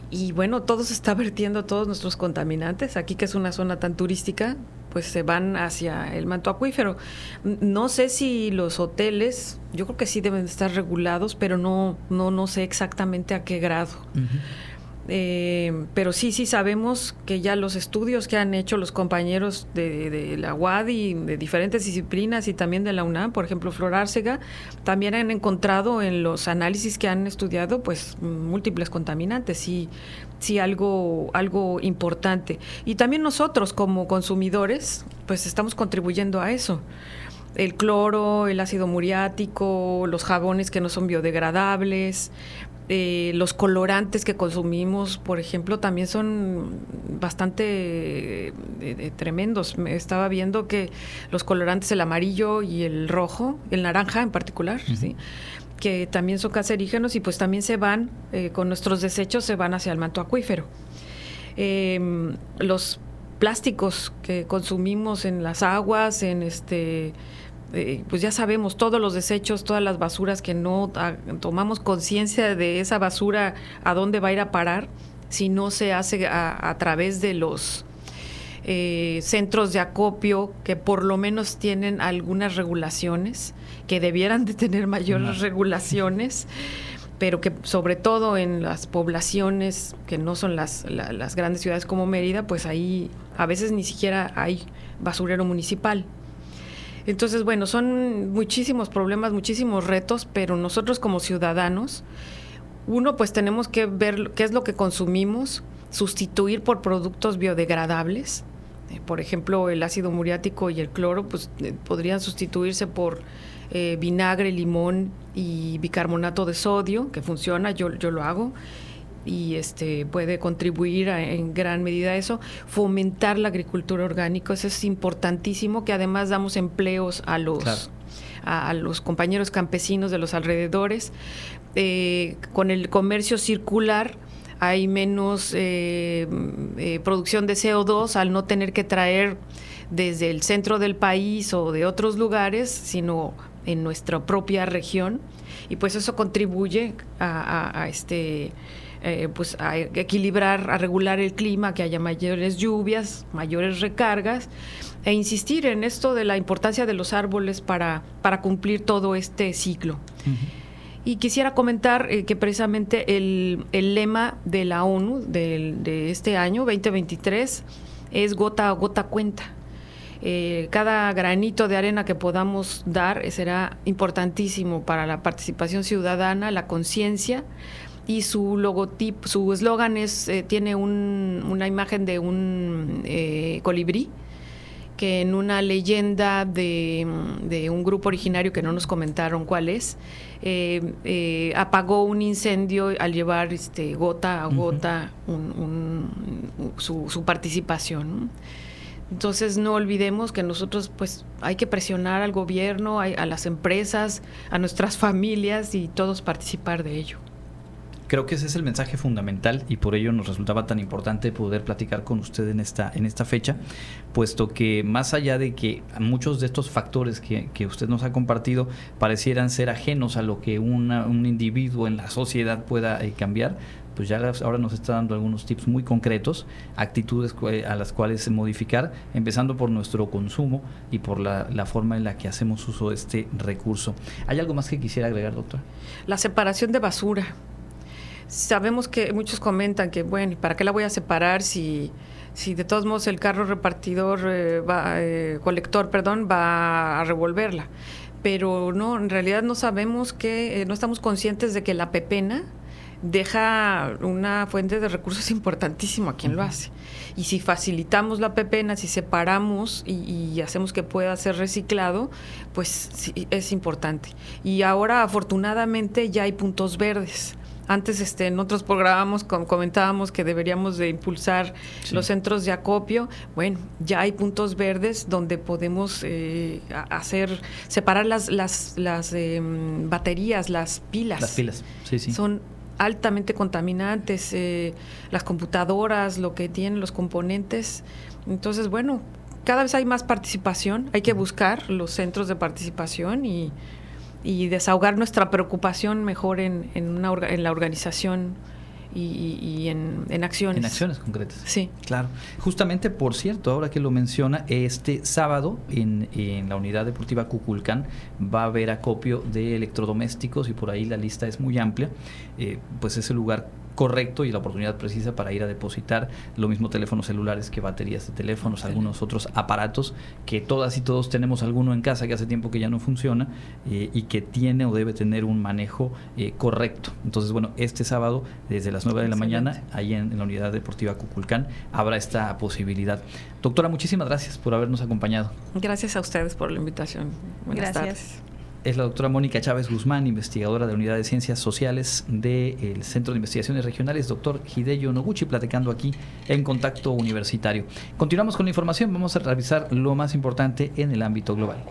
Y 0.10 0.32
bueno, 0.32 0.64
todo 0.64 0.84
se 0.84 0.94
está 0.94 1.14
vertiendo, 1.16 1.66
todos 1.66 1.88
nuestros 1.88 2.16
contaminantes, 2.16 2.98
aquí 2.98 3.16
que 3.16 3.26
es 3.26 3.36
una 3.36 3.52
zona 3.52 3.80
tan 3.80 3.96
turística, 3.96 4.58
pues 4.92 5.06
se 5.06 5.24
van 5.24 5.58
hacia 5.58 6.16
el 6.16 6.28
manto 6.28 6.50
acuífero. 6.50 6.98
No 7.44 7.90
sé 7.90 8.10
si 8.10 8.52
los 8.52 8.80
hoteles, 8.80 9.60
yo 9.74 9.86
creo 9.86 9.98
que 9.98 10.06
sí 10.06 10.22
deben 10.22 10.46
estar 10.46 10.72
regulados, 10.72 11.36
pero 11.36 11.58
no, 11.58 11.98
no, 12.10 12.30
no 12.30 12.48
sé 12.48 12.64
exactamente 12.64 13.34
a 13.34 13.44
qué 13.44 13.60
grado. 13.60 13.94
Eh, 15.10 15.86
pero 15.94 16.14
sí, 16.14 16.32
sí 16.32 16.46
sabemos 16.46 17.14
que 17.26 17.42
ya 17.42 17.58
los 17.58 17.76
estudios 17.76 18.30
que 18.30 18.38
han 18.38 18.54
hecho 18.54 18.78
los 18.78 18.94
compañeros 18.94 19.68
de, 19.74 20.38
la 20.38 20.54
UAD 20.54 20.88
y 20.88 21.14
de 21.14 21.38
diferentes 21.38 21.86
disciplinas 21.86 22.48
y 22.48 22.54
también 22.54 22.86
de 22.86 22.94
la 22.94 23.04
UNAM, 23.04 23.34
por 23.34 23.44
ejemplo, 23.44 23.72
Flor 23.72 23.96
Árcega, 23.96 24.40
también 24.86 25.14
han 25.14 25.30
encontrado 25.30 26.02
en 26.02 26.24
los 26.24 26.48
análisis 26.48 26.98
que 26.98 27.10
han 27.10 27.28
estudiado 27.28 27.84
pues 27.84 28.18
múltiples 28.22 28.90
contaminantes 28.90 29.68
y 29.68 29.90
sí 30.40 30.58
algo, 30.60 31.30
algo 31.34 31.80
importante. 31.82 32.60
Y 32.86 32.96
también 32.96 33.24
nosotros 33.24 33.74
como 33.74 34.08
consumidores 34.08 35.06
pues 35.28 35.46
estamos 35.46 35.76
contribuyendo 35.76 36.40
a 36.40 36.52
eso. 36.52 36.82
el 37.56 37.76
cloro, 37.76 38.48
el 38.48 38.60
ácido 38.60 38.88
muriático, 38.88 40.06
los 40.08 40.24
jabones 40.24 40.72
que 40.72 40.82
no 40.82 40.90
son 40.90 41.06
biodegradables, 41.06 42.32
eh, 42.90 43.32
los 43.36 43.54
colorantes 43.54 44.26
que 44.26 44.36
consumimos, 44.36 45.18
por 45.18 45.40
ejemplo, 45.40 45.80
también 45.80 46.08
son 46.08 46.80
bastante 47.20 48.48
eh, 48.50 48.54
eh, 48.82 49.12
tremendos. 49.16 49.78
Me 49.78 49.96
estaba 49.96 50.28
viendo 50.28 50.68
que 50.68 50.92
los 51.32 51.44
colorantes, 51.44 51.92
el 51.94 52.02
amarillo 52.02 52.62
y 52.62 52.84
el 52.84 53.08
rojo, 53.08 53.58
el 53.72 53.84
naranja 53.84 54.22
en 54.22 54.32
particular, 54.32 54.82
¿sí? 54.82 55.16
que 55.80 56.08
también 56.08 56.40
son 56.40 56.52
cancerígenos 56.52 57.16
y 57.16 57.20
pues 57.20 57.38
también 57.38 57.64
se 57.64 57.78
van, 57.78 58.10
con 58.54 58.70
nuestros 58.70 59.02
desechos, 59.02 59.44
se 59.44 59.56
van 59.58 59.74
hacia 59.74 59.92
el 59.92 59.98
manto 59.98 60.22
acuífero. 60.22 60.66
Em, 61.58 62.38
los 62.58 63.00
plásticos 63.40 64.14
que 64.22 64.46
consumimos 64.46 65.26
en 65.26 65.44
las 65.44 65.62
aguas, 65.62 66.24
en 66.24 66.42
este 66.44 67.14
eh, 67.74 68.04
pues 68.08 68.22
ya 68.22 68.32
sabemos 68.32 68.78
todos 68.78 69.02
los 69.02 69.16
desechos, 69.16 69.64
todas 69.64 69.82
las 69.82 69.98
basuras 69.98 70.44
que 70.44 70.54
no 70.54 70.92
tomamos 71.40 71.80
conciencia 71.80 72.56
de 72.56 72.80
esa 72.80 73.00
basura 73.00 73.56
a 73.84 73.96
dónde 73.96 74.20
va 74.20 74.28
a 74.28 74.34
ir 74.34 74.40
a 74.40 74.52
parar 74.52 74.88
si 75.30 75.50
no 75.50 75.72
se 75.72 75.92
hace 75.92 76.28
a, 76.28 76.76
través 76.78 77.20
de 77.20 77.34
los 77.34 77.84
eh, 78.64 79.20
centros 79.24 79.74
de 79.74 79.80
acopio 79.80 80.54
que 80.64 80.76
por 80.76 81.04
lo 81.04 81.18
menos 81.18 81.58
tienen 81.58 82.00
algunas 82.00 82.56
regulaciones, 82.56 83.56
que 83.88 84.00
debieran 84.00 84.46
de 84.46 84.54
tener 84.54 84.86
mayores 84.86 85.40
regulaciones 85.40 86.48
pero 87.18 87.42
que 87.42 87.54
sobre 87.64 87.96
todo 87.96 88.38
en 88.38 88.62
las 88.62 88.86
poblaciones 88.86 89.96
que 90.08 90.18
no 90.18 90.36
son 90.36 90.56
las, 90.56 90.86
las 90.90 91.36
grandes 91.36 91.62
ciudades 91.62 91.86
como 91.86 92.06
Mérida, 92.06 92.46
pues 92.48 92.66
ahí 92.66 93.10
a 93.38 93.46
veces 93.46 93.72
ni 93.72 93.84
siquiera 93.84 94.34
hay 94.36 94.64
basurero 95.00 95.46
municipal. 95.46 96.06
Entonces, 97.06 97.44
bueno, 97.44 97.66
son 97.66 98.32
muchísimos 98.32 98.90
problemas, 98.90 99.34
muchísimos 99.34 99.88
retos, 99.88 100.28
pero 100.32 100.56
nosotros 100.56 101.00
como 101.00 101.20
ciudadanos, 101.20 102.04
uno, 102.88 103.16
pues 103.16 103.34
tenemos 103.34 103.68
que 103.68 103.86
ver 103.86 104.32
qué 104.36 104.44
es 104.44 104.54
lo 104.54 104.64
que 104.64 104.74
consumimos, 104.74 105.64
sustituir 105.90 106.62
por 106.62 106.82
productos 106.82 107.38
biodegradables. 107.38 108.44
Eh, 108.92 109.02
por 109.06 109.20
ejemplo, 109.20 109.70
el 109.70 109.84
ácido 109.84 110.12
muriático 110.12 110.70
y 110.70 110.80
el 110.80 110.90
cloro, 110.90 111.28
pues 111.28 111.50
eh, 111.60 111.74
podrían 111.86 112.20
sustituirse 112.20 112.88
por 112.88 113.20
eh, 113.72 113.98
vinagre, 114.00 114.52
limón 114.52 115.12
y 115.36 115.78
bicarbonato 115.80 116.46
de 116.46 116.54
sodio, 116.54 117.12
que 117.12 117.22
funciona, 117.22 117.72
yo, 117.72 117.94
yo 117.96 118.12
lo 118.12 118.24
hago 118.24 118.54
y 119.26 119.56
este 119.56 120.06
puede 120.06 120.40
contribuir 120.40 121.08
en 121.10 121.54
gran 121.54 121.84
medida 121.84 122.12
a 122.12 122.18
eso, 122.18 122.40
fomentar 122.68 123.38
la 123.38 123.50
agricultura 123.50 124.04
orgánica, 124.04 124.54
eso 124.54 124.68
es 124.68 124.84
importantísimo, 124.84 125.86
que 125.86 125.94
además 125.94 126.30
damos 126.30 126.58
empleos 126.58 127.24
a 127.26 127.38
los 127.38 127.90
a, 128.44 128.74
los 128.74 129.02
compañeros 129.02 129.52
campesinos 129.52 130.12
de 130.12 130.18
los 130.18 130.34
alrededores. 130.34 131.12
Eh, 131.76 132.36
con 132.52 132.72
el 132.72 132.90
comercio 132.90 133.38
circular 133.38 134.16
hay 134.60 134.88
menos 134.88 135.54
eh, 135.56 136.28
eh, 136.78 137.00
producción 137.04 137.48
de 137.48 137.54
CO2 137.54 138.16
al 138.16 138.32
no 138.32 138.44
tener 138.46 138.74
que 138.74 138.84
traer 138.84 139.38
desde 139.90 140.30
el 140.30 140.42
centro 140.44 140.78
del 140.78 140.96
país 140.96 141.54
o 141.54 141.72
de 141.72 141.86
otros 141.86 142.18
lugares, 142.18 142.70
sino 142.70 143.34
en 143.66 143.84
nuestra 143.84 144.26
propia 144.26 144.66
región. 144.66 145.22
Y 145.70 145.78
pues 145.78 145.96
eso 145.96 146.16
contribuye 146.16 146.94
a 147.20 147.88
este 147.90 148.52
eh, 149.04 149.30
pues 149.34 149.58
a 149.60 149.78
equilibrar, 149.78 150.72
a 150.72 150.78
regular 150.78 151.20
el 151.20 151.34
clima, 151.34 151.74
que 151.74 151.84
haya 151.84 152.00
mayores 152.00 152.58
lluvias, 152.58 153.26
mayores 153.34 153.82
recargas, 153.82 154.50
e 155.06 155.14
insistir 155.14 155.66
en 155.66 155.84
esto 155.84 156.14
de 156.14 156.24
la 156.24 156.38
importancia 156.38 156.86
de 156.86 156.94
los 156.94 157.14
árboles 157.14 157.62
para, 157.62 158.04
para 158.22 158.42
cumplir 158.42 158.82
todo 158.82 159.16
este 159.16 159.54
ciclo. 159.54 160.00
Y 161.06 161.18
quisiera 161.18 161.54
comentar 161.54 162.08
eh, 162.10 162.24
que 162.24 162.36
precisamente 162.36 163.18
el, 163.18 163.66
lema 163.72 164.38
de 164.46 164.64
la 164.64 164.86
ONU 164.86 165.20
de 165.20 166.10
este 166.10 166.38
año, 166.38 166.64
2023, 166.64 167.64
es 168.12 168.34
gota 168.36 168.70
a 168.70 168.72
gota 168.72 169.04
cuenta. 169.04 169.44
Eh, 170.26 170.70
cada 170.70 171.12
granito 171.12 171.68
de 171.68 171.76
arena 171.76 172.06
que 172.06 172.16
podamos 172.16 172.84
dar 172.86 173.30
será 173.30 173.78
importantísimo 173.84 174.84
para 174.84 175.06
la 175.06 175.22
participación 175.22 175.84
ciudadana, 175.84 176.50
la 176.50 176.66
conciencia, 176.66 177.44
y 178.08 178.24
su 178.24 178.58
logotipo, 178.58 179.28
su 179.28 179.54
eslogan 179.54 179.98
es, 179.98 180.28
eh, 180.28 180.44
tiene 180.44 180.76
una 180.76 181.68
imagen 181.68 182.06
de 182.06 182.20
un 182.20 183.02
eh, 183.06 183.62
colibrí 183.64 184.10
que 184.98 185.22
en 185.22 185.34
una 185.34 185.62
leyenda 185.62 186.46
de, 186.46 187.06
un 187.72 187.84
grupo 187.84 188.10
originario 188.10 188.54
que 188.54 188.62
no 188.62 188.72
nos 188.72 188.86
comentaron 188.86 189.44
cuál 189.46 189.68
es, 189.70 189.98
eh, 190.44 191.54
apagó 191.56 192.04
un 192.04 192.22
incendio 192.22 192.94
al 193.00 193.12
llevar 193.12 193.54
este, 193.54 193.96
gota 193.96 194.44
a 194.44 194.48
gota 194.48 195.12
su, 196.78 197.24
participación. 197.26 198.30
Entonces 199.12 199.58
no 199.58 199.74
olvidemos 199.74 200.32
que 200.32 200.44
nosotros 200.44 200.92
pues 200.96 201.26
hay 201.42 201.56
que 201.56 201.66
presionar 201.66 202.22
al 202.22 202.32
gobierno, 202.32 203.00
a 203.00 203.26
las 203.26 203.46
empresas, 203.48 204.22
a 204.52 204.60
nuestras 204.60 204.98
familias 204.98 205.74
y 205.74 205.88
todos 205.88 206.22
participar 206.22 206.84
de 206.84 206.98
ello. 206.98 207.23
Creo 208.08 208.26
que 208.26 208.36
ese 208.36 208.46
es 208.46 208.56
el 208.56 208.64
mensaje 208.64 208.98
fundamental 208.98 209.64
y 209.70 209.78
por 209.78 209.96
ello 209.96 210.12
nos 210.12 210.28
resultaba 210.28 210.66
tan 210.66 210.80
importante 210.80 211.32
poder 211.32 211.64
platicar 211.64 212.04
con 212.04 212.20
usted 212.20 212.48
en 212.50 212.60
esta, 212.60 212.92
en 212.94 213.06
esta 213.06 213.26
fecha, 213.26 213.56
puesto 214.14 214.50
que 214.50 214.84
más 214.84 215.14
allá 215.14 215.38
de 215.38 215.56
que 215.56 215.82
muchos 216.00 216.40
de 216.40 216.46
estos 216.46 216.70
factores 216.70 217.22
que, 217.22 217.66
usted 217.66 217.88
nos 217.88 218.04
ha 218.04 218.12
compartido 218.12 218.68
parecieran 219.00 219.50
ser 219.50 219.70
ajenos 219.70 220.18
a 220.18 220.22
lo 220.22 220.42
que 220.42 220.60
un 220.60 221.26
individuo 221.26 221.88
en 221.88 221.98
la 221.98 222.10
sociedad 222.10 222.66
pueda 222.66 223.04
eh, 223.04 223.14
cambiar, 223.18 223.58
pues 223.96 224.10
ya 224.10 224.20
ahora 224.44 224.58
nos 224.58 224.74
está 224.74 224.94
dando 224.94 225.14
algunos 225.14 225.46
tips 225.46 225.68
muy 225.68 225.84
concretos, 225.84 226.46
actitudes 226.76 227.36
a 227.68 227.76
las 227.76 227.94
cuales 227.94 228.30
modificar, 228.30 228.94
empezando 229.14 229.58
por 229.58 229.70
nuestro 229.70 230.10
consumo 230.10 230.62
y 230.92 231.00
por 231.00 231.20
la, 231.20 231.48
la, 231.52 231.66
forma 231.66 231.98
en 231.98 232.04
la 232.04 232.18
que 232.18 232.28
hacemos 232.28 232.68
uso 232.68 232.90
de 232.90 232.96
este 232.96 233.28
recurso. 233.38 233.96
¿Hay 234.28 234.40
algo 234.40 234.54
más 234.54 234.70
que 234.70 234.80
quisiera 234.80 235.08
agregar, 235.08 235.36
doctor? 235.36 235.60
La 236.08 236.18
separación 236.18 236.72
de 236.72 236.80
basura. 236.80 237.36
Sabemos 238.34 238.88
que 238.88 239.14
muchos 239.14 239.40
comentan 239.40 239.92
que, 239.92 240.02
bueno, 240.02 240.36
¿para 240.42 240.56
qué 240.56 240.64
la 240.64 240.72
voy 240.72 240.82
a 240.82 240.90
separar 240.90 241.44
si, 241.44 241.92
si 242.34 242.56
de 242.56 242.64
todos 242.64 242.84
modos 242.84 243.06
el 243.06 243.20
carro 243.20 243.46
repartidor, 243.46 244.22
eh, 244.26 244.60
va, 244.60 244.96
eh, 244.98 245.38
colector, 245.44 245.92
perdón, 245.92 246.28
va 246.30 247.00
a 247.00 247.04
revolverla? 247.04 247.68
Pero 248.24 248.74
no, 248.74 248.98
en 248.98 249.12
realidad 249.12 249.44
no 249.44 249.54
sabemos 249.54 250.14
que, 250.14 250.60
eh, 250.60 250.66
no 250.66 250.74
estamos 250.74 251.00
conscientes 251.00 251.54
de 251.54 251.62
que 251.62 251.76
la 251.76 251.92
pepena 251.92 252.44
deja 253.04 254.00
una 254.02 254.48
fuente 254.48 254.80
de 254.80 254.88
recursos 254.88 255.30
importantísimo 255.38 256.10
a 256.10 256.18
quien 256.18 256.36
lo 256.36 256.42
hace. 256.42 256.72
Y 257.16 257.26
si 257.26 257.40
facilitamos 257.40 258.20
la 258.20 258.34
pepena, 258.34 258.76
si 258.78 258.88
separamos 258.88 259.84
y, 259.86 260.42
hacemos 260.42 260.74
que 260.74 260.82
pueda 260.82 261.16
ser 261.18 261.38
reciclado, 261.38 262.10
pues 262.52 262.90
sí, 262.94 263.28
es 263.30 263.52
importante. 263.52 264.10
Y 264.44 264.64
ahora 264.64 265.04
afortunadamente 265.04 266.10
ya 266.10 266.24
hay 266.24 266.32
puntos 266.32 266.80
verdes 266.80 267.38
antes 267.68 268.00
este, 268.02 268.28
en 268.28 268.40
otros 268.40 268.64
programas 268.64 269.24
comentábamos 269.24 270.12
que 270.12 270.24
deberíamos 270.24 270.78
de 270.78 270.90
impulsar 270.90 271.54
los 271.92 272.08
centros 272.08 272.46
de 272.46 272.52
acopio. 272.52 273.10
Bueno, 273.36 273.60
ya 273.80 274.02
hay 274.02 274.12
puntos 274.12 274.56
verdes 274.56 275.08
donde 275.10 275.38
podemos 275.38 276.02
eh, 276.04 276.62
hacer, 276.90 277.42
separar 277.68 278.06
las, 278.06 278.30
las, 278.30 278.74
las 278.78 279.14
em, 279.14 279.90
baterías, 279.90 280.50
las 280.50 280.82
pilas. 280.92 281.22
Las 281.22 281.32
pilas, 281.32 281.64
sí, 281.84 282.00
sí. 282.00 282.12
Son 282.12 282.42
altamente 282.78 283.34
contaminantes, 283.34 284.34
eh, 284.34 284.74
las 285.12 285.24
computadoras, 285.24 286.18
lo 286.18 286.36
que 286.36 286.50
tienen 286.50 286.80
los 286.80 286.92
componentes. 286.92 287.84
Entonces, 288.28 288.68
bueno, 288.68 289.02
cada 289.44 289.64
vez 289.64 289.76
hay 289.76 289.86
más 289.86 290.04
participación, 290.04 290.90
hay 290.94 291.02
que 291.02 291.14
buscar 291.14 291.70
los 291.70 291.92
centros 291.92 292.28
de 292.28 292.36
participación 292.36 293.26
y 293.26 293.52
y 294.24 294.48
desahogar 294.48 294.98
nuestra 294.98 295.30
preocupación 295.30 296.04
mejor 296.04 296.40
en, 296.40 296.70
en, 296.76 296.90
una, 296.90 297.14
en 297.28 297.44
la 297.44 297.52
organización 297.52 298.36
y, 298.96 299.68
en, 299.70 300.06
en, 300.10 300.24
acciones. 300.24 300.58
En 300.58 300.66
acciones 300.66 301.00
concretas. 301.00 301.42
Sí. 301.46 301.70
Claro. 301.86 302.10
Justamente, 302.40 302.90
por 302.90 303.16
cierto, 303.16 303.52
ahora 303.52 303.70
que 303.70 303.80
lo 303.80 303.92
menciona, 303.92 304.46
este 304.48 305.06
sábado 305.06 305.60
en, 305.70 306.10
en 306.14 306.50
la 306.50 306.56
unidad 306.56 306.86
deportiva 306.86 307.28
Cuculcán 307.28 307.88
va 308.22 308.44
a 308.44 308.46
haber 308.46 308.70
acopio 308.70 309.24
de 309.32 309.56
electrodomésticos 309.56 310.50
y 310.50 310.54
por 310.54 310.70
ahí 310.70 310.86
la 310.86 310.98
lista 310.98 311.28
es 311.28 311.40
muy 311.40 311.58
amplia. 311.58 311.90
Eh, 312.38 312.60
pues 312.80 312.98
ese 312.98 313.14
lugar 313.14 313.48
correcto 313.76 314.26
y 314.26 314.32
la 314.32 314.40
oportunidad 314.40 314.76
precisa 314.78 315.16
para 315.16 315.32
ir 315.32 315.44
a 315.44 315.48
depositar 315.48 316.10
lo 316.38 316.48
mismo 316.48 316.70
teléfonos 316.70 317.08
celulares 317.08 317.50
que 317.50 317.62
baterías 317.62 318.08
de 318.08 318.14
teléfonos, 318.14 318.66
algunos 318.66 319.02
otros 319.02 319.30
aparatos 319.34 319.94
que 320.26 320.42
todas 320.42 320.78
y 320.78 320.82
todos 320.82 321.10
tenemos 321.10 321.44
alguno 321.44 321.74
en 321.74 321.82
casa 321.82 322.08
que 322.08 322.14
hace 322.14 322.26
tiempo 322.26 322.52
que 322.52 322.60
ya 322.60 322.70
no 322.70 322.80
funciona 322.80 323.28
eh, 323.70 323.90
y 323.94 324.04
que 324.04 324.22
tiene 324.22 324.66
o 324.66 324.74
debe 324.74 324.94
tener 324.94 325.26
un 325.26 325.42
manejo 325.42 325.92
eh, 326.18 326.34
correcto. 326.38 326.92
Entonces, 327.06 327.32
bueno, 327.32 327.52
este 327.58 327.84
sábado 327.84 328.24
desde 328.50 328.72
las 328.72 328.86
9 328.86 329.02
de 329.02 329.08
la 329.08 329.16
mañana, 329.16 329.64
ahí 329.72 329.94
en, 329.94 330.18
la 330.18 330.24
unidad 330.24 330.52
deportiva 330.52 330.96
Cuculcán, 330.96 331.48
habrá 331.72 331.98
esta 331.98 332.38
posibilidad. 332.38 333.02
Doctora, 333.42 333.70
muchísimas 333.70 334.08
gracias 334.08 334.38
por 334.38 334.54
habernos 334.54 334.82
acompañado. 334.82 335.32
Gracias 335.56 335.96
a 335.96 336.00
ustedes 336.00 336.36
por 336.36 336.52
la 336.52 336.60
invitación. 336.60 337.10
Buenas 337.46 337.74
gracias 337.74 338.33
es 338.64 338.78
la 338.78 338.84
doctora 338.84 339.10
Mónica 339.10 339.42
Chávez 339.42 339.70
Guzmán, 339.70 340.08
investigadora 340.08 340.66
de 340.66 340.72
la 340.72 340.78
Unidad 340.78 340.96
de 340.96 341.04
Ciencias 341.04 341.40
Sociales 341.40 342.06
del 342.08 342.84
Centro 342.84 343.14
de 343.14 343.18
Investigaciones 343.18 343.66
Regionales, 343.66 344.08
doctor 344.08 344.42
Hideyo 344.56 344.94
Noguchi, 344.94 345.26
platicando 345.26 345.70
aquí 345.70 345.92
en 346.28 346.44
Contacto 346.44 346.92
Universitario. 346.92 347.66
Continuamos 347.98 348.38
con 348.38 348.46
la 348.46 348.52
información, 348.52 348.94
vamos 348.94 349.16
a 349.16 349.20
revisar 349.20 349.68
lo 349.72 349.96
más 349.96 350.16
importante 350.16 350.72
en 350.78 350.92
el 350.92 351.02
ámbito 351.02 351.36
global. 351.36 351.64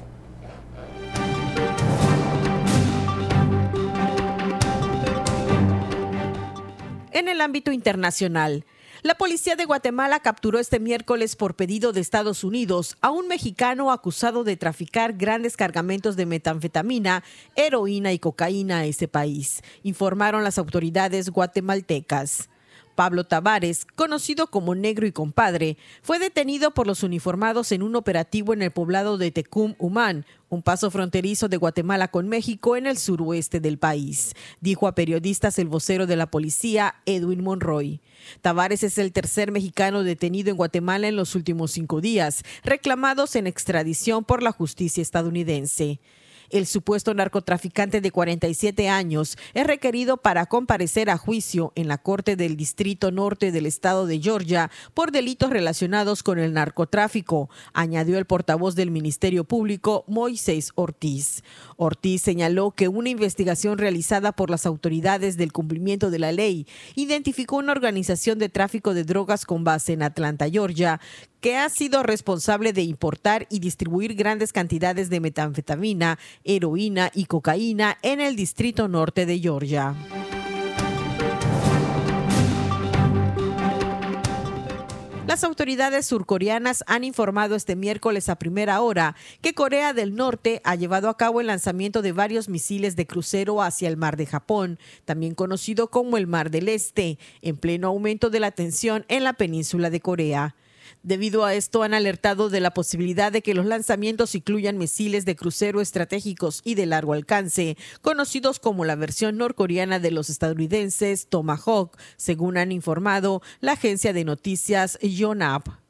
En 7.13 7.29
el 7.29 7.41
ámbito 7.41 7.73
internacional, 7.73 8.65
la 9.03 9.17
policía 9.17 9.57
de 9.57 9.65
Guatemala 9.65 10.21
capturó 10.21 10.61
este 10.61 10.79
miércoles 10.79 11.35
por 11.35 11.57
pedido 11.57 11.93
de 11.93 12.01
Estados 12.01 12.45
Unidos 12.45 12.97
a 13.01 13.11
un 13.11 13.27
mexicano 13.27 13.91
acusado 13.91 14.45
de 14.45 14.57
traficar 14.57 15.15
grandes 15.15 15.57
cargamentos 15.57 16.15
de 16.15 16.27
metanfetamina, 16.27 17.25
heroína 17.57 18.13
y 18.13 18.21
cocaína 18.21 18.79
a 18.79 18.85
ese 18.85 19.09
país, 19.09 19.63
informaron 19.83 20.45
las 20.45 20.57
autoridades 20.57 21.31
guatemaltecas. 21.31 22.49
Pablo 22.95 23.25
Tavares, 23.25 23.87
conocido 23.97 24.47
como 24.47 24.75
Negro 24.75 25.07
y 25.07 25.13
Compadre, 25.13 25.77
fue 26.03 26.19
detenido 26.19 26.73
por 26.73 26.87
los 26.87 27.03
uniformados 27.03 27.73
en 27.73 27.83
un 27.83 27.97
operativo 27.97 28.53
en 28.53 28.63
el 28.63 28.71
poblado 28.71 29.19
de 29.19 29.31
Tecum 29.31 29.75
Humán, 29.79 30.27
un 30.49 30.63
paso 30.63 30.91
fronterizo 30.91 31.49
de 31.49 31.57
Guatemala 31.57 32.09
con 32.09 32.29
México 32.29 32.77
en 32.77 32.87
el 32.87 32.99
suroeste 32.99 33.61
del 33.61 33.79
país, 33.79 34.35
dijo 34.61 34.87
a 34.87 34.95
periodistas 34.95 35.59
el 35.59 35.69
vocero 35.69 36.07
de 36.07 36.17
la 36.17 36.31
policía, 36.31 36.97
Edwin 37.07 37.43
Monroy. 37.43 38.01
Tavares 38.41 38.83
es 38.83 38.99
el 38.99 39.13
tercer 39.13 39.51
mexicano 39.51 40.03
detenido 40.03 40.51
en 40.51 40.57
Guatemala 40.57 41.09
en 41.09 41.17
los 41.17 41.35
últimos 41.35 41.73
cinco 41.73 42.01
días, 42.01 42.43
reclamados 42.63 43.35
en 43.37 43.47
extradición 43.47 44.25
por 44.25 44.43
la 44.43 44.53
justicia 44.53 45.03
estadounidense. 45.03 46.01
El 46.53 46.67
supuesto 46.67 47.15
narcotraficante 47.15 48.03
de 48.03 48.11
47 48.11 48.91
años 48.91 49.39
es 49.55 49.67
requerido 49.67 50.19
para 50.19 50.45
comparecer 50.45 51.09
a 51.09 51.17
juicio 51.17 51.73
en 51.77 51.89
la 51.89 51.97
Corte 51.97 52.37
del 52.37 52.59
Distrito 52.59 53.11
Norte 53.11 53.53
del 53.53 53.65
Estado 53.65 54.07
de 54.07 54.21
Georgia 54.21 54.71
por 54.93 55.13
delitos 55.13 55.49
relacionados 55.49 56.23
con 56.23 56.39
el 56.39 56.53
narcotráfico, 56.53 57.49
añadió 57.73 58.19
el 58.19 58.27
portavoz 58.27 58.75
del 58.75 58.91
Ministerio 58.91 59.45
Público, 59.45 60.05
Moisés 60.07 60.73
Ortiz. 60.75 61.43
Ortiz 61.79 62.21
señaló 62.21 62.73
que 62.73 62.87
una 62.87 63.09
investigación 63.09 63.79
realizada 63.79 64.33
por 64.33 64.51
las 64.51 64.67
autoridades 64.67 65.39
del 65.39 65.53
cumplimiento 65.53 66.11
de 66.11 66.19
la 66.19 66.33
ley 66.33 66.67
identificó 66.97 67.57
una 67.57 67.73
organización 67.73 68.39
de 68.39 68.51
tráfico 68.51 68.93
de 68.93 69.05
drogas 69.05 69.47
con 69.47 69.65
base 69.65 69.95
en 69.95 70.03
Atlanta, 70.03 70.51
Georgia, 70.51 71.01
que 71.43 71.57
ha 71.57 71.69
sido 71.69 72.05
responsable 72.05 72.73
de 72.73 72.83
importar 72.83 73.49
y 73.51 73.59
distribuir 73.59 74.15
grandes 74.15 74.53
cantidades 74.53 75.11
de 75.11 75.19
metanfetamina, 75.19 76.19
heroína 76.45 77.11
y 77.13 77.27
cocaína 77.27 77.99
en 78.03 78.21
el 78.21 78.37
distrito 78.37 78.87
norte 78.87 79.27
de 79.27 79.41
Georgia. 79.41 79.97
Las 85.27 85.43
autoridades 85.45 86.07
surcoreanas 86.07 86.85
han 86.87 87.03
informado 87.05 87.57
este 87.57 87.75
miércoles 87.75 88.29
a 88.29 88.37
primera 88.37 88.81
hora 88.81 89.17
que 89.41 89.55
Corea 89.55 89.95
del 89.95 90.15
Norte 90.15 90.61
ha 90.63 90.77
llevado 90.77 91.09
a 91.09 91.17
cabo 91.17 91.41
el 91.41 91.49
lanzamiento 91.49 92.03
de 92.03 92.13
varios 92.13 92.49
misiles 92.49 92.95
de 92.95 93.07
crucero 93.07 93.63
hacia 93.63 93.89
el 93.89 93.97
mar 93.97 94.17
de 94.17 94.27
Japón, 94.27 94.79
también 95.05 95.35
conocido 95.35 95.91
como 95.91 96.19
el 96.19 96.29
Mar 96.29 96.51
del 96.51 96.69
Este, 96.69 97.19
en 97.41 97.57
pleno 97.57 97.89
aumento 97.89 98.31
de 98.31 98.41
la 98.41 98.53
tensión 98.53 99.05
en 99.09 99.25
la 99.25 99.33
península 99.33 99.91
de 99.91 100.01
Corea. 100.01 100.55
Debido 101.03 101.45
a 101.45 101.55
esto, 101.55 101.83
han 101.83 101.95
alertado 101.95 102.49
de 102.49 102.61
la 102.61 102.75
posibilidad 102.75 103.33
de 103.33 103.43
que 103.43 103.55
los 103.55 103.67
lanzamientos 103.67 104.35
incluyan 104.35 104.79
misiles 104.79 105.25
de 105.25 105.37
crucero 105.37 105.81
estratégicos 105.81 106.61
y 106.65 106.75
de 106.75 106.87
largo 106.87 107.13
alcance, 107.13 107.77
conocidos 108.01 108.59
como 108.59 108.85
la 108.85 108.95
versión 108.95 109.37
norcoreana 109.37 109.99
de 109.99 110.11
los 110.11 110.31
estadounidenses 110.31 111.27
Tomahawk, 111.29 111.97
según 112.17 112.57
han 112.57 112.73
informado 112.73 113.43
la 113.61 113.73
agencia 113.73 114.13
de 114.13 114.25
noticias 114.25 114.99
Yonhap. 115.01 115.82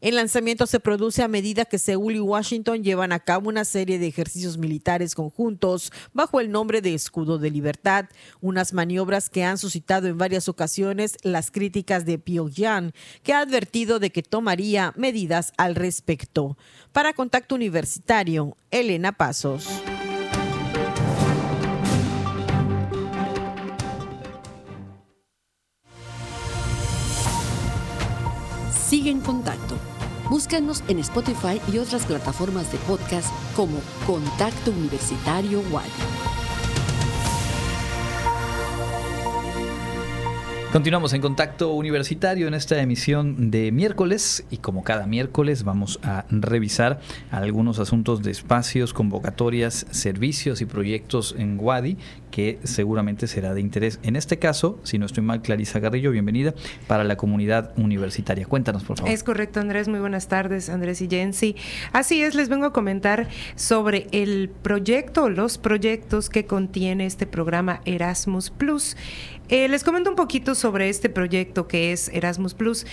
El 0.00 0.14
lanzamiento 0.14 0.68
se 0.68 0.78
produce 0.78 1.24
a 1.24 1.28
medida 1.28 1.64
que 1.64 1.78
Seúl 1.78 2.14
y 2.14 2.20
Washington 2.20 2.84
llevan 2.84 3.10
a 3.10 3.18
cabo 3.18 3.48
una 3.48 3.64
serie 3.64 3.98
de 3.98 4.06
ejercicios 4.06 4.56
militares 4.56 5.16
conjuntos 5.16 5.92
bajo 6.12 6.38
el 6.38 6.52
nombre 6.52 6.80
de 6.80 6.94
Escudo 6.94 7.38
de 7.38 7.50
Libertad, 7.50 8.04
unas 8.40 8.72
maniobras 8.72 9.28
que 9.28 9.42
han 9.42 9.58
suscitado 9.58 10.06
en 10.06 10.16
varias 10.16 10.48
ocasiones 10.48 11.16
las 11.22 11.50
críticas 11.50 12.04
de 12.04 12.18
Pyongyang, 12.20 12.92
que 13.24 13.32
ha 13.32 13.40
advertido 13.40 13.98
de 13.98 14.10
que 14.10 14.22
tomaría 14.22 14.92
medidas 14.96 15.52
al 15.56 15.74
respecto. 15.74 16.56
Para 16.92 17.12
Contacto 17.12 17.56
Universitario, 17.56 18.56
Elena 18.70 19.10
Pasos. 19.10 19.66
Sigue 28.88 29.10
en 29.10 29.20
contacto 29.20 29.76
Búscanos 30.30 30.82
en 30.88 30.98
Spotify 31.00 31.60
y 31.70 31.76
otras 31.76 32.06
plataformas 32.06 32.72
de 32.72 32.78
podcast 32.78 33.30
como 33.54 33.80
Contacto 34.06 34.70
Universitario 34.70 35.60
Wadi. 35.70 35.90
Continuamos 40.72 41.14
en 41.14 41.22
contacto 41.22 41.72
universitario 41.72 42.46
en 42.46 42.52
esta 42.54 42.80
emisión 42.80 43.50
de 43.50 43.72
miércoles 43.72 44.44
y 44.50 44.58
como 44.58 44.84
cada 44.84 45.06
miércoles 45.06 45.64
vamos 45.64 45.98
a 46.02 46.26
revisar 46.30 47.00
algunos 47.30 47.78
asuntos 47.78 48.22
de 48.22 48.30
espacios, 48.30 48.92
convocatorias, 48.92 49.86
servicios 49.90 50.60
y 50.60 50.66
proyectos 50.66 51.34
en 51.38 51.58
Wadi 51.58 51.96
que 52.38 52.60
seguramente 52.62 53.26
será 53.26 53.52
de 53.52 53.60
interés. 53.60 53.98
En 54.04 54.14
este 54.14 54.38
caso, 54.38 54.78
si 54.84 54.96
no 54.96 55.06
estoy 55.06 55.24
mal, 55.24 55.42
Clarisa 55.42 55.80
Garrillo, 55.80 56.12
bienvenida 56.12 56.54
para 56.86 57.02
la 57.02 57.16
comunidad 57.16 57.72
universitaria. 57.76 58.46
Cuéntanos, 58.46 58.84
por 58.84 58.96
favor. 58.96 59.12
Es 59.12 59.24
correcto, 59.24 59.58
Andrés. 59.58 59.88
Muy 59.88 59.98
buenas 59.98 60.28
tardes, 60.28 60.68
Andrés 60.68 61.00
y 61.00 61.08
Jensi. 61.08 61.56
Así 61.92 62.22
es, 62.22 62.36
les 62.36 62.48
vengo 62.48 62.66
a 62.66 62.72
comentar 62.72 63.26
sobre 63.56 64.06
el 64.12 64.50
proyecto, 64.50 65.28
los 65.28 65.58
proyectos 65.58 66.30
que 66.30 66.46
contiene 66.46 67.06
este 67.06 67.26
programa 67.26 67.80
Erasmus 67.86 68.50
Plus. 68.50 68.96
Eh, 69.48 69.66
les 69.66 69.82
comento 69.82 70.08
un 70.08 70.14
poquito 70.14 70.54
sobre 70.54 70.90
este 70.90 71.08
proyecto 71.08 71.66
que 71.66 71.90
es 71.90 72.08
Erasmus 72.10 72.54
Plus. 72.54 72.86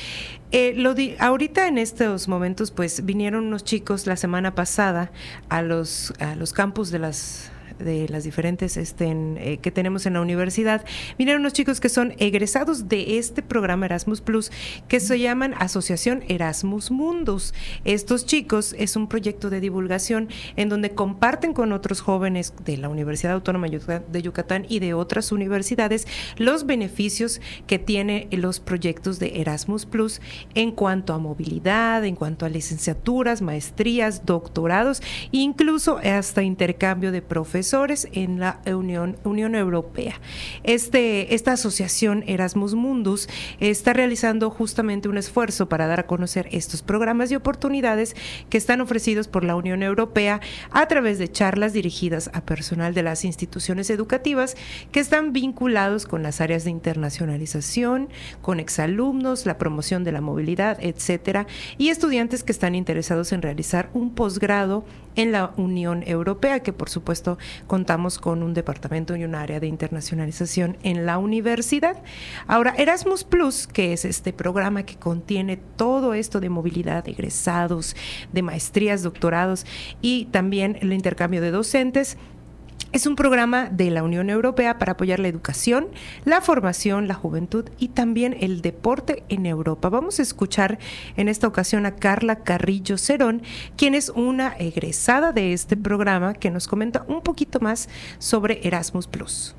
Eh, 0.52 1.16
ahorita 1.20 1.68
en 1.68 1.78
estos 1.78 2.28
momentos, 2.28 2.72
pues 2.72 3.06
vinieron 3.06 3.46
unos 3.46 3.64
chicos 3.64 4.08
la 4.08 4.16
semana 4.16 4.56
pasada 4.56 5.12
a 5.50 5.62
los, 5.62 6.16
a 6.18 6.34
los 6.34 6.52
campus 6.52 6.90
de 6.90 6.98
las 6.98 7.52
de 7.80 8.08
las 8.10 8.24
diferentes 8.24 8.78
este, 8.78 9.12
eh, 9.12 9.58
que 9.62 9.72
tenemos 9.72 10.06
en 10.06 10.14
la 10.14 10.22
universidad, 10.22 10.86
vinieron 11.18 11.42
unos 11.42 11.54
chicos 11.54 11.80
que 11.80 11.90
son 11.90 12.14
egresados 12.18 12.88
de 12.88 13.18
este 13.18 13.42
programa 13.42 13.86
Erasmus 13.86 14.22
Plus, 14.22 14.52
que 14.88 15.00
se 15.00 15.20
llaman 15.20 15.54
Asociación 15.58 16.24
Erasmus 16.28 16.92
Mundus. 16.92 17.54
Estos 17.84 18.26
chicos 18.26 18.76
es 18.78 18.96
un 18.96 19.08
proyecto 19.08 19.50
de 19.50 19.60
divulgación 19.60 20.30
en 20.56 20.70
donde 20.70 20.92
comparten 20.92 21.54
con 21.54 21.72
otros 21.72 22.02
jóvenes 22.02 22.54
de 22.64 22.78
la 22.78 22.90
Universidad 22.90 23.34
Autónoma 23.34 23.68
de 23.68 24.22
Yucatán 24.22 24.66
y 24.70 24.80
de 24.80 24.94
otras 24.94 25.32
universidades 25.32 26.08
los 26.38 26.66
beneficios 26.66 27.42
que 27.68 27.80
tiene 27.80 28.28
los 28.32 28.60
proyectos 28.60 29.20
de 29.20 29.42
Erasmus 29.42 29.86
Plus 29.86 30.22
en 30.54 30.72
cuanto 30.72 31.14
a 31.14 31.18
movilidad, 31.18 32.06
en 32.06 32.16
cuanto 32.16 32.46
a 32.46 32.50
licenciaturas, 32.50 33.42
maestrías, 33.42 34.26
doctorados, 34.26 35.02
incluso 35.32 35.98
hasta 35.98 36.44
intercambio 36.44 37.12
de 37.12 37.22
profesores 37.22 37.65
en 37.74 38.40
la 38.40 38.62
Unión, 38.68 39.18
Unión 39.24 39.56
Europea. 39.56 40.20
Este, 40.64 41.34
esta 41.34 41.54
asociación 41.54 42.24
Erasmus 42.28 42.76
Mundus 42.76 43.28
está 43.60 43.94
realizando 43.94 44.50
justamente 44.50 45.10
un 45.10 45.18
esfuerzo 45.18 45.68
para 45.68 45.88
dar 45.88 46.02
a 46.02 46.06
conocer 46.06 46.48
estos 46.52 46.84
programas 46.84 47.32
y 47.32 47.36
oportunidades 47.36 48.16
que 48.50 48.58
están 48.58 48.82
ofrecidos 48.82 49.28
por 49.28 49.44
la 49.44 49.56
Unión 49.56 49.84
Europea 49.84 50.42
a 50.72 50.88
través 50.88 51.18
de 51.18 51.32
charlas 51.32 51.74
dirigidas 51.74 52.30
a 52.34 52.46
personal 52.46 52.94
de 52.94 53.04
las 53.04 53.26
instituciones 53.26 53.90
educativas 53.90 54.56
que 54.92 55.00
están 55.00 55.34
vinculados 55.34 56.06
con 56.06 56.24
las 56.24 56.42
áreas 56.42 56.66
de 56.66 56.72
internacionalización, 56.72 58.10
con 58.42 58.60
exalumnos, 58.60 59.46
la 59.46 59.58
promoción 59.58 60.04
de 60.04 60.12
la 60.12 60.22
movilidad, 60.22 60.78
etcétera, 60.82 61.48
y 61.78 61.90
estudiantes 61.90 62.44
que 62.44 62.52
están 62.52 62.76
interesados 62.76 63.32
en 63.32 63.42
realizar 63.42 63.90
un 63.94 64.14
posgrado 64.14 64.86
en 65.16 65.32
la 65.32 65.54
Unión 65.58 66.04
Europea, 66.06 66.62
que 66.62 66.74
por 66.74 66.90
supuesto 66.90 67.38
contamos 67.68 68.20
con 68.20 68.44
un 68.44 68.54
departamento 68.54 69.16
y 69.16 69.24
un 69.24 69.36
área 69.36 69.60
de 69.60 69.68
internacionalización 69.68 70.78
en 70.84 71.06
la 71.06 71.18
universidad. 71.18 72.02
Ahora, 72.48 72.76
Erasmus 72.78 73.24
Plus, 73.24 73.68
que 73.68 73.94
es 73.94 74.06
este 74.06 74.34
programa 74.34 74.84
que 74.84 74.96
contiene 74.96 75.58
todo 75.58 76.14
esto 76.14 76.40
de 76.40 76.50
movilidad 76.50 77.04
de 77.04 77.12
egresados, 77.12 77.96
de 78.32 78.42
maestrías, 78.42 79.04
doctorados 79.04 79.66
y 80.02 80.26
también 80.26 80.78
el 80.82 80.94
intercambio 80.94 81.42
de 81.42 81.52
docentes, 81.52 82.18
es 82.96 83.06
un 83.06 83.18
programa 83.18 83.68
de 83.70 83.92
la 83.92 84.04
Unión 84.04 84.30
Europea 84.30 84.80
para 84.80 84.94
apoyar 84.94 85.20
la 85.20 85.28
educación, 85.28 85.90
la 86.24 86.40
formación, 86.40 87.10
la 87.10 87.14
juventud 87.14 87.70
y 87.78 87.90
también 87.90 88.38
el 88.40 88.62
deporte 88.62 89.24
en 89.28 89.46
Europa. 89.46 89.90
Vamos 89.90 90.20
a 90.20 90.22
escuchar 90.22 90.80
en 91.18 91.28
esta 91.28 91.46
ocasión 91.46 91.86
a 91.86 91.98
Carla 91.98 92.44
Carrillo 92.44 92.98
Cerón, 92.98 93.44
quien 93.76 93.96
es 93.96 94.08
una 94.08 94.56
egresada 94.58 95.34
de 95.34 95.52
este 95.52 95.76
programa 95.76 96.36
que 96.36 96.52
nos 96.52 96.70
comenta 96.70 97.04
un 97.10 97.22
poquito 97.22 97.60
más 97.60 97.90
sobre 98.18 98.66
Erasmus. 98.66 99.56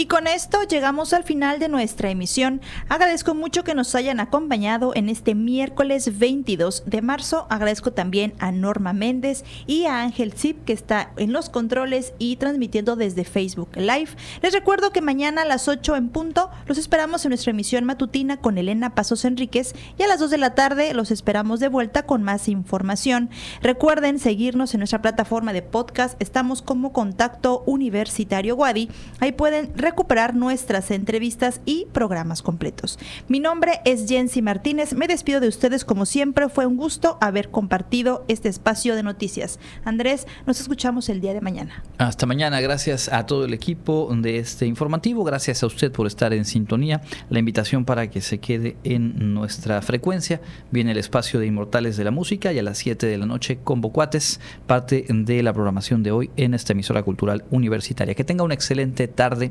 Y 0.00 0.06
con 0.06 0.26
esto 0.26 0.62
llegamos 0.62 1.12
al 1.12 1.24
final 1.24 1.58
de 1.58 1.68
nuestra 1.68 2.08
emisión. 2.08 2.62
Agradezco 2.88 3.34
mucho 3.34 3.64
que 3.64 3.74
nos 3.74 3.94
hayan 3.94 4.18
acompañado 4.18 4.92
en 4.94 5.10
este 5.10 5.34
miércoles 5.34 6.18
22 6.18 6.84
de 6.86 7.02
marzo. 7.02 7.46
Agradezco 7.50 7.92
también 7.92 8.32
a 8.38 8.50
Norma 8.50 8.94
Méndez 8.94 9.44
y 9.66 9.84
a 9.84 10.00
Ángel 10.00 10.32
Zip 10.32 10.64
que 10.64 10.72
está 10.72 11.12
en 11.18 11.34
los 11.34 11.50
controles 11.50 12.14
y 12.18 12.36
transmitiendo 12.36 12.96
desde 12.96 13.24
Facebook 13.24 13.76
Live. 13.76 14.08
Les 14.40 14.54
recuerdo 14.54 14.90
que 14.90 15.02
mañana 15.02 15.42
a 15.42 15.44
las 15.44 15.68
8 15.68 15.94
en 15.96 16.08
punto 16.08 16.50
los 16.64 16.78
esperamos 16.78 17.26
en 17.26 17.28
nuestra 17.28 17.50
emisión 17.50 17.84
matutina 17.84 18.38
con 18.38 18.56
Elena 18.56 18.94
Pasos 18.94 19.26
Enríquez 19.26 19.74
y 19.98 20.02
a 20.02 20.08
las 20.08 20.18
2 20.18 20.30
de 20.30 20.38
la 20.38 20.54
tarde 20.54 20.94
los 20.94 21.10
esperamos 21.10 21.60
de 21.60 21.68
vuelta 21.68 22.06
con 22.06 22.22
más 22.22 22.48
información. 22.48 23.28
Recuerden 23.60 24.18
seguirnos 24.18 24.72
en 24.72 24.80
nuestra 24.80 25.02
plataforma 25.02 25.52
de 25.52 25.60
podcast. 25.60 26.16
Estamos 26.22 26.62
como 26.62 26.94
Contacto 26.94 27.64
Universitario 27.66 28.56
Wadi. 28.56 28.88
Ahí 29.18 29.32
pueden 29.32 29.74
recuperar 29.90 30.36
nuestras 30.36 30.92
entrevistas 30.92 31.60
y 31.64 31.86
programas 31.92 32.42
completos. 32.42 32.96
Mi 33.26 33.40
nombre 33.40 33.80
es 33.84 34.08
Jensi 34.08 34.40
Martínez. 34.40 34.94
Me 34.94 35.08
despido 35.08 35.40
de 35.40 35.48
ustedes 35.48 35.84
como 35.84 36.06
siempre. 36.06 36.48
Fue 36.48 36.64
un 36.64 36.76
gusto 36.76 37.18
haber 37.20 37.50
compartido 37.50 38.24
este 38.28 38.48
espacio 38.48 38.94
de 38.94 39.02
noticias. 39.02 39.58
Andrés, 39.84 40.28
nos 40.46 40.60
escuchamos 40.60 41.08
el 41.08 41.20
día 41.20 41.34
de 41.34 41.40
mañana. 41.40 41.82
Hasta 41.98 42.24
mañana. 42.24 42.60
Gracias 42.60 43.08
a 43.12 43.26
todo 43.26 43.46
el 43.46 43.52
equipo 43.52 44.08
de 44.14 44.38
este 44.38 44.64
informativo. 44.66 45.24
Gracias 45.24 45.64
a 45.64 45.66
usted 45.66 45.90
por 45.90 46.06
estar 46.06 46.32
en 46.32 46.44
sintonía. 46.44 47.00
La 47.28 47.40
invitación 47.40 47.84
para 47.84 48.08
que 48.10 48.20
se 48.20 48.38
quede 48.38 48.76
en 48.84 49.34
nuestra 49.34 49.82
frecuencia. 49.82 50.40
Viene 50.70 50.92
el 50.92 50.98
espacio 50.98 51.40
de 51.40 51.46
Inmortales 51.46 51.96
de 51.96 52.04
la 52.04 52.12
Música 52.12 52.52
y 52.52 52.60
a 52.60 52.62
las 52.62 52.78
7 52.78 53.08
de 53.08 53.18
la 53.18 53.26
noche 53.26 53.58
con 53.64 53.80
Bocuates, 53.80 54.40
parte 54.68 55.04
de 55.08 55.42
la 55.42 55.52
programación 55.52 56.04
de 56.04 56.12
hoy 56.12 56.30
en 56.36 56.54
esta 56.54 56.74
emisora 56.74 57.02
cultural 57.02 57.44
universitaria. 57.50 58.14
Que 58.14 58.22
tenga 58.22 58.44
una 58.44 58.54
excelente 58.54 59.08
tarde 59.08 59.50